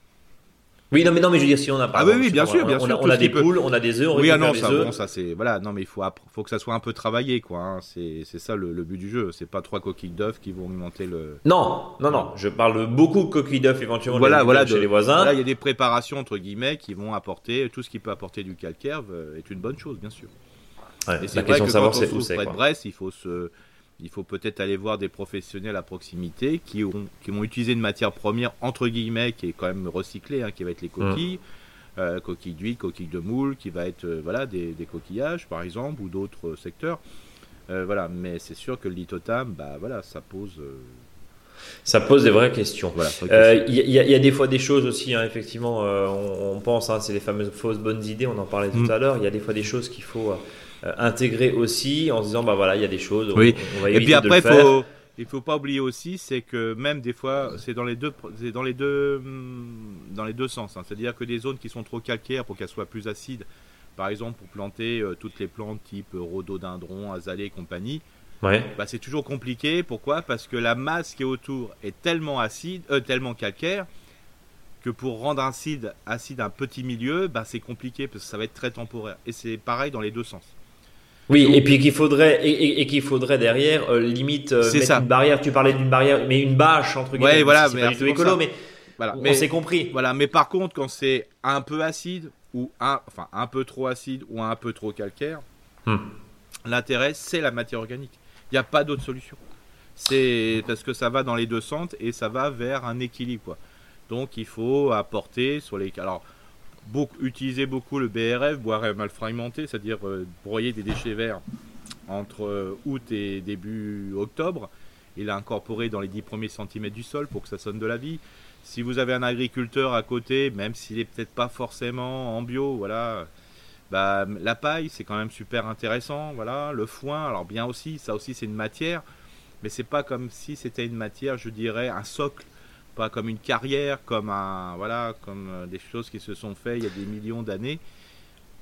Oui, 0.91 1.05
non, 1.05 1.13
mais 1.13 1.21
non, 1.21 1.29
mais 1.29 1.37
je 1.37 1.43
veux 1.43 1.49
dire, 1.49 1.59
si 1.59 1.71
on 1.71 1.79
a 1.79 1.87
pas. 1.87 1.99
Ah 2.01 2.07
oui, 2.07 2.13
oui, 2.19 2.31
bien 2.31 2.47
sûr, 2.47 2.65
bien 2.65 2.79
on 2.81 2.87
sûr. 2.87 2.97
A, 2.97 3.03
on 3.03 3.11
a 3.11 3.19
des 3.19 3.29
poules, 3.29 3.59
on 3.59 3.73
a 3.75 3.81
des 3.81 4.01
œufs, 4.01 4.09
on 4.09 4.19
Oui, 4.19 4.31
ah 4.31 4.39
non, 4.39 4.55
ça, 4.55 4.71
bon, 4.71 4.91
ça 4.91 5.07
c'est. 5.07 5.35
Voilà, 5.35 5.59
non, 5.59 5.75
mais 5.75 5.83
il 5.83 5.87
faut, 5.87 6.03
faut 6.33 6.43
que 6.43 6.49
ça 6.49 6.59
soit 6.59 6.73
un 6.73 6.81
peu 6.81 6.95
travaillé, 6.95 7.43
quoi. 7.43 7.59
Hein. 7.59 7.81
C'est 7.83 8.25
ça 8.25 8.57
le, 8.57 8.73
but 8.85 8.97
du 8.97 9.11
jeu. 9.11 9.31
C'est 9.31 9.49
pas 9.49 9.61
trois 9.61 9.81
coquilles 9.81 10.11
d'œufs 10.11 10.41
qui 10.41 10.53
vont 10.53 10.65
augmenter 10.65 11.07
le. 11.07 11.41
Non, 11.45 11.89
non, 12.01 12.11
non. 12.11 12.31
Je 12.37 12.49
parle 12.49 12.87
beaucoup 12.87 13.25
de 13.25 13.29
coquilles 13.29 13.61
d'œufs 13.61 13.83
éventuellement 13.83 14.19
voilà, 14.19 14.43
voilà, 14.43 14.67
chez 14.67 14.81
les 14.81 14.87
voisins. 14.87 15.27
Là, 15.27 15.35
il 15.35 15.39
y 15.39 15.43
a 15.43 15.45
des 15.45 15.55
préparations, 15.55 16.19
entre 16.19 16.39
guillemets, 16.39 16.79
qui 16.79 16.95
vont 16.95 17.13
apporter. 17.13 17.69
Tout 17.71 17.83
ce 17.83 17.91
qui 17.91 17.99
peut 17.99 18.11
apporter 18.11 18.43
du 18.43 18.55
calcaire 18.55 19.03
euh, 19.11 19.37
est 19.37 19.51
une 19.51 19.61
bonne 19.61 19.79
chose, 19.79 19.99
bien 19.99 20.11
sûr. 20.11 20.29
Ouais, 21.07 21.23
Et 21.23 21.29
c'est 21.29 21.43
vrai 21.43 21.59
que 21.59 21.65
de 21.65 21.71
savoir 21.71 21.95
c'est 21.95 22.11
où 22.13 22.23
c'est. 22.23 22.37
Brest, 22.37 22.87
il 22.87 22.93
faut 22.93 23.11
se 23.11 23.51
il 24.01 24.09
faut 24.09 24.23
peut-être 24.23 24.61
aller 24.61 24.77
voir 24.77 24.99
des 24.99 25.09
professionnels 25.09 25.77
à 25.77 25.83
proximité 25.83 26.61
qui, 26.65 26.85
ont, 26.85 27.07
qui 27.23 27.31
vont 27.31 27.43
utiliser 27.43 27.73
une 27.73 27.81
matière 27.81 28.13
première 28.13 28.53
entre 28.61 28.89
guillemets 28.89 29.33
qui 29.33 29.49
est 29.49 29.55
quand 29.57 29.67
même 29.67 29.89
recyclée, 29.89 30.43
hein, 30.43 30.51
qui 30.53 30.65
va 30.65 30.71
être 30.71 30.83
les 30.83 30.89
coquilles, 30.89 31.37
mmh. 31.37 32.01
euh, 32.01 32.21
coquilles 32.21 32.55
d'huile, 32.55 32.77
coquilles 32.77 33.09
de 33.09 33.19
moule, 33.19 33.57
qui 33.57 33.71
va 33.71 33.87
être 33.87 34.05
euh, 34.05 34.21
voilà 34.23 34.47
des, 34.47 34.75
coquillages 34.91 35.49
par 35.49 35.63
exemple 35.63 36.01
ou 36.03 36.09
d'autres 36.09 36.55
secteurs. 36.57 37.01
Euh, 37.71 37.85
voilà, 37.85 38.09
mais 38.09 38.39
c'est 38.39 38.55
sûr 38.55 38.81
que 38.81 38.89
le 38.89 38.95
lithotam, 38.95 39.53
bah 39.53 39.77
voilà, 39.79 40.03
ça 40.03 40.21
pose 40.21 40.59
Ça 41.83 42.01
pose 42.01 42.23
des 42.23 42.31
vraies 42.31 42.53
questions. 42.53 42.93
Il 42.95 43.27
voilà, 43.27 43.55
y, 43.67 43.75
y, 43.75 44.15
a 44.15 44.19
des 44.19 44.31
fois 44.31 44.47
des 44.47 44.61
choses 44.61 44.87
aussi, 44.87 45.13
hein, 45.13 45.25
effectivement, 45.25 45.81
on, 45.81 46.61
pense, 46.61 46.89
hein, 46.89 47.01
c'est 47.01 47.13
les 47.13 47.21
fameuses 47.21 47.51
fausses 47.51 47.79
bonnes 47.79 48.03
idées, 48.05 48.27
on 48.27 48.39
en 48.39 48.47
parlait 48.47 48.71
tout 48.71 48.79
mm. 48.79 48.91
à 48.91 48.99
l'heure. 48.99 49.17
Il 49.19 49.25
y 49.25 49.27
a 49.27 49.31
des 49.31 49.41
fois 49.41 49.53
des 49.53 49.65
choses 49.65 49.91
qu'il 49.91 50.05
faut 50.05 50.33
intégrer 50.83 51.53
aussi 51.53 52.11
en 52.13 52.23
se 52.23 52.29
disant, 52.29 52.43
bah 52.43 52.55
voilà, 52.55 52.77
il 52.77 52.83
y 52.83 52.85
a 52.85 52.89
des 52.89 52.99
choses. 52.99 53.33
Oui. 53.37 53.55
On, 53.79 53.83
va 53.83 53.91
Et 53.91 54.01
puis 54.01 54.15
après, 54.15 54.39
il 54.39 54.43
faut 54.43 54.85
il 55.19 55.27
faut 55.27 55.41
pas 55.41 55.57
oublier 55.57 55.81
aussi, 55.81 56.17
c'est 56.17 56.43
que 56.43 56.75
même 56.75 57.01
des 57.01 57.13
fois, 57.13 57.53
c'est 57.59 57.75
dans 57.75 57.85
les 57.85 57.97
deux, 57.97 58.15
dans 58.55 58.63
les 58.63 58.73
deux, 58.73 59.19
hmm, 59.19 60.15
dans 60.15 60.25
les 60.25 60.33
deux 60.33 60.47
sens. 60.47 60.77
Hein. 60.77 60.83
C'est-à-dire 60.87 61.15
que 61.15 61.25
des 61.25 61.39
zones 61.39 61.59
qui 61.59 61.69
sont 61.69 61.83
trop 61.83 61.99
calcaires 61.99 62.45
pour 62.45 62.57
qu'elles 62.57 62.69
soient 62.69 62.87
plus 62.87 63.09
acides, 63.09 63.45
par 63.97 64.09
exemple 64.09 64.39
pour 64.39 64.47
planter 64.49 65.01
euh, 65.01 65.17
toutes 65.19 65.41
les 65.41 65.49
plantes 65.49 65.83
type 65.83 66.15
rhododendron, 66.15 67.13
azalée 67.13 67.47
et 67.47 67.51
compagnie, 67.51 68.01
ouais. 68.43 68.65
bah, 68.79 68.87
c'est 68.87 69.01
toujours 69.01 69.25
compliqué. 69.25 69.83
Pourquoi? 69.83 70.23
Parce 70.23 70.47
que 70.47 70.57
la 70.57 70.77
masse 70.77 71.17
qui 71.17 71.25
est 71.25 71.27
autour 71.27 71.75
est 71.83 72.01
tellement 72.01 72.39
acide, 72.39 72.83
euh, 72.93 73.01
tellement 73.01 73.35
calcaire, 73.35 73.87
que 74.83 74.91
pour 74.91 75.19
rendre 75.19 75.43
un 75.43 75.49
acide, 75.49 75.95
acide 76.07 76.41
un 76.41 76.51
petit 76.51 76.85
milieu, 76.85 77.27
bah, 77.27 77.43
c'est 77.45 77.59
compliqué 77.59 78.07
parce 78.07 78.23
que 78.23 78.31
ça 78.31 78.39
va 78.39 78.45
être 78.45 78.55
très 78.55 78.71
temporaire. 78.71 79.17
Et 79.27 79.33
c'est 79.33 79.57
pareil 79.57 79.91
dans 79.91 80.01
les 80.01 80.13
deux 80.13 80.23
sens. 80.23 80.45
Oui, 81.29 81.49
et 81.53 81.63
puis 81.63 81.79
qu'il 81.79 81.93
faudrait 81.93 82.41
et, 82.47 82.87
qu'il 82.87 83.03
faudrait 83.03 83.39
derrière 83.39 83.91
euh, 83.91 84.01
limite 84.01 84.53
euh, 84.53 84.73
mettre 84.73 84.93
une 84.93 85.07
barrière. 85.07 85.41
Tu 85.41 85.53
parlais 85.53 85.75
d'une 85.75 85.91
barrière, 85.91 86.27
mais 86.27 86.41
une 86.41 86.55
bâche 86.55 86.97
entre 86.97 87.13
guillemets. 87.13 87.37
Ouais, 87.37 87.43
voilà, 87.43 87.69
mais 87.75 87.83
pas 87.83 87.89
du 87.89 87.97
tout 87.97 88.07
écolo, 88.07 88.37
mais 88.37 88.51
voilà, 88.97 89.15
on, 89.17 89.35
s'est 89.35 89.49
compris. 89.49 89.91
Voilà, 89.93 90.15
mais 90.15 90.27
par 90.27 90.49
contre, 90.49 90.75
quand 90.75 90.89
c'est 90.89 91.29
un 91.43 91.61
peu 91.61 91.83
acide 91.83 92.31
ou 92.55 92.71
un, 92.81 93.01
enfin 93.07 93.29
un 93.33 93.47
peu 93.47 93.65
trop 93.65 93.87
acide 93.87 94.25
ou 94.31 94.43
un 94.43 94.57
peu 94.57 94.73
trop 94.73 94.93
calcaire, 94.93 95.41
hmm. 95.85 95.97
l'intérêt 96.65 97.13
c'est 97.15 97.41
la 97.41 97.51
matière 97.51 97.81
organique. 97.81 98.19
Il 98.51 98.55
n'y 98.55 98.59
a 98.59 98.65
pas 98.65 98.83
d'autre 98.85 99.03
solution. 99.03 99.37
C'est 99.95 100.63
parce 100.67 100.83
que 100.83 100.95
ça 100.95 101.11
va 101.11 101.23
dans 101.23 101.35
les 101.35 101.47
deux 101.47 101.61
sens 101.61 101.91
et 102.01 102.13
ça 102.13 102.29
va 102.29 102.49
vers 102.49 102.87
un 102.87 103.01
équilibre. 103.01 103.43
Quoi. 103.45 103.59
Donc 104.09 104.37
il 104.39 104.47
faut 104.47 104.93
apporter 104.93 105.61
sur 105.61 105.77
les. 105.77 105.93
Alors 105.99 106.23
beaucoup, 106.89 107.17
utiliser 107.23 107.67
beaucoup 107.67 107.99
le 107.99 108.09
BRF, 108.09 108.59
boire 108.59 108.95
mal 108.95 109.11
fragmenté, 109.11 109.67
c'est-à-dire 109.67 110.07
euh, 110.07 110.27
broyer 110.45 110.73
des 110.73 110.83
déchets 110.83 111.15
verts 111.15 111.41
entre 112.09 112.45
euh, 112.45 112.79
août 112.87 113.03
et 113.11 113.41
début 113.41 114.13
octobre. 114.15 114.71
Et 115.17 115.25
l'incorporer 115.25 115.89
dans 115.89 116.01
les 116.01 116.09
10 116.09 116.23
premiers 116.23 116.49
centimètres 116.49 116.95
du 116.95 117.03
sol 117.03 117.27
pour 117.27 117.43
que 117.43 117.49
ça 117.49 117.59
sonne 117.59 117.79
de 117.79 117.87
la 117.87 117.97
vie. 117.97 118.21
Si 118.63 118.83
vous 118.83 118.99
avez 118.99 119.15
un 119.15 119.23
agriculteur 119.23 119.95
à 119.95 120.03
côté, 120.03 120.51
même 120.51 120.75
s'il 120.75 120.99
est 120.99 121.05
peut-être 121.05 121.31
pas 121.31 121.49
forcément 121.49 122.37
en 122.37 122.43
bio, 122.43 122.77
voilà, 122.77 123.27
bah, 123.91 124.27
la 124.41 124.55
paille 124.55 124.89
c'est 124.91 125.05
quand 125.05 125.17
même 125.17 125.31
super 125.31 125.67
intéressant, 125.67 126.33
voilà, 126.35 126.73
le 126.73 126.87
foin, 126.87 127.27
alors 127.27 127.45
bien 127.45 127.65
aussi, 127.65 127.99
ça 127.99 128.15
aussi 128.15 128.35
c'est 128.35 128.47
une 128.47 128.55
matière, 128.55 129.03
mais 129.63 129.69
c'est 129.69 129.85
pas 129.85 130.03
comme 130.03 130.29
si 130.31 130.55
c'était 130.55 130.87
une 130.87 130.95
matière, 130.95 131.39
je 131.39 131.49
dirais, 131.49 131.89
un 131.89 132.05
socle 132.05 132.45
pas 132.99 133.09
comme 133.09 133.29
une 133.29 133.39
carrière, 133.39 134.05
comme 134.05 134.29
un 134.29 134.75
voilà, 134.77 135.15
comme 135.25 135.49
euh, 135.49 135.67
des 135.67 135.79
choses 135.79 136.11
qui 136.11 136.19
se 136.19 136.35
sont 136.35 136.55
faites 136.57 136.79
il 136.79 136.83
y 136.83 136.87
a 136.87 136.91
des 136.91 137.07
millions 137.07 137.43
d'années. 137.43 137.79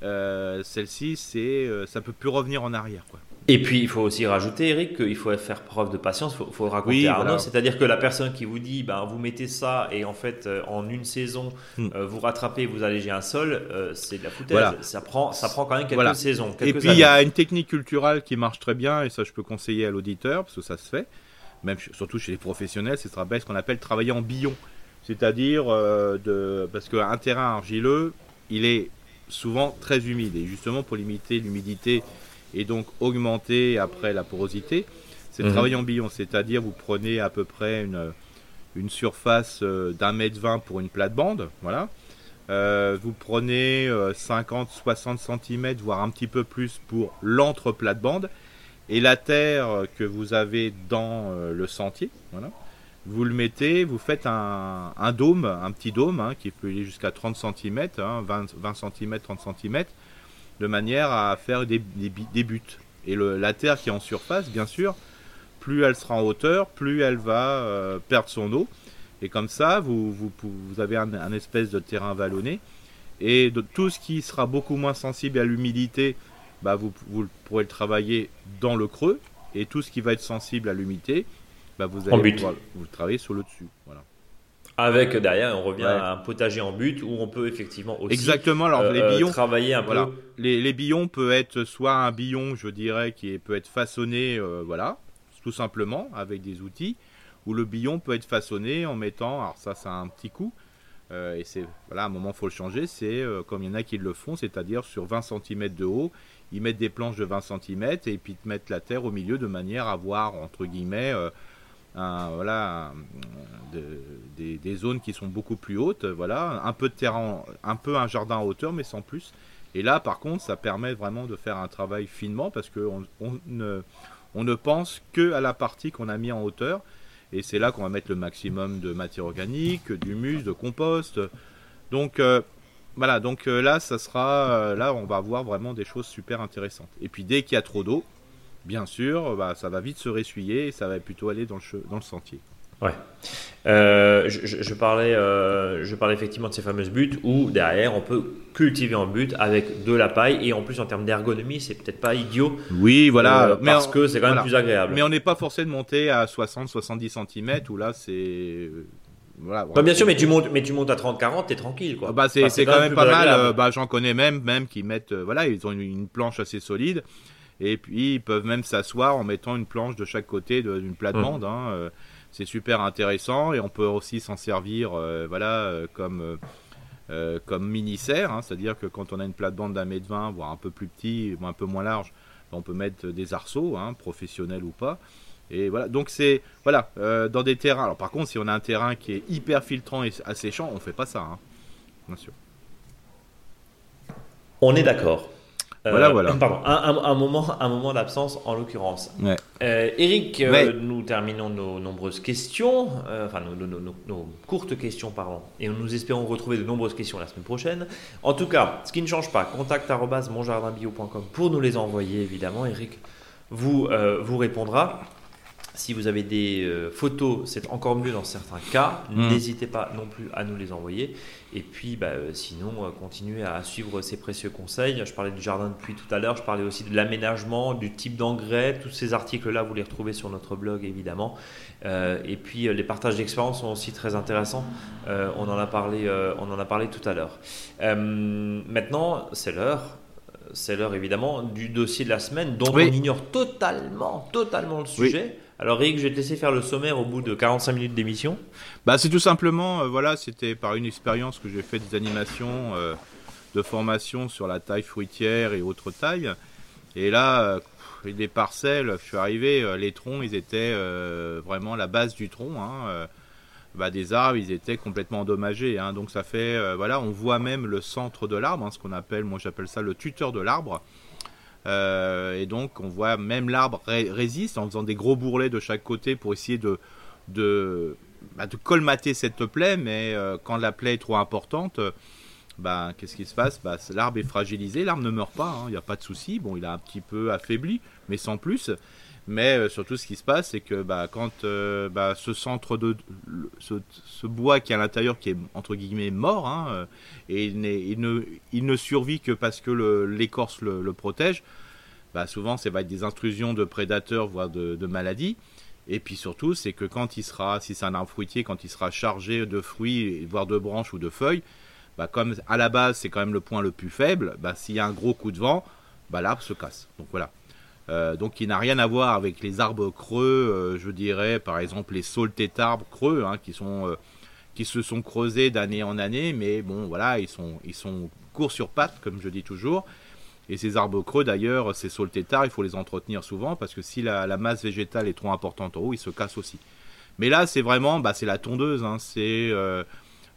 Euh, 0.02 0.62
celle-ci, 0.62 1.16
c'est 1.16 1.38
euh, 1.38 1.86
ça 1.86 2.02
peut 2.02 2.12
plus 2.12 2.28
revenir 2.28 2.62
en 2.62 2.74
arrière, 2.74 3.04
quoi. 3.10 3.18
Et 3.48 3.62
puis 3.62 3.80
il 3.80 3.88
faut 3.88 4.02
aussi 4.02 4.26
rajouter, 4.26 4.70
Eric, 4.70 4.96
qu'il 4.96 5.16
faut 5.16 5.34
faire 5.38 5.62
preuve 5.62 5.90
de 5.90 5.96
patience. 5.96 6.34
Il 6.34 6.38
faut, 6.38 6.50
faut, 6.50 6.68
raconter 6.68 7.06
à 7.06 7.14
Arnaud, 7.14 7.38
c'est-à-dire 7.38 7.78
que 7.78 7.84
la 7.84 7.96
personne 7.96 8.32
qui 8.32 8.44
vous 8.44 8.58
dit, 8.58 8.82
ben 8.82 9.04
vous 9.04 9.18
mettez 9.18 9.46
ça 9.46 9.88
et 9.92 10.04
en 10.04 10.12
fait 10.12 10.48
en 10.66 10.88
une 10.88 11.04
saison 11.04 11.50
hmm. 11.78 11.88
vous 11.96 12.18
rattrapez, 12.18 12.66
vous 12.66 12.82
allégez 12.82 13.12
un 13.12 13.20
sol, 13.20 13.62
c'est 13.94 14.18
de 14.18 14.24
la 14.24 14.30
foutaise. 14.30 14.74
Ça 14.80 15.00
prend, 15.00 15.32
ça 15.32 15.48
prend 15.48 15.64
quand 15.64 15.78
même 15.78 15.86
quelques 15.86 16.16
saisons. 16.16 16.54
et 16.60 16.74
puis 16.74 16.90
il 16.90 16.98
y 16.98 17.04
a 17.04 17.22
une 17.22 17.30
technique 17.30 17.68
culturelle 17.68 18.22
qui 18.22 18.36
marche 18.36 18.58
très 18.58 18.74
bien 18.74 19.04
et 19.04 19.10
ça 19.10 19.22
je 19.24 19.32
peux 19.32 19.44
conseiller 19.44 19.86
à 19.86 19.90
l'auditeur 19.90 20.44
parce 20.44 20.56
que 20.56 20.62
ça 20.62 20.76
se 20.76 20.88
fait 20.88 21.06
même 21.66 21.78
surtout 21.92 22.18
chez 22.18 22.32
les 22.32 22.38
professionnels, 22.38 22.96
c'est 22.96 23.08
ce 23.12 23.44
qu'on 23.44 23.54
appelle 23.56 23.78
travailler 23.78 24.12
en 24.12 24.22
billon. 24.22 24.54
C'est-à-dire, 25.02 25.68
euh, 25.68 26.16
de, 26.18 26.68
parce 26.72 26.88
qu'un 26.88 27.16
terrain 27.18 27.56
argileux, 27.56 28.12
il 28.50 28.64
est 28.64 28.90
souvent 29.28 29.76
très 29.80 30.06
humide. 30.06 30.34
Et 30.36 30.46
justement, 30.46 30.82
pour 30.82 30.96
limiter 30.96 31.38
l'humidité 31.40 32.02
et 32.54 32.64
donc 32.64 32.86
augmenter 33.00 33.78
après 33.78 34.12
la 34.12 34.24
porosité, 34.24 34.86
c'est 35.32 35.42
mhm. 35.42 35.52
travailler 35.52 35.74
en 35.74 35.82
billon. 35.82 36.08
C'est-à-dire, 36.08 36.62
vous 36.62 36.72
prenez 36.72 37.20
à 37.20 37.30
peu 37.30 37.44
près 37.44 37.84
une, 37.84 38.12
une 38.76 38.88
surface 38.88 39.60
euh, 39.62 39.92
d'un 39.92 40.12
mètre 40.12 40.40
vingt 40.40 40.60
pour 40.60 40.80
une 40.80 40.88
plate-bande. 40.88 41.50
Voilà. 41.62 41.88
Euh, 42.48 42.96
vous 43.02 43.12
prenez 43.12 43.88
50-60 43.88 45.18
cm, 45.18 45.74
voire 45.78 46.00
un 46.00 46.10
petit 46.10 46.28
peu 46.28 46.44
plus 46.44 46.80
pour 46.86 47.12
l'entre-plate-bande 47.20 48.30
et 48.88 49.00
la 49.00 49.16
terre 49.16 49.84
que 49.98 50.04
vous 50.04 50.32
avez 50.32 50.72
dans 50.88 51.32
euh, 51.32 51.52
le 51.52 51.66
sentier, 51.66 52.10
voilà, 52.32 52.50
vous 53.06 53.24
le 53.24 53.34
mettez, 53.34 53.84
vous 53.84 53.98
faites 53.98 54.26
un, 54.26 55.12
dôme, 55.16 55.44
un 55.44 55.70
petit 55.72 55.92
dôme 55.92 56.20
hein, 56.20 56.34
qui 56.38 56.50
peut 56.50 56.68
aller 56.68 56.84
jusqu'à 56.84 57.10
30 57.10 57.36
cm, 57.36 57.88
20, 57.96 58.54
20, 58.56 58.74
cm, 58.74 59.20
30 59.20 59.40
cm, 59.60 59.84
de 60.60 60.66
manière 60.66 61.10
à 61.10 61.36
faire 61.36 61.66
des, 61.66 61.78
buts. 61.78 62.62
Et 63.06 63.14
la 63.16 63.52
terre 63.52 63.80
qui 63.80 63.90
est 63.90 63.92
en 63.92 64.00
surface, 64.00 64.50
bien 64.50 64.66
sûr, 64.66 64.96
plus 65.60 65.84
elle 65.84 65.94
sera 65.94 66.14
en 66.14 66.22
hauteur, 66.22 66.68
plus 66.68 67.02
elle 67.02 67.16
va 67.16 67.58
euh, 67.58 67.98
perdre 68.08 68.28
son 68.28 68.52
eau. 68.52 68.66
Et 69.22 69.28
comme 69.28 69.48
ça, 69.48 69.80
vous, 69.80 70.32
avez 70.78 70.96
un, 70.96 71.14
un, 71.14 71.32
espèce 71.32 71.70
de 71.70 71.78
terrain 71.78 72.14
vallonné. 72.14 72.58
Et 73.20 73.50
de, 73.50 73.60
tout 73.60 73.88
ce 73.88 74.00
qui 74.00 74.20
sera 74.20 74.46
beaucoup 74.46 74.76
moins 74.76 74.94
sensible 74.94 75.38
à 75.38 75.44
l'humidité 75.44 76.16
bah, 76.62 76.76
vous, 76.76 76.92
pourrez 77.44 77.64
le 77.64 77.68
travailler 77.68 78.30
dans 78.60 78.76
le 78.76 78.86
creux 78.86 79.20
et 79.54 79.66
tout 79.66 79.82
ce 79.82 79.90
qui 79.90 80.00
va 80.00 80.12
être 80.12 80.20
sensible 80.20 80.68
à 80.68 80.74
l'humidité, 80.74 81.26
bah, 81.78 81.86
vous 81.86 82.08
allez 82.08 82.32
pouvoir, 82.32 82.54
vous 82.74 82.86
travailler 82.86 83.18
sur 83.18 83.34
le 83.34 83.42
dessus. 83.42 83.66
Voilà. 83.86 84.02
Avec 84.78 85.16
derrière, 85.16 85.56
on 85.56 85.62
revient 85.62 85.84
à 85.84 86.12
un 86.12 86.16
potager 86.16 86.60
en 86.60 86.72
but 86.72 87.02
où 87.02 87.08
on 87.08 87.28
peut 87.28 87.48
effectivement 87.48 88.00
aussi 88.00 88.12
Exactement. 88.12 88.66
Alors, 88.66 88.92
les 88.92 89.00
euh, 89.00 89.16
billons, 89.16 89.30
travailler 89.30 89.72
un 89.72 89.82
peu. 89.82 89.94
Les, 90.36 90.60
les, 90.60 90.72
billons 90.74 91.08
peut 91.08 91.32
être 91.32 91.64
soit 91.64 91.94
un 91.94 92.12
billon, 92.12 92.54
je 92.56 92.68
dirais, 92.68 93.12
qui 93.12 93.38
peut 93.38 93.56
être 93.56 93.68
façonné, 93.68 94.36
euh, 94.36 94.62
voilà, 94.64 94.98
tout 95.42 95.52
simplement 95.52 96.10
avec 96.14 96.42
des 96.42 96.60
outils, 96.60 96.96
ou 97.46 97.54
le 97.54 97.64
billon 97.64 98.00
peut 98.00 98.12
être 98.12 98.26
façonné 98.26 98.84
en 98.84 98.96
mettant, 98.96 99.40
alors 99.40 99.56
ça, 99.56 99.74
c'est 99.74 99.88
un 99.88 100.08
petit 100.08 100.28
coup, 100.28 100.52
euh, 101.10 101.36
et 101.36 101.44
c'est 101.44 101.64
voilà, 101.88 102.02
à 102.02 102.06
un 102.06 102.10
moment, 102.10 102.34
faut 102.34 102.46
le 102.46 102.52
changer. 102.52 102.86
C'est 102.86 103.24
comme 103.46 103.62
il 103.62 103.70
y 103.70 103.70
en 103.70 103.74
a 103.74 103.82
qui 103.82 103.96
le 103.96 104.12
font, 104.12 104.36
c'est-à-dire 104.36 104.84
sur 104.84 105.06
20 105.06 105.22
cm 105.22 105.68
de 105.68 105.86
haut, 105.86 106.12
ils 106.52 106.62
mettent 106.62 106.78
des 106.78 106.88
planches 106.88 107.16
de 107.16 107.24
20 107.24 107.40
cm 107.40 107.98
et 108.06 108.18
puis 108.18 108.36
ils 108.44 108.48
mettent 108.48 108.70
la 108.70 108.80
terre 108.80 109.04
au 109.04 109.10
milieu 109.10 109.38
de 109.38 109.46
manière 109.46 109.86
à 109.86 109.92
avoir, 109.92 110.34
entre 110.34 110.64
guillemets, 110.66 111.12
euh, 111.12 111.30
voilà, 111.94 112.92
des, 113.72 114.76
zones 114.76 115.00
qui 115.00 115.12
sont 115.12 115.26
beaucoup 115.26 115.56
plus 115.56 115.78
hautes. 115.78 116.04
Voilà, 116.04 116.62
un 116.64 116.72
peu 116.72 116.88
de 116.88 116.94
terrain, 116.94 117.44
un 117.64 117.76
peu 117.76 117.96
un 117.96 118.06
jardin 118.06 118.36
en 118.36 118.44
hauteur, 118.44 118.72
mais 118.72 118.84
sans 118.84 119.02
plus. 119.02 119.32
Et 119.74 119.82
là, 119.82 120.00
par 120.00 120.20
contre, 120.20 120.42
ça 120.42 120.56
permet 120.56 120.94
vraiment 120.94 121.26
de 121.26 121.36
faire 121.36 121.56
un 121.56 121.68
travail 121.68 122.06
finement 122.06 122.50
parce 122.50 122.70
qu'on 122.70 123.04
on 123.20 123.38
ne, 123.46 123.82
on 124.34 124.44
ne 124.44 124.54
pense 124.54 125.02
que 125.12 125.32
à 125.32 125.40
la 125.40 125.54
partie 125.54 125.90
qu'on 125.90 126.08
a 126.08 126.16
mis 126.16 126.32
en 126.32 126.42
hauteur. 126.42 126.80
Et 127.32 127.42
c'est 127.42 127.58
là 127.58 127.72
qu'on 127.72 127.82
va 127.82 127.88
mettre 127.88 128.08
le 128.08 128.16
maximum 128.16 128.80
de 128.80 128.92
matière 128.92 129.26
organique, 129.26 129.92
d'humus, 129.92 130.42
de 130.42 130.52
compost. 130.52 131.20
Donc, 131.90 132.20
euh, 132.20 132.40
voilà, 132.96 133.20
donc 133.20 133.46
euh, 133.46 133.60
là, 133.60 133.78
ça 133.78 133.98
sera, 133.98 134.50
euh, 134.50 134.76
là, 134.76 134.94
on 134.94 135.04
va 135.04 135.20
voir 135.20 135.44
vraiment 135.44 135.74
des 135.74 135.84
choses 135.84 136.06
super 136.06 136.40
intéressantes. 136.40 136.88
Et 137.00 137.08
puis 137.08 137.24
dès 137.24 137.42
qu'il 137.42 137.56
y 137.56 137.58
a 137.58 137.62
trop 137.62 137.84
d'eau, 137.84 138.04
bien 138.64 138.86
sûr, 138.86 139.36
bah, 139.36 139.54
ça 139.54 139.68
va 139.68 139.80
vite 139.80 139.98
se 139.98 140.08
ressuyer 140.08 140.68
et 140.68 140.72
ça 140.72 140.88
va 140.88 140.98
plutôt 140.98 141.28
aller 141.28 141.46
dans 141.46 141.56
le, 141.56 141.84
dans 141.90 141.96
le 141.96 142.02
sentier. 142.02 142.40
Ouais. 142.82 142.92
Euh, 143.66 144.28
je, 144.28 144.74
parlais, 144.74 145.14
je 145.14 145.94
parlais 145.94 146.12
effectivement 146.12 146.48
de 146.50 146.54
ces 146.54 146.60
fameuses 146.60 146.90
buttes 146.90 147.18
où 147.22 147.50
derrière 147.50 147.94
on 147.94 148.02
peut 148.02 148.34
cultiver 148.52 148.94
en 148.94 149.06
butte 149.06 149.34
avec 149.38 149.84
de 149.84 149.94
la 149.94 150.10
paille 150.10 150.46
et 150.46 150.52
en 150.52 150.60
plus 150.60 150.78
en 150.78 150.84
termes 150.84 151.06
d'ergonomie 151.06 151.58
c'est 151.58 151.74
peut-être 151.74 152.00
pas 152.00 152.14
idiot. 152.14 152.58
Oui, 152.72 153.08
voilà. 153.08 153.58
parce 153.64 153.86
que 153.86 154.06
c'est 154.06 154.20
quand 154.20 154.34
même 154.34 154.42
plus 154.42 154.54
agréable. 154.54 154.92
Mais 154.94 155.02
on 155.02 155.08
n'est 155.08 155.20
pas 155.20 155.36
forcé 155.36 155.64
de 155.64 155.70
monter 155.70 156.10
à 156.10 156.26
60-70 156.26 157.26
cm 157.26 157.60
où 157.70 157.78
là 157.78 157.94
c'est 157.94 158.70
voilà, 159.38 159.66
bien 159.82 159.94
sûr, 159.94 160.06
mais 160.06 160.16
tu 160.16 160.26
montes, 160.26 160.48
mais 160.50 160.62
tu 160.62 160.72
montes 160.72 160.90
à 160.90 160.94
30-40, 160.94 161.46
t'es 161.46 161.56
tranquille, 161.56 161.96
quoi. 161.96 162.12
Bah, 162.12 162.28
c'est, 162.28 162.42
quand, 162.64 162.80
même 162.80 162.94
pas 162.94 163.04
mal. 163.04 163.28
Euh, 163.28 163.52
bah, 163.52 163.70
j'en 163.70 163.86
connais 163.86 164.14
même, 164.14 164.40
même 164.42 164.66
qui 164.66 164.82
mettent, 164.82 165.12
euh, 165.12 165.24
voilà, 165.24 165.46
ils 165.46 165.66
ont 165.66 165.72
une, 165.72 166.08
planche 166.08 166.40
assez 166.40 166.58
solide, 166.58 167.02
et 167.60 167.76
puis 167.76 168.14
ils 168.14 168.20
peuvent 168.20 168.46
même 168.46 168.64
s'asseoir 168.64 169.16
en 169.16 169.24
mettant 169.24 169.56
une 169.56 169.66
planche 169.66 169.96
de 169.96 170.04
chaque 170.04 170.26
côté 170.26 170.62
d'une 170.62 170.94
plate-bande. 170.94 171.44
Hum. 171.44 171.50
Hein, 171.50 171.70
euh, 171.72 171.90
c'est 172.30 172.46
super 172.46 172.80
intéressant, 172.80 173.52
et 173.52 173.60
on 173.60 173.68
peut 173.68 173.86
aussi 173.86 174.20
s'en 174.20 174.36
servir, 174.36 174.90
voilà, 175.28 175.82
comme 175.92 176.38
comme 177.46 177.68
mini 177.68 177.96
serre, 177.96 178.32
hein, 178.32 178.42
c'est-à-dire 178.42 178.76
que 178.76 178.86
quand 178.86 179.12
on 179.12 179.20
a 179.20 179.24
une 179.24 179.32
plate-bande 179.32 179.74
d'un 179.74 179.84
mètre 179.84 180.08
vingt, 180.08 180.32
voire 180.32 180.50
un 180.50 180.56
peu 180.56 180.70
plus 180.70 180.88
petit, 180.88 181.36
un 181.40 181.52
peu 181.52 181.64
moins 181.64 181.84
large, 181.84 182.12
on 182.52 182.62
peut 182.62 182.72
mettre 182.72 183.08
des 183.08 183.34
arceaux, 183.34 183.76
hein, 183.76 183.94
professionnels 183.94 184.64
ou 184.64 184.70
pas. 184.70 184.98
Et 185.50 185.68
voilà, 185.68 185.88
donc 185.88 186.10
c'est 186.10 186.42
voilà 186.64 186.90
euh, 186.98 187.28
dans 187.28 187.42
des 187.42 187.56
terrains. 187.56 187.84
Alors 187.84 187.96
par 187.96 188.10
contre, 188.10 188.28
si 188.28 188.38
on 188.38 188.48
a 188.48 188.52
un 188.52 188.60
terrain 188.60 188.94
qui 188.94 189.12
est 189.12 189.22
hyper 189.28 189.62
filtrant 189.62 190.02
et 190.02 190.12
asséchant, 190.24 190.70
on 190.74 190.78
fait 190.80 190.92
pas 190.92 191.06
ça, 191.06 191.20
hein. 191.20 191.38
bien 192.08 192.16
sûr. 192.16 192.32
On 194.60 194.74
est 194.74 194.82
d'accord. 194.82 195.28
voilà, 195.84 196.08
voilà. 196.08 196.32
Pardon, 196.40 196.58
un, 196.64 197.14
moment, 197.14 197.60
un 197.60 197.68
moment 197.68 197.92
d'absence 197.92 198.40
en 198.44 198.54
l'occurrence. 198.54 199.12
Ouais. 199.20 199.36
Eric, 199.60 200.42
nous 200.80 201.02
terminons 201.02 201.48
nos 201.48 201.78
nombreuses 201.78 202.18
questions, 202.18 202.88
enfin 203.24 203.40
nos, 203.40 203.54
nos, 203.54 203.94
nos, 204.08 204.28
courtes 204.46 204.76
questions, 204.76 205.10
pardon, 205.10 205.42
et 205.60 205.68
nous 205.68 205.94
espérons 205.94 206.24
retrouver 206.24 206.56
de 206.56 206.64
nombreuses 206.64 206.94
questions 206.94 207.18
la 207.18 207.26
semaine 207.26 207.44
prochaine. 207.44 207.86
En 208.22 208.32
tout 208.32 208.46
cas, 208.46 208.80
ce 208.84 208.92
qui 208.92 209.02
ne 209.02 209.06
change 209.06 209.30
pas, 209.30 209.44
contact 209.44 209.88
monjardinbio.com 209.90 211.24
pour 211.32 211.50
nous 211.50 211.60
les 211.60 211.76
envoyer 211.76 212.22
évidemment. 212.22 212.66
Eric 212.66 212.98
vous, 213.50 213.88
vous 214.22 214.38
répondra. 214.38 215.02
Si 215.76 215.92
vous 215.92 216.06
avez 216.06 216.22
des 216.22 216.64
euh, 216.64 216.90
photos, 216.90 217.40
c'est 217.44 217.70
encore 217.70 217.96
mieux 217.96 218.10
dans 218.10 218.24
certains 218.24 218.60
cas. 218.72 219.04
Mm. 219.10 219.28
N'hésitez 219.28 219.66
pas 219.66 219.92
non 219.94 220.06
plus 220.06 220.28
à 220.32 220.42
nous 220.42 220.56
les 220.56 220.72
envoyer. 220.72 221.14
Et 221.54 221.60
puis, 221.60 221.96
bah, 221.96 222.06
euh, 222.06 222.30
sinon, 222.32 222.72
euh, 222.86 222.90
continuez 222.98 223.42
à 223.42 223.62
suivre 223.62 224.00
ces 224.00 224.16
précieux 224.16 224.48
conseils. 224.48 225.02
Je 225.04 225.12
parlais 225.12 225.30
du 225.30 225.42
jardin 225.42 225.68
de 225.68 225.74
pluie 225.74 225.94
tout 225.94 226.12
à 226.14 226.18
l'heure. 226.18 226.34
Je 226.34 226.42
parlais 226.42 226.62
aussi 226.62 226.82
de 226.84 226.96
l'aménagement, 226.96 227.74
du 227.74 227.92
type 227.92 228.16
d'engrais. 228.16 228.80
Tous 228.82 228.88
ces 228.88 229.12
articles-là, 229.12 229.64
vous 229.64 229.74
les 229.74 229.82
retrouvez 229.82 230.14
sur 230.14 230.30
notre 230.30 230.56
blog, 230.56 230.82
évidemment. 230.84 231.36
et 231.84 232.36
puis, 232.42 232.72
les 232.74 232.84
partages 232.84 233.16
d'expériences 233.16 233.60
sont 233.60 233.70
aussi 233.70 233.92
très 233.92 234.14
intéressants. 234.14 234.64
on, 235.06 235.48
en 235.48 235.58
a 235.58 235.66
parlé, 235.66 236.10
on 236.38 236.50
en 236.50 236.58
a 236.58 236.64
parlé 236.64 236.88
tout 236.88 237.06
à 237.08 237.14
l'heure. 237.14 237.38
maintenant, 237.80 239.28
c'est 239.32 239.52
l'heure 239.52 239.98
c'est 240.52 240.76
l'heure 240.76 240.94
évidemment 240.94 241.42
du 241.42 241.68
dossier 241.68 242.04
de 242.04 242.10
la 242.10 242.20
semaine 242.20 242.56
dont 242.56 242.72
on 242.72 242.78
ignore 242.78 243.20
totalement, 243.32 244.28
totalement 244.32 244.80
le 244.80 244.86
sujet. 244.86 245.38
Alors 245.58 245.78
Rick, 245.78 245.96
je 245.96 246.02
vais 246.02 246.10
te 246.10 246.16
laisser 246.16 246.36
faire 246.36 246.52
le 246.52 246.60
sommaire 246.60 246.98
au 246.98 247.04
bout 247.06 247.22
de 247.22 247.34
45 247.34 247.72
minutes 247.72 247.94
d'émission. 247.94 248.38
Bah 248.84 248.98
c'est 248.98 249.08
tout 249.08 249.18
simplement, 249.18 249.80
euh, 249.80 249.88
voilà, 249.88 250.14
c'était 250.18 250.54
par 250.54 250.74
une 250.74 250.84
expérience 250.84 251.38
que 251.38 251.48
j'ai 251.48 251.62
fait 251.62 251.78
des 251.78 251.96
animations 251.96 252.74
euh, 252.74 252.94
de 253.54 253.62
formation 253.62 254.28
sur 254.28 254.48
la 254.48 254.60
taille 254.60 254.82
fruitière 254.82 255.54
et 255.54 255.62
autres 255.62 255.90
tailles. 255.90 256.30
Et 256.94 257.10
là, 257.10 257.42
euh, 257.42 257.60
des 258.12 258.28
parcelles, 258.28 258.98
je 259.00 259.04
suis 259.06 259.16
arrivé, 259.16 259.76
les 259.78 259.92
troncs, 259.92 260.22
ils 260.22 260.34
étaient 260.34 260.74
vraiment 261.44 261.74
la 261.74 261.86
base 261.86 262.14
du 262.14 262.28
tronc. 262.28 262.52
Hein, 262.60 263.08
bah, 263.74 263.90
des 263.90 264.12
arbres, 264.12 264.36
ils 264.36 264.52
étaient 264.52 264.76
complètement 264.76 265.20
endommagés. 265.20 265.78
Hein. 265.78 265.92
donc 265.92 266.10
ça 266.10 266.22
fait, 266.22 266.76
voilà, 266.76 267.00
on 267.00 267.10
voit 267.10 267.40
même 267.40 267.66
le 267.66 267.80
centre 267.80 268.28
de 268.28 268.36
l'arbre, 268.36 268.64
hein, 268.64 268.70
ce 268.70 268.78
qu'on 268.78 268.92
appelle, 268.92 269.24
moi 269.24 269.40
j'appelle 269.42 269.66
ça 269.66 269.82
le 269.82 269.94
tuteur 269.94 270.30
de 270.32 270.40
l'arbre. 270.40 270.82
Euh, 271.66 272.40
et 272.40 272.46
donc 272.46 272.80
on 272.80 272.88
voit 272.88 273.16
même 273.16 273.48
l'arbre 273.48 273.82
résiste 273.86 274.56
en 274.56 274.66
faisant 274.66 274.82
des 274.82 274.94
gros 274.94 275.16
bourrelets 275.16 275.50
de 275.50 275.58
chaque 275.60 275.82
côté 275.82 276.14
pour 276.14 276.32
essayer 276.32 276.58
de, 276.58 276.78
de, 277.28 277.96
bah, 278.36 278.46
colmater 278.62 279.14
cette 279.14 279.44
plaie, 279.46 279.76
mais 279.76 280.14
euh, 280.14 280.38
quand 280.42 280.56
la 280.56 280.72
plaie 280.72 280.94
est 280.94 280.98
trop 280.98 281.16
importante, 281.16 281.80
bah, 282.58 282.92
qu'est-ce 282.96 283.16
qui 283.16 283.24
se 283.24 283.34
passe? 283.34 283.60
Bah, 283.62 283.76
L'arbre 283.92 284.18
est 284.18 284.22
fragilisé, 284.22 284.84
l'arbre 284.84 285.02
ne 285.02 285.10
meurt 285.10 285.32
pas, 285.32 285.56
il 285.62 285.66
hein, 285.66 285.70
n'y 285.70 285.76
a 285.76 285.82
pas 285.82 285.96
de 285.96 286.02
souci, 286.02 286.38
bon 286.38 286.56
il 286.56 286.64
a 286.64 286.72
un 286.72 286.78
petit 286.78 287.00
peu 287.00 287.32
affaibli, 287.32 287.80
mais 288.08 288.16
sans 288.16 288.38
plus. 288.38 288.70
Mais 289.28 289.58
euh, 289.58 289.68
surtout, 289.68 289.96
ce 289.96 290.06
qui 290.06 290.16
se 290.16 290.22
passe, 290.22 290.50
c'est 290.50 290.60
que 290.60 290.82
bah, 290.82 291.08
quand 291.10 291.44
bah, 291.90 292.14
ce 292.14 292.32
centre 292.32 292.76
de 292.76 292.96
ce, 293.58 294.26
bois 294.26 294.60
qui 294.60 294.72
est 294.72 294.76
à 294.76 294.78
l'intérieur, 294.78 295.18
qui 295.18 295.30
est 295.30 295.36
entre 295.54 295.74
guillemets 295.74 296.10
mort, 296.10 296.46
hein, 296.46 296.86
et 297.28 297.46
il, 297.46 297.64
il, 297.64 298.00
ne, 298.00 298.22
il, 298.52 298.66
ne, 298.66 298.76
survit 298.76 299.20
que 299.20 299.32
parce 299.32 299.60
que 299.60 300.04
l'écorce 300.04 300.60
le, 300.60 300.92
protège, 300.92 301.42
bah 302.14 302.26
souvent, 302.26 302.56
ça 302.56 302.70
va 302.70 302.80
être 302.80 302.88
des 302.88 303.04
intrusions 303.04 303.52
de 303.52 303.64
prédateurs, 303.64 304.28
voire 304.28 304.48
de, 304.48 304.86
maladies. 304.86 305.36
Et 305.88 306.00
puis 306.00 306.16
surtout, 306.16 306.54
c'est 306.54 306.72
que 306.72 306.84
quand 306.84 307.16
il 307.16 307.22
sera, 307.22 307.60
si 307.60 307.74
c'est 307.74 307.84
un 307.84 307.94
arbre 307.94 308.08
fruitier, 308.08 308.42
quand 308.42 308.64
il 308.64 308.70
sera 308.70 308.90
chargé 308.90 309.44
de 309.44 309.60
fruits, 309.60 310.24
voire 310.24 310.46
de 310.46 310.56
branches 310.58 310.92
ou 310.94 310.98
de 310.98 311.10
feuilles, 311.10 311.42
bah 311.98 312.08
comme 312.08 312.34
à 312.46 312.56
la 312.56 312.68
base 312.68 312.98
c'est 312.98 313.08
quand 313.08 313.20
même 313.20 313.32
le 313.32 313.40
point 313.40 313.62
le 313.62 313.70
plus 313.70 313.90
faible, 313.90 314.36
bah 314.38 314.54
s'il 314.54 314.74
y 314.74 314.80
a 314.80 314.86
un 314.86 314.92
gros 314.92 315.14
coup 315.14 315.30
de 315.30 315.38
vent, 315.38 315.64
bah 316.10 316.22
l'arbre 316.22 316.42
se 316.42 316.54
casse. 316.54 316.88
Donc 316.98 317.08
voilà. 317.10 317.30
Euh, 317.88 318.16
donc 318.16 318.40
il 318.40 318.48
n'a 318.48 318.58
rien 318.58 318.78
à 318.78 318.86
voir 318.86 319.14
avec 319.14 319.40
les 319.40 319.60
arbres 319.60 319.90
creux, 319.90 320.24
euh, 320.24 320.78
je 320.78 320.90
dirais 320.90 321.38
par 321.38 321.60
exemple 321.60 321.94
les 321.94 322.04
arbres 322.58 322.86
creux, 322.90 323.24
hein, 323.24 323.38
qui 323.38 323.54
euh, 323.62 323.96
qui 324.54 324.64
se 324.64 324.82
sont 324.82 325.02
creusés 325.02 325.50
d'année 325.50 325.82
en 325.82 325.98
année, 325.98 326.32
mais 326.32 326.62
bon 326.62 326.86
voilà, 326.86 327.20
ils 327.20 327.28
sont 327.28 327.60
ils 327.64 327.74
sont 327.74 328.10
courts 328.32 328.52
sur 328.52 328.68
pattes 328.68 328.98
comme 329.02 329.20
je 329.20 329.28
dis 329.28 329.42
toujours. 329.42 329.84
Et 330.48 330.56
ces 330.56 330.76
arbres 330.76 331.02
creux, 331.02 331.24
d'ailleurs, 331.24 331.74
ces 331.74 331.88
saules-tétards, 331.88 332.44
il 332.44 332.50
faut 332.50 332.62
les 332.62 332.76
entretenir 332.76 333.24
souvent 333.24 333.56
parce 333.56 333.74
que 333.74 333.82
si 333.82 334.00
la, 334.00 334.36
masse 334.36 334.62
végétale 334.62 335.08
est 335.08 335.12
trop 335.12 335.32
importante 335.32 335.76
en 335.76 335.80
haut, 335.80 335.92
ils 335.92 335.98
se 335.98 336.10
cassent 336.10 336.38
aussi. 336.38 336.58
Mais 337.18 337.28
là, 337.28 337.48
c'est 337.48 337.62
vraiment, 337.62 337.98
bah, 337.98 338.14
c'est 338.14 338.26
la 338.26 338.38
tondeuse. 338.38 338.84
Hein, 338.84 338.98
c'est 339.00 339.50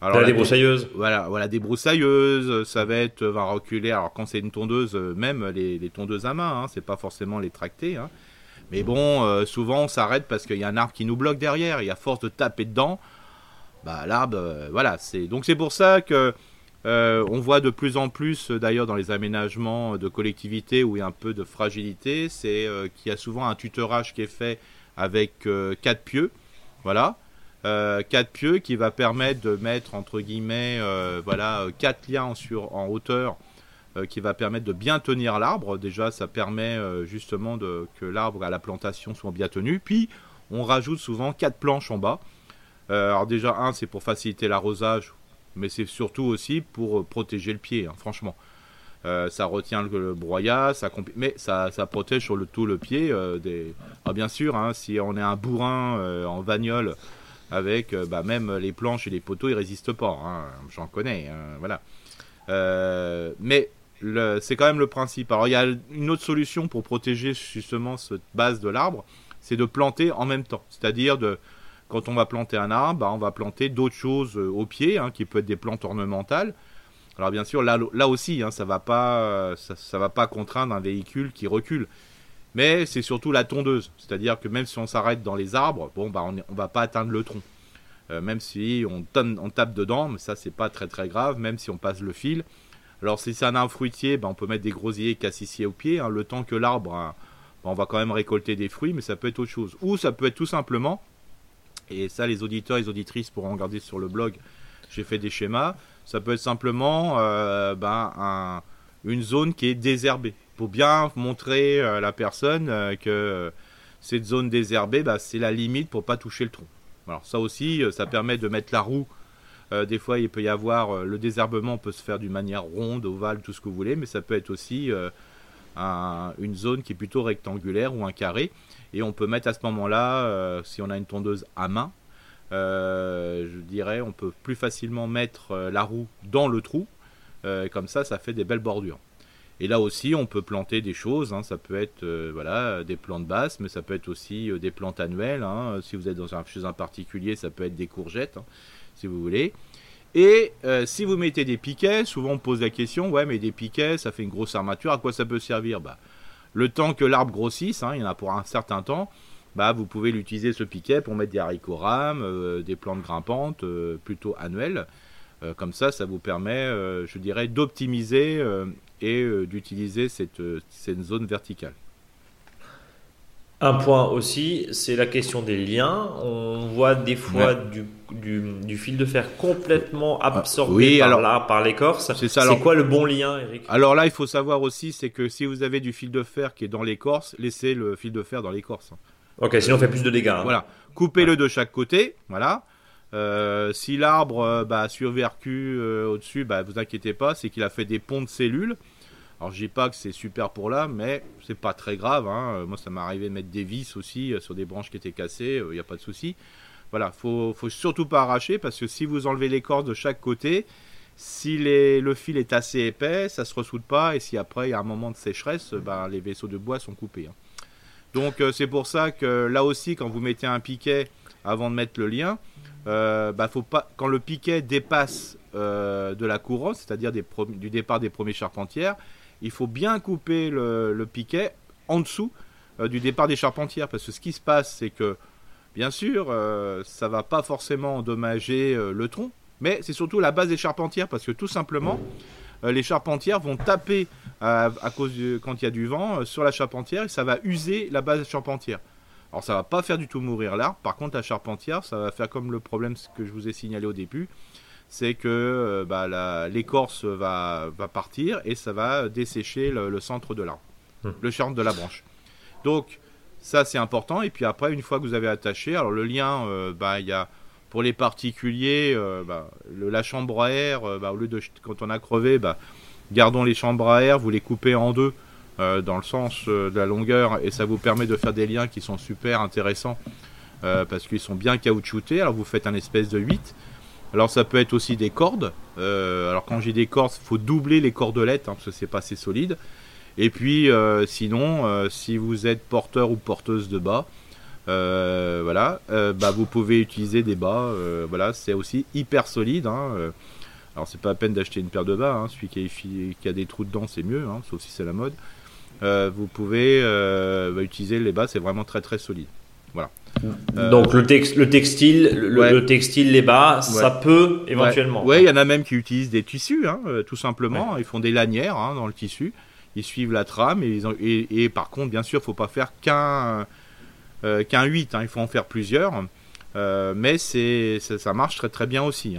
alors 0.01 0.21
la 0.21 0.27
débroussailleuse. 0.27 0.89
Voilà, 0.95 1.27
voilà, 1.27 1.47
débroussailleuse. 1.47 2.67
Ça 2.67 2.85
va 2.85 2.95
être, 2.95 3.25
va 3.25 3.43
reculer. 3.43 3.91
Alors 3.91 4.13
quand 4.13 4.25
c'est 4.25 4.39
une 4.39 4.51
tondeuse, 4.51 4.95
même 4.95 5.47
les, 5.49 5.89
tondeuses 5.89 6.25
à 6.25 6.33
main, 6.33 6.63
hein, 6.63 6.67
c'est 6.67 6.85
pas 6.85 6.97
forcément 6.97 7.39
les 7.39 7.49
tracter. 7.49 7.97
Hein. 7.97 8.09
Mais 8.71 8.83
bon, 8.83 9.23
euh, 9.23 9.45
souvent 9.45 9.83
on 9.83 9.87
s'arrête 9.87 10.25
parce 10.27 10.45
qu'il 10.45 10.57
y 10.57 10.63
a 10.63 10.67
un 10.67 10.77
arbre 10.77 10.93
qui 10.93 11.05
nous 11.05 11.15
bloque 11.17 11.37
derrière. 11.37 11.79
Et 11.79 11.89
à 11.89 11.95
force 11.95 12.19
de 12.19 12.29
taper 12.29 12.65
dedans, 12.65 12.99
bah 13.83 14.05
l'arbre, 14.05 14.37
euh, 14.37 14.69
voilà. 14.71 14.97
C'est 14.97 15.27
donc 15.27 15.45
c'est 15.45 15.55
pour 15.55 15.71
ça 15.71 16.01
que 16.01 16.33
euh, 16.85 17.25
on 17.29 17.39
voit 17.39 17.59
de 17.59 17.69
plus 17.69 17.97
en 17.97 18.09
plus, 18.09 18.51
euh, 18.51 18.59
d'ailleurs, 18.59 18.85
dans 18.85 18.95
les 18.95 19.11
aménagements 19.11 19.97
de 19.97 20.07
collectivités 20.07 20.83
où 20.83 20.95
il 20.95 20.99
y 20.99 21.01
a 21.01 21.05
un 21.05 21.11
peu 21.11 21.33
de 21.33 21.43
fragilité, 21.43 22.29
c'est 22.29 22.65
euh, 22.67 22.87
qu'il 22.87 23.09
y 23.09 23.13
a 23.13 23.17
souvent 23.17 23.47
un 23.47 23.55
tutorage 23.55 24.13
qui 24.13 24.21
est 24.21 24.27
fait 24.27 24.59
avec 24.95 25.47
quatre 25.81 26.03
pieux. 26.03 26.29
Voilà. 26.83 27.17
Quatre 27.63 28.29
pieux 28.31 28.59
qui 28.59 28.75
va 28.75 28.91
permettre 28.91 29.41
de 29.41 29.55
mettre, 29.55 29.95
entre 29.95 30.21
guillemets, 30.21 30.79
voilà, 31.25 31.67
quatre 31.77 32.07
liens 32.07 32.35
sur, 32.35 32.73
en 32.75 32.87
hauteur 32.87 33.37
qui 34.07 34.21
va 34.21 34.33
permettre 34.33 34.65
de 34.65 34.73
bien 34.73 34.99
tenir 34.99 35.39
l'arbre. 35.39 35.77
Déjà, 35.77 36.11
ça 36.11 36.27
permet 36.27 36.77
justement 37.05 37.57
que 37.57 38.05
l'arbre 38.05 38.43
à 38.43 38.49
la 38.49 38.59
plantation 38.59 39.13
soit 39.13 39.31
bien 39.31 39.49
tenu. 39.49 39.79
Puis, 39.79 40.09
on 40.51 40.63
rajoute 40.63 40.99
souvent 40.99 41.33
quatre 41.33 41.57
planches 41.57 41.91
en 41.91 41.97
bas. 41.97 42.19
alors 42.89 43.27
déjà, 43.27 43.55
un, 43.57 43.73
c'est 43.73 43.87
pour 43.87 44.03
faciliter 44.03 44.47
l'arrosage 44.47 45.13
mais 45.55 45.69
c'est 45.69 45.85
surtout 45.85 46.23
aussi 46.23 46.61
pour 46.61 46.99
euh, 46.99 47.03
protéger 47.03 47.53
le 47.53 47.59
pied, 47.59 47.87
hein, 47.87 47.93
franchement. 47.97 48.35
Euh, 49.05 49.29
ça 49.29 49.45
retient 49.45 49.81
le, 49.81 50.13
broyat, 50.13 50.73
ça 50.73 50.91
mais 51.15 51.33
ça, 51.37 51.71
ça, 51.71 51.85
protège 51.85 52.23
sur 52.23 52.35
le 52.35 52.45
tout 52.45 52.65
le 52.65 52.77
pied. 52.77 53.11
Euh, 53.11 53.39
des... 53.39 53.73
Ah, 54.03 54.11
bien 54.11 54.27
sûr, 54.27 54.57
hein, 54.57 54.73
si 54.73 54.99
on 54.99 55.15
est 55.15 55.21
un 55.21 55.37
bourrin 55.37 56.25
en 56.25 56.41
vagnole 56.41 56.95
avec, 57.51 57.95
bah, 57.95 58.23
même 58.23 58.55
les 58.57 58.71
planches 58.71 59.07
et 59.07 59.09
les 59.09 59.19
poteaux, 59.19 59.49
ils 59.49 59.55
résistent 59.55 59.93
pas. 59.93 60.17
Hein, 60.23 60.45
J'en 60.69 60.87
connais, 60.87 61.29
voilà. 61.59 61.81
mais 63.39 63.69
c'est 64.41 64.55
quand 64.55 64.65
même 64.65 64.79
le 64.79 64.87
principe. 64.87 65.31
Alors 65.31 65.47
il 65.47 65.51
y 65.51 65.55
a 65.55 65.65
une 65.91 66.09
autre 66.09 66.23
solution 66.23 66.67
pour 66.67 66.83
protéger 66.83 67.33
justement 67.33 67.97
cette 67.97 68.21
base 68.33 68.59
de 68.59 68.69
l'arbre, 68.69 69.03
c'est 69.41 69.57
de 69.57 69.65
planter 69.65 70.11
en 70.11 70.25
même 70.25 70.43
temps, 70.43 70.63
c'est-à-dire 70.69 71.17
quand 71.89 72.07
on 72.07 72.13
va 72.13 72.25
planter 72.25 72.55
un 72.55 72.71
arbre, 72.71 73.01
bah, 73.01 73.11
on 73.11 73.17
va 73.17 73.31
planter 73.31 73.67
d'autres 73.67 73.95
choses 73.95 74.37
euh, 74.37 74.47
au 74.47 74.65
pied, 74.65 74.97
hein, 74.97 75.11
qui 75.11 75.25
peut 75.25 75.39
être 75.39 75.45
des 75.45 75.57
plantes 75.57 75.83
ornementales. 75.83 76.53
Alors 77.17 77.31
bien 77.31 77.43
sûr, 77.43 77.61
là, 77.63 78.07
aussi, 78.07 78.41
hein, 78.41 78.51
ça 78.51 78.63
va 78.63 78.79
pas, 78.79 79.53
ça, 79.57 79.97
va 79.97 80.07
pas 80.07 80.25
contraindre 80.27 80.73
un 80.73 80.79
véhicule 80.79 81.33
qui 81.33 81.47
recule. 81.47 81.87
Mais 82.55 82.85
c'est 82.85 83.01
surtout 83.01 83.31
la 83.31 83.43
tondeuse, 83.43 83.91
c'est-à-dire 83.97 84.39
que 84.39 84.47
même 84.47 84.65
si 84.65 84.79
on 84.79 84.87
s'arrête 84.87 85.21
dans 85.21 85.35
les 85.35 85.55
arbres, 85.55 85.91
bon 85.95 86.09
bah 86.09 86.23
on, 86.23 86.31
ne 86.31 86.41
va 86.49 86.67
pas 86.67 86.81
atteindre 86.81 87.11
le 87.11 87.23
tronc. 87.23 87.41
Euh, 88.11 88.21
même 88.21 88.39
si 88.39 88.85
on, 88.89 89.03
tape 89.03 89.73
dedans, 89.73 90.09
mais 90.09 90.17
ça 90.17 90.35
c'est 90.35 90.53
pas 90.53 90.69
très 90.69 90.87
très 90.87 91.07
grave, 91.07 91.37
même 91.37 91.59
si 91.59 91.69
on 91.69 91.77
passe 91.77 92.01
le 92.01 92.11
fil. 92.11 92.43
Alors 93.03 93.19
si 93.19 93.33
c'est 93.33 93.45
un 93.45 93.55
arbre 93.55 93.71
fruitier, 93.71 94.17
bah, 94.17 94.27
on 94.27 94.33
peut 94.33 94.47
mettre 94.47 94.63
des 94.63 94.71
grosiers 94.71 95.15
cassissiers 95.15 95.67
au 95.67 95.71
pied, 95.71 95.99
hein, 95.99 96.09
le 96.09 96.23
temps 96.23 96.43
que 96.43 96.55
l'arbre, 96.55 96.89
bah, 96.89 97.15
on 97.63 97.75
va 97.75 97.85
quand 97.85 97.99
même 97.99 98.11
récolter 98.11 98.55
des 98.55 98.67
fruits, 98.67 98.93
mais 98.93 99.01
ça 99.01 99.15
peut 99.15 99.27
être 99.27 99.39
autre 99.39 99.51
chose. 99.51 99.77
Ou 99.81 99.95
ça 99.97 100.11
peut 100.11 100.25
être 100.25 100.35
tout 100.35 100.47
simplement 100.47 101.03
et 101.89 102.09
ça, 102.09 102.27
les 102.27 102.43
auditeurs 102.43 102.77
et 102.77 102.81
les 102.81 102.89
auditrices 102.89 103.29
pourront 103.29 103.53
regarder 103.53 103.79
sur 103.79 103.99
le 103.99 104.07
blog. 104.07 104.35
J'ai 104.89 105.03
fait 105.03 105.17
des 105.17 105.29
schémas. 105.29 105.75
Ça 106.05 106.21
peut 106.21 106.33
être 106.33 106.39
simplement 106.39 107.19
euh, 107.19 107.75
ben, 107.75 108.61
une 109.03 109.21
zone 109.21 109.53
qui 109.53 109.67
est 109.67 109.75
désherbée. 109.75 110.33
Pour 110.59 110.67
bien 110.67 111.09
montrer 111.15 111.79
à 111.79 112.01
la 112.01 112.11
personne 112.11 112.67
euh, 112.67 112.97
que 112.97 113.49
cette 114.01 114.25
zone 114.25 114.49
désherbée, 114.49 115.03
ben, 115.03 115.17
c'est 115.17 115.39
la 115.39 115.53
limite 115.53 115.89
pour 115.89 116.03
pas 116.03 116.17
toucher 116.17 116.43
le 116.43 116.49
tronc. 116.49 116.67
Alors 117.07 117.25
ça 117.25 117.39
aussi, 117.39 117.81
euh, 117.81 117.91
ça 117.91 118.05
permet 118.05 118.37
de 118.37 118.49
mettre 118.49 118.73
la 118.73 118.81
roue. 118.81 119.07
des 119.87 119.99
fois, 119.99 120.19
il 120.19 120.27
peut 120.27 120.41
y 120.41 120.49
avoir 120.49 121.05
le 121.05 121.17
désherbement 121.17 121.77
peut 121.77 121.93
se 121.93 122.03
faire 122.03 122.19
d'une 122.19 122.33
manière 122.33 122.63
ronde, 122.63 123.05
ovale, 123.05 123.39
tout 123.41 123.53
ce 123.53 123.61
que 123.61 123.69
vous 123.69 123.75
voulez, 123.75 123.95
mais 123.95 124.05
ça 124.05 124.21
peut 124.21 124.35
être 124.35 124.49
aussi 124.49 124.91
une 125.77 126.55
zone 126.55 126.81
qui 126.83 126.91
est 126.91 126.95
plutôt 126.95 127.23
rectangulaire 127.23 127.95
ou 127.95 128.05
un 128.05 128.11
carré. 128.11 128.51
Et 128.91 129.01
on 129.01 129.13
peut 129.13 129.27
mettre 129.27 129.47
à 129.47 129.53
ce 129.53 129.59
moment-là, 129.63 130.25
euh, 130.25 130.61
si 130.65 130.81
on 130.81 130.89
a 130.89 130.97
une 130.97 131.05
tondeuse 131.05 131.45
à 131.55 131.69
main, 131.69 131.93
euh, 132.51 133.47
je 133.49 133.59
dirais, 133.59 134.01
on 134.01 134.11
peut 134.11 134.33
plus 134.43 134.55
facilement 134.55 135.07
mettre 135.07 135.51
euh, 135.51 135.71
la 135.71 135.83
roue 135.83 136.07
dans 136.23 136.49
le 136.49 136.61
trou. 136.61 136.85
comme 137.71 137.87
ça, 137.87 138.03
ça 138.03 138.19
fait 138.19 138.33
des 138.33 138.43
belles 138.43 138.59
bordures. 138.59 138.99
Et 139.59 139.67
là 139.67 139.79
aussi, 139.79 140.15
on 140.15 140.25
peut 140.25 140.41
planter 140.41 140.81
des 140.81 140.93
choses. 140.93 141.33
Hein. 141.33 141.43
ça 141.43 141.57
peut 141.57 141.75
être 141.75 142.05
voilà, 142.33 142.83
des 142.83 142.95
plantes 142.95 143.25
basses, 143.27 143.59
mais 143.59 143.69
ça 143.69 143.81
peut 143.81 143.93
être 143.93 144.07
aussi 144.07 144.49
des 144.59 144.71
plantes 144.71 144.99
annuelles. 144.99 145.43
Hein. 145.43 145.79
si 145.81 145.95
vous 145.95 146.07
êtes 146.07 146.17
dans 146.17 146.33
un, 146.33 146.43
chez 146.45 146.65
un 146.65 146.73
particulier, 146.73 147.35
ça 147.35 147.49
peut 147.49 147.65
être 147.65 147.75
des 147.75 147.87
courgettes, 147.87 148.37
hein, 148.37 148.45
si 148.95 149.07
vous 149.07 149.21
voulez. 149.21 149.53
Et 150.15 150.53
si 150.85 151.05
vous 151.05 151.17
mettez 151.17 151.45
des 151.45 151.57
piquets, 151.57 152.05
souvent 152.05 152.31
on 152.31 152.37
pose 152.37 152.61
la 152.61 152.69
question, 152.69 153.09
ouais, 153.11 153.25
mais 153.25 153.37
des 153.37 153.51
piquets, 153.51 153.97
ça 153.97 154.11
fait 154.11 154.23
une 154.23 154.29
grosse 154.29 154.55
armature, 154.55 154.91
à 154.91 154.97
quoi 154.97 155.11
ça 155.11 155.25
peut 155.25 155.39
servir? 155.39 155.81
Bah, 155.81 155.97
Le 156.53 156.69
temps 156.69 156.93
que 156.93 157.05
l'arbre 157.05 157.31
grossisse, 157.31 157.83
il 157.93 157.99
y 157.99 158.03
en 158.03 158.07
a 158.07 158.15
pour 158.15 158.31
un 158.31 158.43
certain 158.43 158.81
temps, 158.81 159.11
bah, 159.55 159.73
vous 159.73 159.85
pouvez 159.85 160.11
l'utiliser 160.11 160.53
ce 160.53 160.63
piquet 160.63 161.01
pour 161.01 161.15
mettre 161.15 161.31
des 161.31 161.39
haricots 161.39 161.75
rames, 161.75 162.63
des 162.63 162.75
plantes 162.75 163.01
grimpantes, 163.01 163.63
plutôt 164.03 164.35
annuelles. 164.39 164.87
comme 165.57 165.73
ça, 165.73 165.91
ça 165.91 166.05
vous 166.05 166.19
permet, 166.19 166.65
je 167.05 167.19
dirais, 167.19 167.47
d'optimiser 167.47 168.41
et 169.01 169.25
d'utiliser 169.45 170.09
cette, 170.09 170.41
cette 170.69 171.01
zone 171.01 171.25
verticale. 171.25 171.73
Un 173.61 173.73
point 173.73 174.07
aussi, 174.07 174.67
c'est 174.71 174.95
la 174.95 175.05
question 175.05 175.41
des 175.41 175.57
liens. 175.57 176.11
On 176.23 176.67
voit 176.67 176.95
des 176.95 177.17
fois 177.17 177.55
du, 177.55 177.83
du, 178.09 178.77
fil 178.77 178.95
de 178.95 179.03
fer 179.03 179.35
complètement 179.35 180.17
ah, 180.21 180.27
absorbé 180.37 180.99
par, 180.99 181.45
par 181.45 181.61
l'écorce. 181.61 182.09
C'est 182.15 182.59
quoi 182.61 182.73
le 182.73 182.83
bon 182.83 183.03
lien, 183.03 183.37
Eric? 183.37 183.63
Alors 183.67 183.95
là, 183.95 184.05
il 184.05 184.11
faut 184.11 184.27
savoir 184.27 184.61
aussi, 184.61 184.93
c'est 184.93 185.09
que 185.09 185.27
si 185.27 185.45
vous 185.45 185.61
avez 185.61 185.81
du 185.81 185.91
fil 185.91 186.09
de 186.09 186.23
fer 186.23 186.53
qui 186.53 186.63
est 186.63 186.69
dans 186.69 186.83
l'écorce, 186.83 187.35
laissez 187.37 187.73
le 187.73 187.97
fil 187.97 188.13
de 188.13 188.23
fer 188.23 188.41
dans 188.41 188.51
l'écorce. 188.51 188.91
Ok, 189.39 189.57
sinon 189.59 189.75
on 189.75 189.79
fait 189.79 189.89
plus 189.89 190.03
de 190.03 190.09
dégâts. 190.09 190.29
Hein. 190.29 190.43
Voilà, 190.43 190.65
coupez-le 190.95 191.35
de 191.35 191.47
chaque 191.49 191.73
côté. 191.73 192.15
Voilà. 192.29 192.63
Euh, 193.13 193.73
si 193.73 193.97
l'arbre 193.97 194.41
euh, 194.41 194.65
bah, 194.65 194.87
survécu 194.87 195.77
euh, 195.79 196.07
au-dessus, 196.07 196.45
bah, 196.45 196.61
vous 196.61 196.77
inquiétez 196.77 197.13
pas, 197.13 197.33
c'est 197.35 197.49
qu'il 197.49 197.63
a 197.63 197.69
fait 197.69 197.85
des 197.85 197.99
ponts 197.99 198.21
de 198.21 198.29
cellules. 198.29 198.77
Alors 199.39 199.53
je 199.53 199.57
dis 199.57 199.69
pas 199.69 199.89
que 199.89 199.95
c'est 199.95 200.11
super 200.11 200.49
pour 200.49 200.69
là, 200.69 200.87
mais 200.87 201.23
c'est 201.47 201.57
pas 201.57 201.73
très 201.73 201.95
grave. 201.95 202.27
Hein. 202.27 202.65
Moi 202.67 202.77
ça 202.77 202.89
m'est 202.89 202.99
arrivé 202.99 203.29
de 203.29 203.33
mettre 203.33 203.49
des 203.49 203.63
vis 203.63 203.95
aussi 203.95 204.33
euh, 204.33 204.39
sur 204.41 204.53
des 204.53 204.65
branches 204.65 204.89
qui 204.89 204.97
étaient 204.97 205.13
cassées, 205.13 205.55
il 205.55 205.61
euh, 205.61 205.73
n'y 205.73 205.79
a 205.79 205.83
pas 205.83 205.95
de 205.95 206.01
souci. 206.01 206.35
Voilà, 206.91 207.11
faut, 207.11 207.53
faut 207.53 207.69
surtout 207.69 208.05
pas 208.05 208.23
arracher 208.23 208.57
parce 208.57 208.77
que 208.77 208.87
si 208.87 209.05
vous 209.05 209.27
enlevez 209.27 209.47
les 209.47 209.61
cordes 209.61 209.87
de 209.87 209.93
chaque 209.93 210.19
côté, 210.19 210.65
si 211.15 211.57
le 211.57 212.13
fil 212.15 212.37
est 212.37 212.51
assez 212.51 212.79
épais, 212.79 213.29
ça 213.29 213.45
se 213.45 213.53
ressoude 213.53 213.83
pas 213.83 214.15
et 214.15 214.19
si 214.19 214.37
après 214.37 214.69
il 214.69 214.71
y 214.71 214.73
a 214.73 214.79
un 214.79 214.83
moment 214.83 215.11
de 215.11 215.15
sécheresse, 215.15 215.73
ben, 215.73 216.07
les 216.07 216.19
vaisseaux 216.19 216.47
de 216.47 216.57
bois 216.57 216.79
sont 216.79 216.95
coupés. 216.95 217.27
Hein. 217.27 217.35
Donc 218.13 218.41
euh, 218.41 218.51
c'est 218.51 218.67
pour 218.67 218.87
ça 218.87 219.11
que 219.11 219.45
là 219.45 219.63
aussi 219.63 219.95
quand 219.95 220.09
vous 220.09 220.19
mettez 220.19 220.47
un 220.47 220.59
piquet 220.59 221.07
avant 221.45 221.69
de 221.69 221.75
mettre 221.75 221.99
le 221.99 222.07
lien, 222.07 222.39
bah, 222.85 223.49
faut 223.51 223.61
pas 223.61 223.89
quand 223.97 224.07
le 224.07 224.19
piquet 224.19 224.61
dépasse 224.61 225.37
de 225.53 226.25
la 226.25 226.39
couronne, 226.39 226.75
c'est-à-dire 226.75 227.11
du 227.11 227.69
départ 227.69 227.99
des 227.99 228.09
premiers 228.09 228.33
charpentières, 228.33 228.95
il 229.41 229.51
faut 229.51 229.67
bien 229.67 229.99
couper 229.99 230.49
le, 230.49 231.05
piquet 231.11 231.53
en 231.87 231.99
dessous 231.99 232.31
euh, 232.79 232.87
du 232.87 232.99
départ 232.99 233.27
des 233.27 233.35
charpentières. 233.35 233.87
Parce 233.87 234.05
que 234.05 234.11
ce 234.11 234.19
qui 234.19 234.31
se 234.31 234.41
passe, 234.41 234.75
c'est 234.75 234.89
que, 234.89 235.17
bien 235.75 235.91
sûr, 235.91 236.27
euh, 236.29 236.83
ça 236.85 237.07
va 237.07 237.23
pas 237.23 237.43
forcément 237.43 237.97
endommager 237.97 238.75
euh, 238.75 238.91
le 238.91 239.07
tronc, 239.07 239.31
mais 239.61 239.79
c'est 239.81 239.93
surtout 239.93 240.19
la 240.19 240.31
base 240.31 240.49
des 240.49 240.57
charpentières. 240.57 241.07
Parce 241.07 241.25
que 241.25 241.31
tout 241.31 241.47
simplement, 241.47 241.99
les 242.63 242.83
charpentières 242.83 243.39
vont 243.39 243.55
taper 243.55 244.07
à 244.41 244.69
cause 244.95 245.13
quand 245.41 245.61
il 245.61 245.65
y 245.65 245.67
a 245.67 245.71
du 245.71 245.85
vent 245.85 246.25
sur 246.25 246.43
la 246.43 246.51
charpentière 246.51 247.03
et 247.03 247.07
ça 247.07 247.23
va 247.23 247.37
user 247.43 247.89
la 247.89 248.01
base 248.01 248.27
charpentière. 248.27 248.79
Alors 249.31 249.43
ça 249.43 249.53
va 249.53 249.63
pas 249.63 249.81
faire 249.81 249.97
du 249.97 250.07
tout 250.07 250.21
mourir 250.21 250.55
l'arbre. 250.55 250.77
Par 250.81 250.95
contre, 250.95 251.15
la 251.15 251.21
charpentière, 251.21 251.83
ça 251.83 251.97
va 251.97 252.11
faire 252.11 252.29
comme 252.29 252.51
le 252.51 252.59
problème 252.59 252.95
que 253.15 253.25
je 253.25 253.31
vous 253.31 253.47
ai 253.47 253.53
signalé 253.53 253.85
au 253.85 253.93
début 253.93 254.27
c'est 254.89 255.13
que 255.13 255.27
euh, 255.27 255.85
bah, 255.85 256.49
l'écorce 256.49 257.05
va, 257.05 257.69
partir 257.93 258.41
et 258.43 258.55
ça 258.55 258.73
va 258.73 259.07
dessécher 259.07 259.71
le, 259.71 259.99
centre 259.99 260.33
de 260.33 260.43
l'arbre, 260.43 260.61
hmm. 261.03 261.11
le 261.21 261.31
centre 261.31 261.55
de 261.55 261.61
la 261.61 261.71
branche. 261.71 262.03
Donc 262.65 262.99
ça 263.39 263.63
c'est 263.63 263.77
important. 263.77 264.23
Et 264.23 264.31
puis 264.31 264.45
après, 264.45 264.73
une 264.73 264.81
fois 264.81 264.99
que 264.99 265.03
vous 265.03 265.13
avez 265.13 265.27
attaché, 265.27 265.75
alors 265.75 265.91
le 265.91 266.03
lien, 266.03 266.45
euh, 266.47 266.73
bah, 266.73 266.99
il 266.99 267.05
y 267.05 267.11
a 267.11 267.29
pour 267.69 267.83
les 267.83 267.93
particuliers, 267.93 268.93
euh, 268.95 269.23
bah, 269.23 269.51
la 269.71 270.01
chambre 270.01 270.41
à 270.41 270.51
air, 270.51 270.81
au 270.83 271.15
lieu 271.15 271.27
de 271.27 271.39
quand 271.61 271.83
on 271.83 271.91
a 271.91 271.99
crevé, 271.99 272.39
gardons 273.11 273.43
les 273.43 273.53
chambres 273.53 273.89
à 273.89 274.01
air, 274.01 274.17
vous 274.17 274.31
les 274.31 274.41
coupez 274.41 274.73
en 274.73 274.91
deux 274.91 275.13
dans 275.59 275.97
le 275.97 276.03
sens 276.03 276.47
de 276.47 276.71
la 276.73 276.85
longueur 276.85 277.39
et 277.43 277.51
ça 277.51 277.65
vous 277.65 277.77
permet 277.77 278.07
de 278.07 278.15
faire 278.15 278.33
des 278.33 278.47
liens 278.47 278.67
qui 278.67 278.79
sont 278.79 278.97
super 278.97 279.41
intéressants 279.41 279.97
parce 280.61 281.07
qu'ils 281.07 281.19
sont 281.19 281.35
bien 281.35 281.57
caoutchoutés. 281.57 282.21
Alors 282.21 282.33
vous 282.33 282.45
faites 282.45 282.65
un 282.65 282.73
espèce 282.73 283.09
de 283.09 283.19
8 283.19 283.55
alors 284.13 284.29
ça 284.29 284.43
peut 284.43 284.57
être 284.57 284.73
aussi 284.73 284.97
des 284.97 285.09
cordes. 285.09 285.53
Euh, 285.77 286.31
alors 286.31 286.45
quand 286.45 286.59
j'ai 286.59 286.73
des 286.73 286.87
cordes, 286.87 287.11
il 287.21 287.25
faut 287.25 287.37
doubler 287.37 287.79
les 287.79 287.91
cordelettes 287.91 288.49
hein, 288.49 288.53
parce 288.53 288.65
que 288.65 288.71
c'est 288.71 288.87
pas 288.87 288.99
assez 288.99 289.15
solide. 289.15 289.57
Et 290.17 290.29
puis 290.29 290.69
euh, 290.69 291.05
sinon, 291.05 291.65
euh, 291.65 291.89
si 291.89 292.17
vous 292.17 292.47
êtes 292.47 292.63
porteur 292.63 293.11
ou 293.11 293.15
porteuse 293.15 293.69
de 293.69 293.77
bas, 293.77 294.07
voilà, 294.65 295.79
bah, 295.87 296.31
vous 296.31 296.45
pouvez 296.45 296.79
utiliser 296.79 297.23
des 297.23 297.35
bas. 297.35 297.73
voilà, 298.07 298.33
c'est 298.33 298.53
aussi 298.53 298.85
hyper 298.93 299.27
solide. 299.27 299.65
Hein, 299.67 300.11
alors 300.75 300.87
c'est 300.87 301.01
pas 301.01 301.09
la 301.09 301.15
peine 301.15 301.33
d'acheter 301.33 301.59
une 301.59 301.69
paire 301.69 301.85
de 301.85 301.95
bas. 301.95 302.13
Hein, 302.13 302.27
celui 302.27 302.47
qui 302.49 303.27
a, 303.27 303.33
des 303.33 303.45
trous 303.47 303.65
dedans, 303.65 303.87
c'est 303.87 304.03
mieux, 304.03 304.25
sauf 304.49 304.61
si 304.61 304.69
c'est 304.69 304.85
la 304.85 304.93
mode. 304.93 305.13
Vous 305.81 306.27
pouvez 306.27 306.81
bah, 306.81 307.61
utiliser 307.61 307.99
les 307.99 308.11
bas, 308.11 308.27
c'est 308.27 308.39
vraiment 308.39 308.63
très 308.63 308.81
très 308.81 308.97
solide. 308.97 309.27
Voilà. 309.73 309.89
Euh, 310.57 310.69
Donc 310.69 310.93
le, 310.93 311.01
le 311.01 311.05
textile, 311.49 312.09
le, 312.13 312.65
textile, 312.65 313.11
les 313.11 313.21
bas, 313.21 313.61
ça 313.61 313.91
peut 313.91 314.41
éventuellement. 314.47 315.05
Oui, 315.05 315.17
il 315.21 315.27
y 315.27 315.29
en 315.29 315.35
a 315.35 315.45
même 315.45 315.63
qui 315.63 315.75
utilisent 315.75 316.09
des 316.09 316.23
tissus, 316.23 316.67
hein, 316.67 316.79
euh, 316.87 317.03
tout 317.03 317.15
simplement. 317.15 317.77
Ils 317.77 317.83
font 317.83 317.99
des 317.99 318.11
lanières 318.11 318.57
hein, 318.57 318.75
dans 318.75 318.87
le 318.87 318.93
tissu. 318.93 319.33
Ils 319.75 319.83
suivent 319.83 320.11
la 320.11 320.25
trame 320.25 320.63
et, 320.63 321.27
et, 321.29 321.49
par 321.49 321.69
contre, 321.69 321.91
bien 321.91 322.03
sûr, 322.03 322.19
il 322.21 322.25
faut 322.25 322.33
pas 322.33 322.47
faire 322.47 322.73
qu'un 322.81 323.45
euh, 324.23 324.43
qu'un 324.43 324.63
8. 324.63 324.95
Hein, 324.95 324.99
il 325.03 325.07
faut 325.07 325.19
en 325.19 325.27
faire 325.27 325.45
plusieurs. 325.45 325.93
mais 326.55 327.17
c'est 327.17 327.79
ça, 327.79 328.13
marche 328.13 328.37
très 328.37 328.49
très 328.49 328.67
bien 328.67 328.83
aussi. 328.83 329.17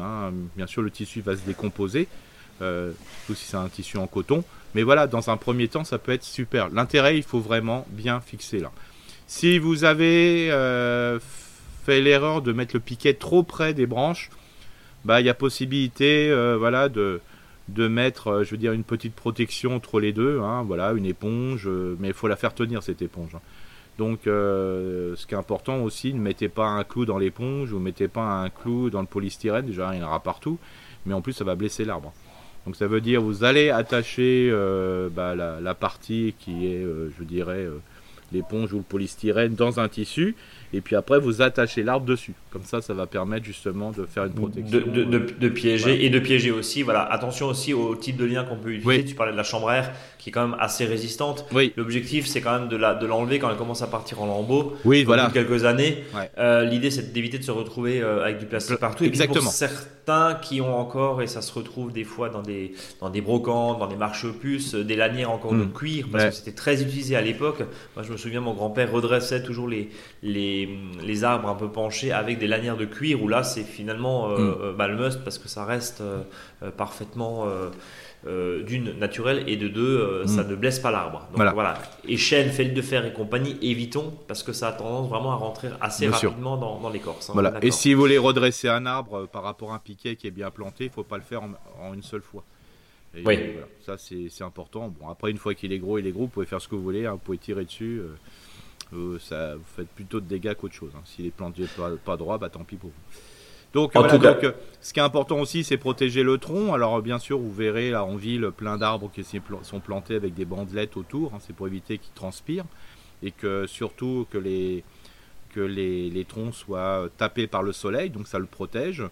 Bien 0.56 0.66
sûr, 0.66 0.82
le 0.82 0.90
tissu 0.90 1.20
va 1.20 1.36
se 1.36 1.42
décomposer, 1.46 2.08
surtout 2.58 3.34
si 3.34 3.46
c'est 3.46 3.56
un 3.56 3.68
tissu 3.68 3.96
en 3.96 4.06
coton. 4.06 4.44
Mais 4.74 4.82
voilà, 4.82 5.06
dans 5.06 5.30
un 5.30 5.36
premier 5.36 5.68
temps, 5.68 5.84
ça 5.84 5.98
peut 5.98 6.12
être 6.12 6.24
super. 6.24 6.68
L'intérêt, 6.70 7.16
il 7.16 7.22
faut 7.22 7.40
vraiment 7.40 7.86
bien 7.90 8.20
fixer 8.20 8.60
là. 8.60 8.70
Si 9.30 9.60
vous 9.60 9.84
avez 9.84 10.50
euh, 10.50 11.20
fait 11.84 12.00
l'erreur 12.00 12.42
de 12.42 12.52
mettre 12.52 12.74
le 12.74 12.80
piquet 12.80 13.14
trop 13.14 13.44
près 13.44 13.74
des 13.74 13.86
branches, 13.86 14.28
bah 15.04 15.20
il 15.20 15.26
y 15.26 15.30
a 15.30 15.34
possibilité 15.34 16.28
euh, 16.30 16.56
voilà 16.58 16.88
de 16.88 17.20
de 17.68 17.86
mettre 17.86 18.26
euh, 18.26 18.44
je 18.44 18.56
veux 18.56 18.74
une 18.74 18.82
petite 18.82 19.14
protection 19.14 19.76
entre 19.76 20.00
les 20.00 20.12
deux 20.12 20.40
hein, 20.40 20.64
voilà 20.66 20.92
une 20.92 21.06
éponge 21.06 21.68
mais 22.00 22.08
il 22.08 22.14
faut 22.14 22.26
la 22.26 22.34
faire 22.36 22.54
tenir 22.54 22.82
cette 22.82 23.00
éponge 23.00 23.34
hein. 23.34 23.40
donc 23.98 24.22
ce 24.24 25.26
qui 25.26 25.34
est 25.34 25.38
important 25.38 25.78
aussi 25.84 26.12
ne 26.12 26.20
mettez 26.20 26.48
pas 26.50 26.66
un 26.66 26.84
clou 26.84 27.06
dans 27.06 27.16
l'éponge 27.16 27.72
ou 27.72 27.78
mettez 27.78 28.08
pas 28.08 28.42
un 28.42 28.50
clou 28.50 28.90
dans 28.90 29.00
le 29.00 29.06
polystyrène 29.06 29.64
déjà 29.64 29.94
il 29.94 30.00
y 30.00 30.02
en 30.02 30.08
aura 30.08 30.20
partout 30.20 30.58
mais 31.06 31.14
en 31.14 31.22
plus 31.22 31.32
ça 31.32 31.44
va 31.44 31.54
blesser 31.54 31.86
l'arbre 31.86 32.12
donc 32.66 32.76
ça 32.76 32.86
veut 32.86 33.00
dire 33.00 33.22
vous 33.22 33.44
allez 33.44 33.70
attacher 33.70 34.50
bah, 35.14 35.34
la, 35.34 35.60
la, 35.60 35.74
partie 35.74 36.34
qui 36.38 36.66
est 36.66 36.84
je 37.18 37.24
dirais 37.24 37.66
l'éponge 38.32 38.72
ou 38.72 38.78
le 38.78 38.82
polystyrène 38.82 39.54
dans 39.54 39.80
un 39.80 39.88
tissu, 39.88 40.34
et 40.72 40.80
puis 40.80 40.96
après 40.96 41.18
vous 41.18 41.42
attachez 41.42 41.82
l'arbre 41.82 42.06
dessus. 42.06 42.34
Comme 42.50 42.64
ça, 42.64 42.80
ça 42.80 42.94
va 42.94 43.06
permettre 43.06 43.44
justement 43.44 43.90
de 43.90 44.06
faire 44.06 44.24
une 44.24 44.32
protection. 44.32 44.80
De, 44.80 45.04
de, 45.04 45.48
piéger 45.48 46.04
et 46.04 46.10
de 46.10 46.18
piéger 46.18 46.50
aussi. 46.50 46.82
Voilà, 46.82 47.02
attention 47.04 47.46
aussi 47.46 47.74
au 47.74 47.96
type 47.96 48.16
de 48.16 48.24
lien 48.24 48.44
qu'on 48.44 48.56
peut 48.56 48.72
utiliser. 48.72 49.04
Tu 49.04 49.14
parlais 49.14 49.32
de 49.32 49.36
la 49.36 49.42
chambre 49.42 49.68
à 49.68 49.78
air 49.78 49.92
qui 50.20 50.28
est 50.28 50.32
quand 50.32 50.46
même 50.46 50.56
assez 50.60 50.84
résistante. 50.84 51.46
Oui. 51.50 51.72
L'objectif, 51.76 52.26
c'est 52.26 52.42
quand 52.42 52.58
même 52.58 52.68
de 52.68 53.06
l'enlever 53.06 53.38
quand 53.38 53.48
elle 53.48 53.56
commence 53.56 53.80
à 53.80 53.86
partir 53.86 54.20
en 54.20 54.26
lambeaux. 54.26 54.76
Oui, 54.84 55.02
voilà. 55.02 55.30
quelques 55.32 55.64
années. 55.64 56.04
Euh, 56.36 56.64
l'idée, 56.64 56.90
c'est 56.90 57.12
d'éviter 57.12 57.38
de 57.38 57.42
se 57.42 57.50
retrouver 57.50 58.02
euh, 58.02 58.22
avec 58.22 58.38
du 58.38 58.44
plastique 58.44 58.76
partout. 58.76 59.04
Exactement. 59.04 59.40
Et 59.40 59.44
pour 59.44 59.50
certains 59.50 60.34
qui 60.34 60.60
ont 60.60 60.78
encore, 60.78 61.22
et 61.22 61.26
ça 61.26 61.40
se 61.40 61.50
retrouve 61.54 61.90
des 61.90 62.04
fois 62.04 62.28
dans 62.28 62.42
des, 62.42 62.74
dans 63.00 63.08
des 63.08 63.22
brocantes, 63.22 63.78
dans 63.78 63.86
des 63.86 63.96
marches-puces, 63.96 64.74
des 64.74 64.94
lanières 64.94 65.30
encore 65.30 65.52
de 65.52 65.64
hmm. 65.64 65.72
cuir, 65.72 66.08
parce 66.12 66.26
que 66.26 66.30
c'était 66.32 66.52
très 66.52 66.82
utilisé 66.82 67.16
à 67.16 67.22
l'époque. 67.22 67.60
Moi, 67.96 68.04
je 68.04 68.12
me 68.12 68.18
souviens, 68.18 68.42
mon 68.42 68.52
grand-père 68.52 68.92
redressait 68.92 69.42
toujours 69.42 69.68
les, 69.68 69.88
les, 70.22 70.68
les, 71.02 71.24
arbres 71.24 71.48
un 71.48 71.54
peu 71.54 71.70
penchés 71.70 72.12
avec 72.12 72.38
des 72.38 72.46
lanières 72.46 72.76
de 72.76 72.84
cuir, 72.84 73.22
où 73.22 73.28
là, 73.28 73.42
c'est 73.42 73.64
finalement 73.64 74.32
euh, 74.32 74.72
hmm. 74.72 74.76
bah, 74.76 74.86
le 74.86 74.96
must, 74.96 75.24
parce 75.24 75.38
que 75.38 75.48
ça 75.48 75.64
reste 75.64 76.02
parfaitement 76.76 77.46
euh, 78.26 78.62
d'une 78.62 78.98
naturelle 78.98 79.44
et 79.46 79.56
de 79.56 79.66
deux 79.66 79.98
euh, 79.98 80.26
ça 80.26 80.42
mm. 80.42 80.48
ne 80.48 80.54
blesse 80.54 80.78
pas 80.78 80.90
l'arbre. 80.90 81.20
Donc 81.28 81.36
voilà. 81.36 81.52
voilà. 81.52 81.78
Échelle, 82.06 82.50
fil 82.50 82.74
de 82.74 82.82
fer 82.82 83.06
et 83.06 83.14
compagnie, 83.14 83.56
évitons 83.62 84.12
parce 84.28 84.42
que 84.42 84.52
ça 84.52 84.68
a 84.68 84.72
tendance 84.72 85.08
vraiment 85.08 85.32
à 85.32 85.36
rentrer 85.36 85.68
assez 85.80 86.06
rapidement 86.06 86.58
dans, 86.58 86.90
l'écorce. 86.90 87.30
Hein. 87.30 87.32
voilà. 87.32 87.54
Et 87.62 87.70
si 87.70 87.94
vous 87.94 88.00
voulez 88.00 88.18
redresser 88.18 88.68
un 88.68 88.84
arbre 88.84 89.20
euh, 89.20 89.26
par 89.26 89.42
rapport 89.42 89.72
à 89.72 89.76
un 89.76 89.78
piquet 89.78 90.16
qui 90.16 90.26
est 90.26 90.32
bien 90.32 90.50
planté, 90.50 90.84
il 90.84 90.90
faut 90.90 91.02
pas 91.02 91.16
le 91.16 91.22
faire 91.22 91.42
en, 91.42 91.94
une 91.94 92.02
seule 92.02 92.20
fois. 92.20 92.44
oui. 93.24 93.38
Ça 93.86 93.96
c'est 93.96 94.42
important. 94.42 94.94
Bon 95.00 95.08
après 95.08 95.30
une 95.30 95.38
fois 95.38 95.54
qu'il 95.54 95.72
est 95.72 95.78
gros, 95.78 95.96
il 95.96 96.06
est 96.06 96.12
gros, 96.12 96.24
vous 96.24 96.28
pouvez 96.28 96.46
faire 96.46 96.60
ce 96.60 96.68
que 96.68 96.74
vous 96.74 96.82
voulez, 96.82 97.06
hein. 97.06 97.12
vous 97.12 97.18
pouvez 97.18 97.38
tirer 97.38 97.64
dessus. 97.64 98.02
ça, 99.18 99.54
vous 99.54 99.62
faites 99.76 99.88
plutôt 99.88 100.20
de 100.20 100.26
dégâts 100.26 100.52
qu'autre 100.52 100.74
chose. 100.74 100.92
Hein. 100.94 101.02
S'il 101.06 101.24
est 101.24 101.30
planté 101.30 101.64
pas, 101.74 101.90
pas 102.04 102.18
droit, 102.18 102.36
bah 102.36 102.50
tant 102.50 102.64
pis 102.64 102.76
pour 102.76 102.90
vous. 102.90 103.20
Donc, 103.72 103.94
euh, 103.94 104.52
ce 104.80 104.92
qui 104.92 104.98
est 104.98 105.02
important 105.02 105.38
aussi, 105.38 105.62
c'est 105.62 105.76
protéger 105.76 106.22
le 106.22 106.38
tronc. 106.38 106.74
Alors, 106.74 107.00
bien 107.02 107.18
sûr, 107.18 107.38
vous 107.38 107.52
verrez 107.52 107.90
là 107.90 108.04
en 108.04 108.16
ville 108.16 108.50
plein 108.56 108.76
d'arbres 108.76 109.10
qui 109.12 109.24
sont 109.62 109.80
plantés 109.80 110.16
avec 110.16 110.34
des 110.34 110.44
bandelettes 110.44 110.96
autour. 110.96 111.34
Hein. 111.34 111.38
c'est 111.40 111.54
pour 111.54 111.68
éviter 111.68 111.98
qu'ils 111.98 112.14
transpirent 112.14 112.64
et 113.22 113.30
que 113.30 113.66
surtout 113.66 114.26
que 114.30 114.38
les 114.38 114.84
que 115.54 115.60
les, 115.60 116.24
troncs 116.28 116.54
soient 116.54 117.08
tapés 117.18 117.48
par 117.48 117.64
le 117.64 117.72
soleil, 117.72 118.10
donc 118.10 118.28
ça 118.28 118.38
le 118.38 118.46
protège. 118.46 119.02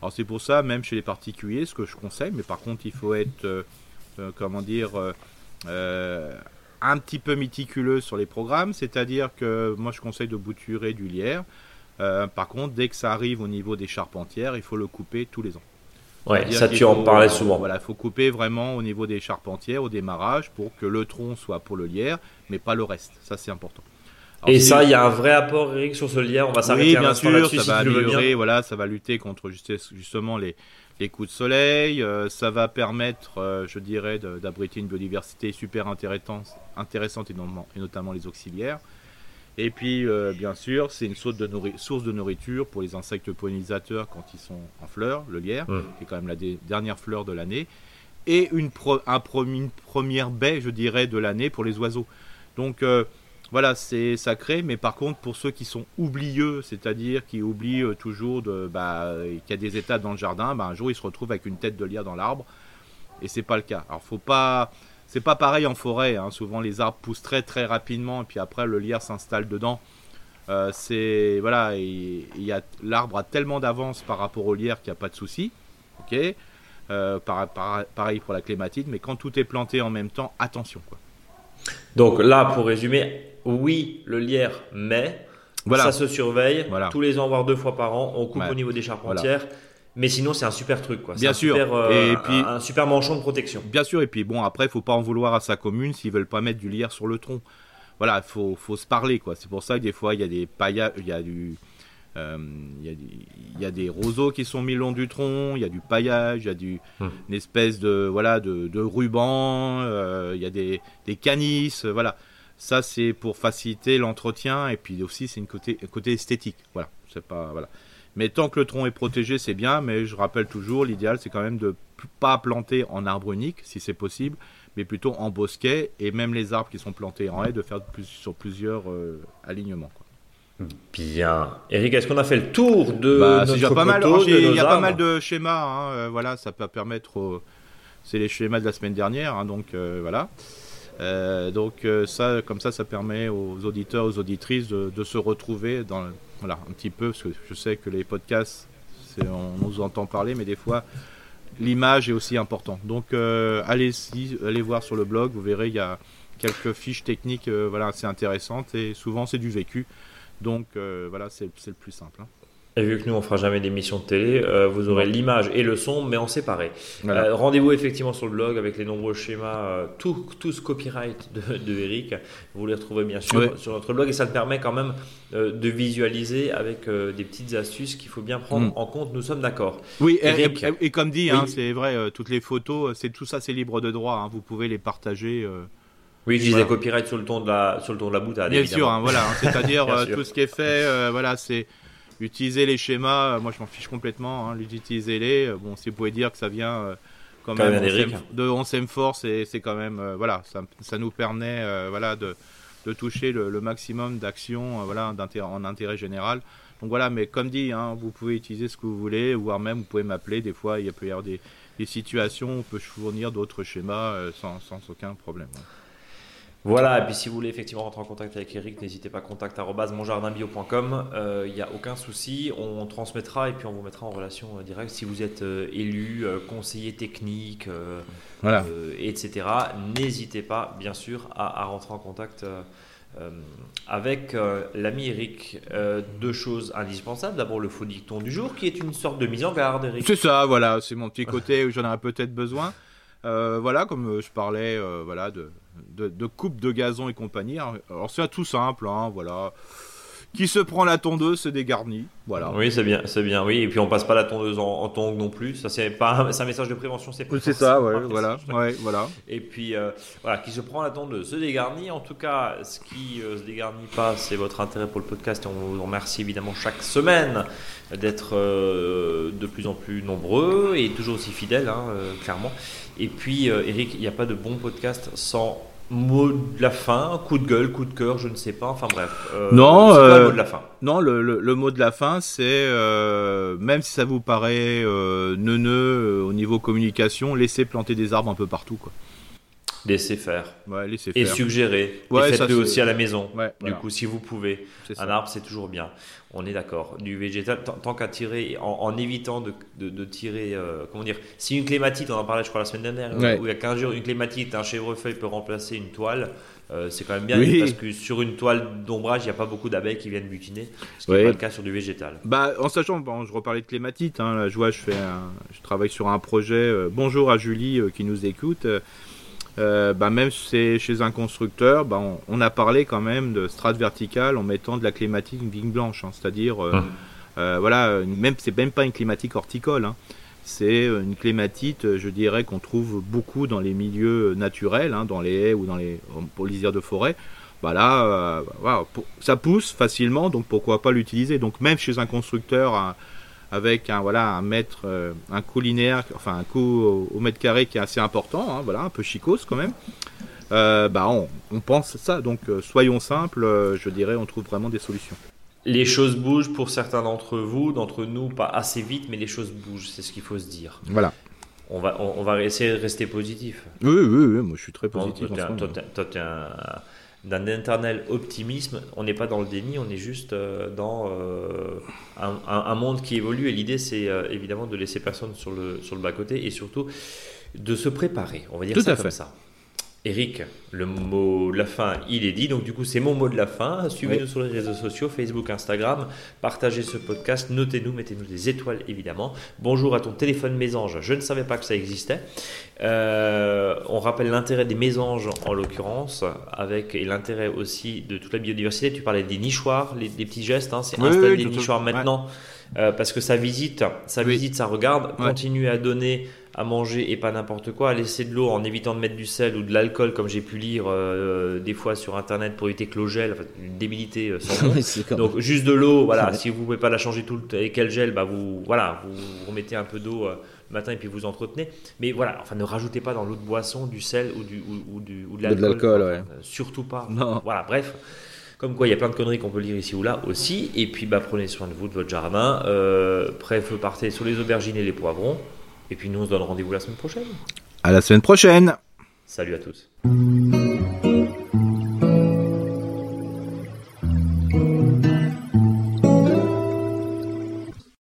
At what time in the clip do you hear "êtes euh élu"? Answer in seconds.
225.22-226.24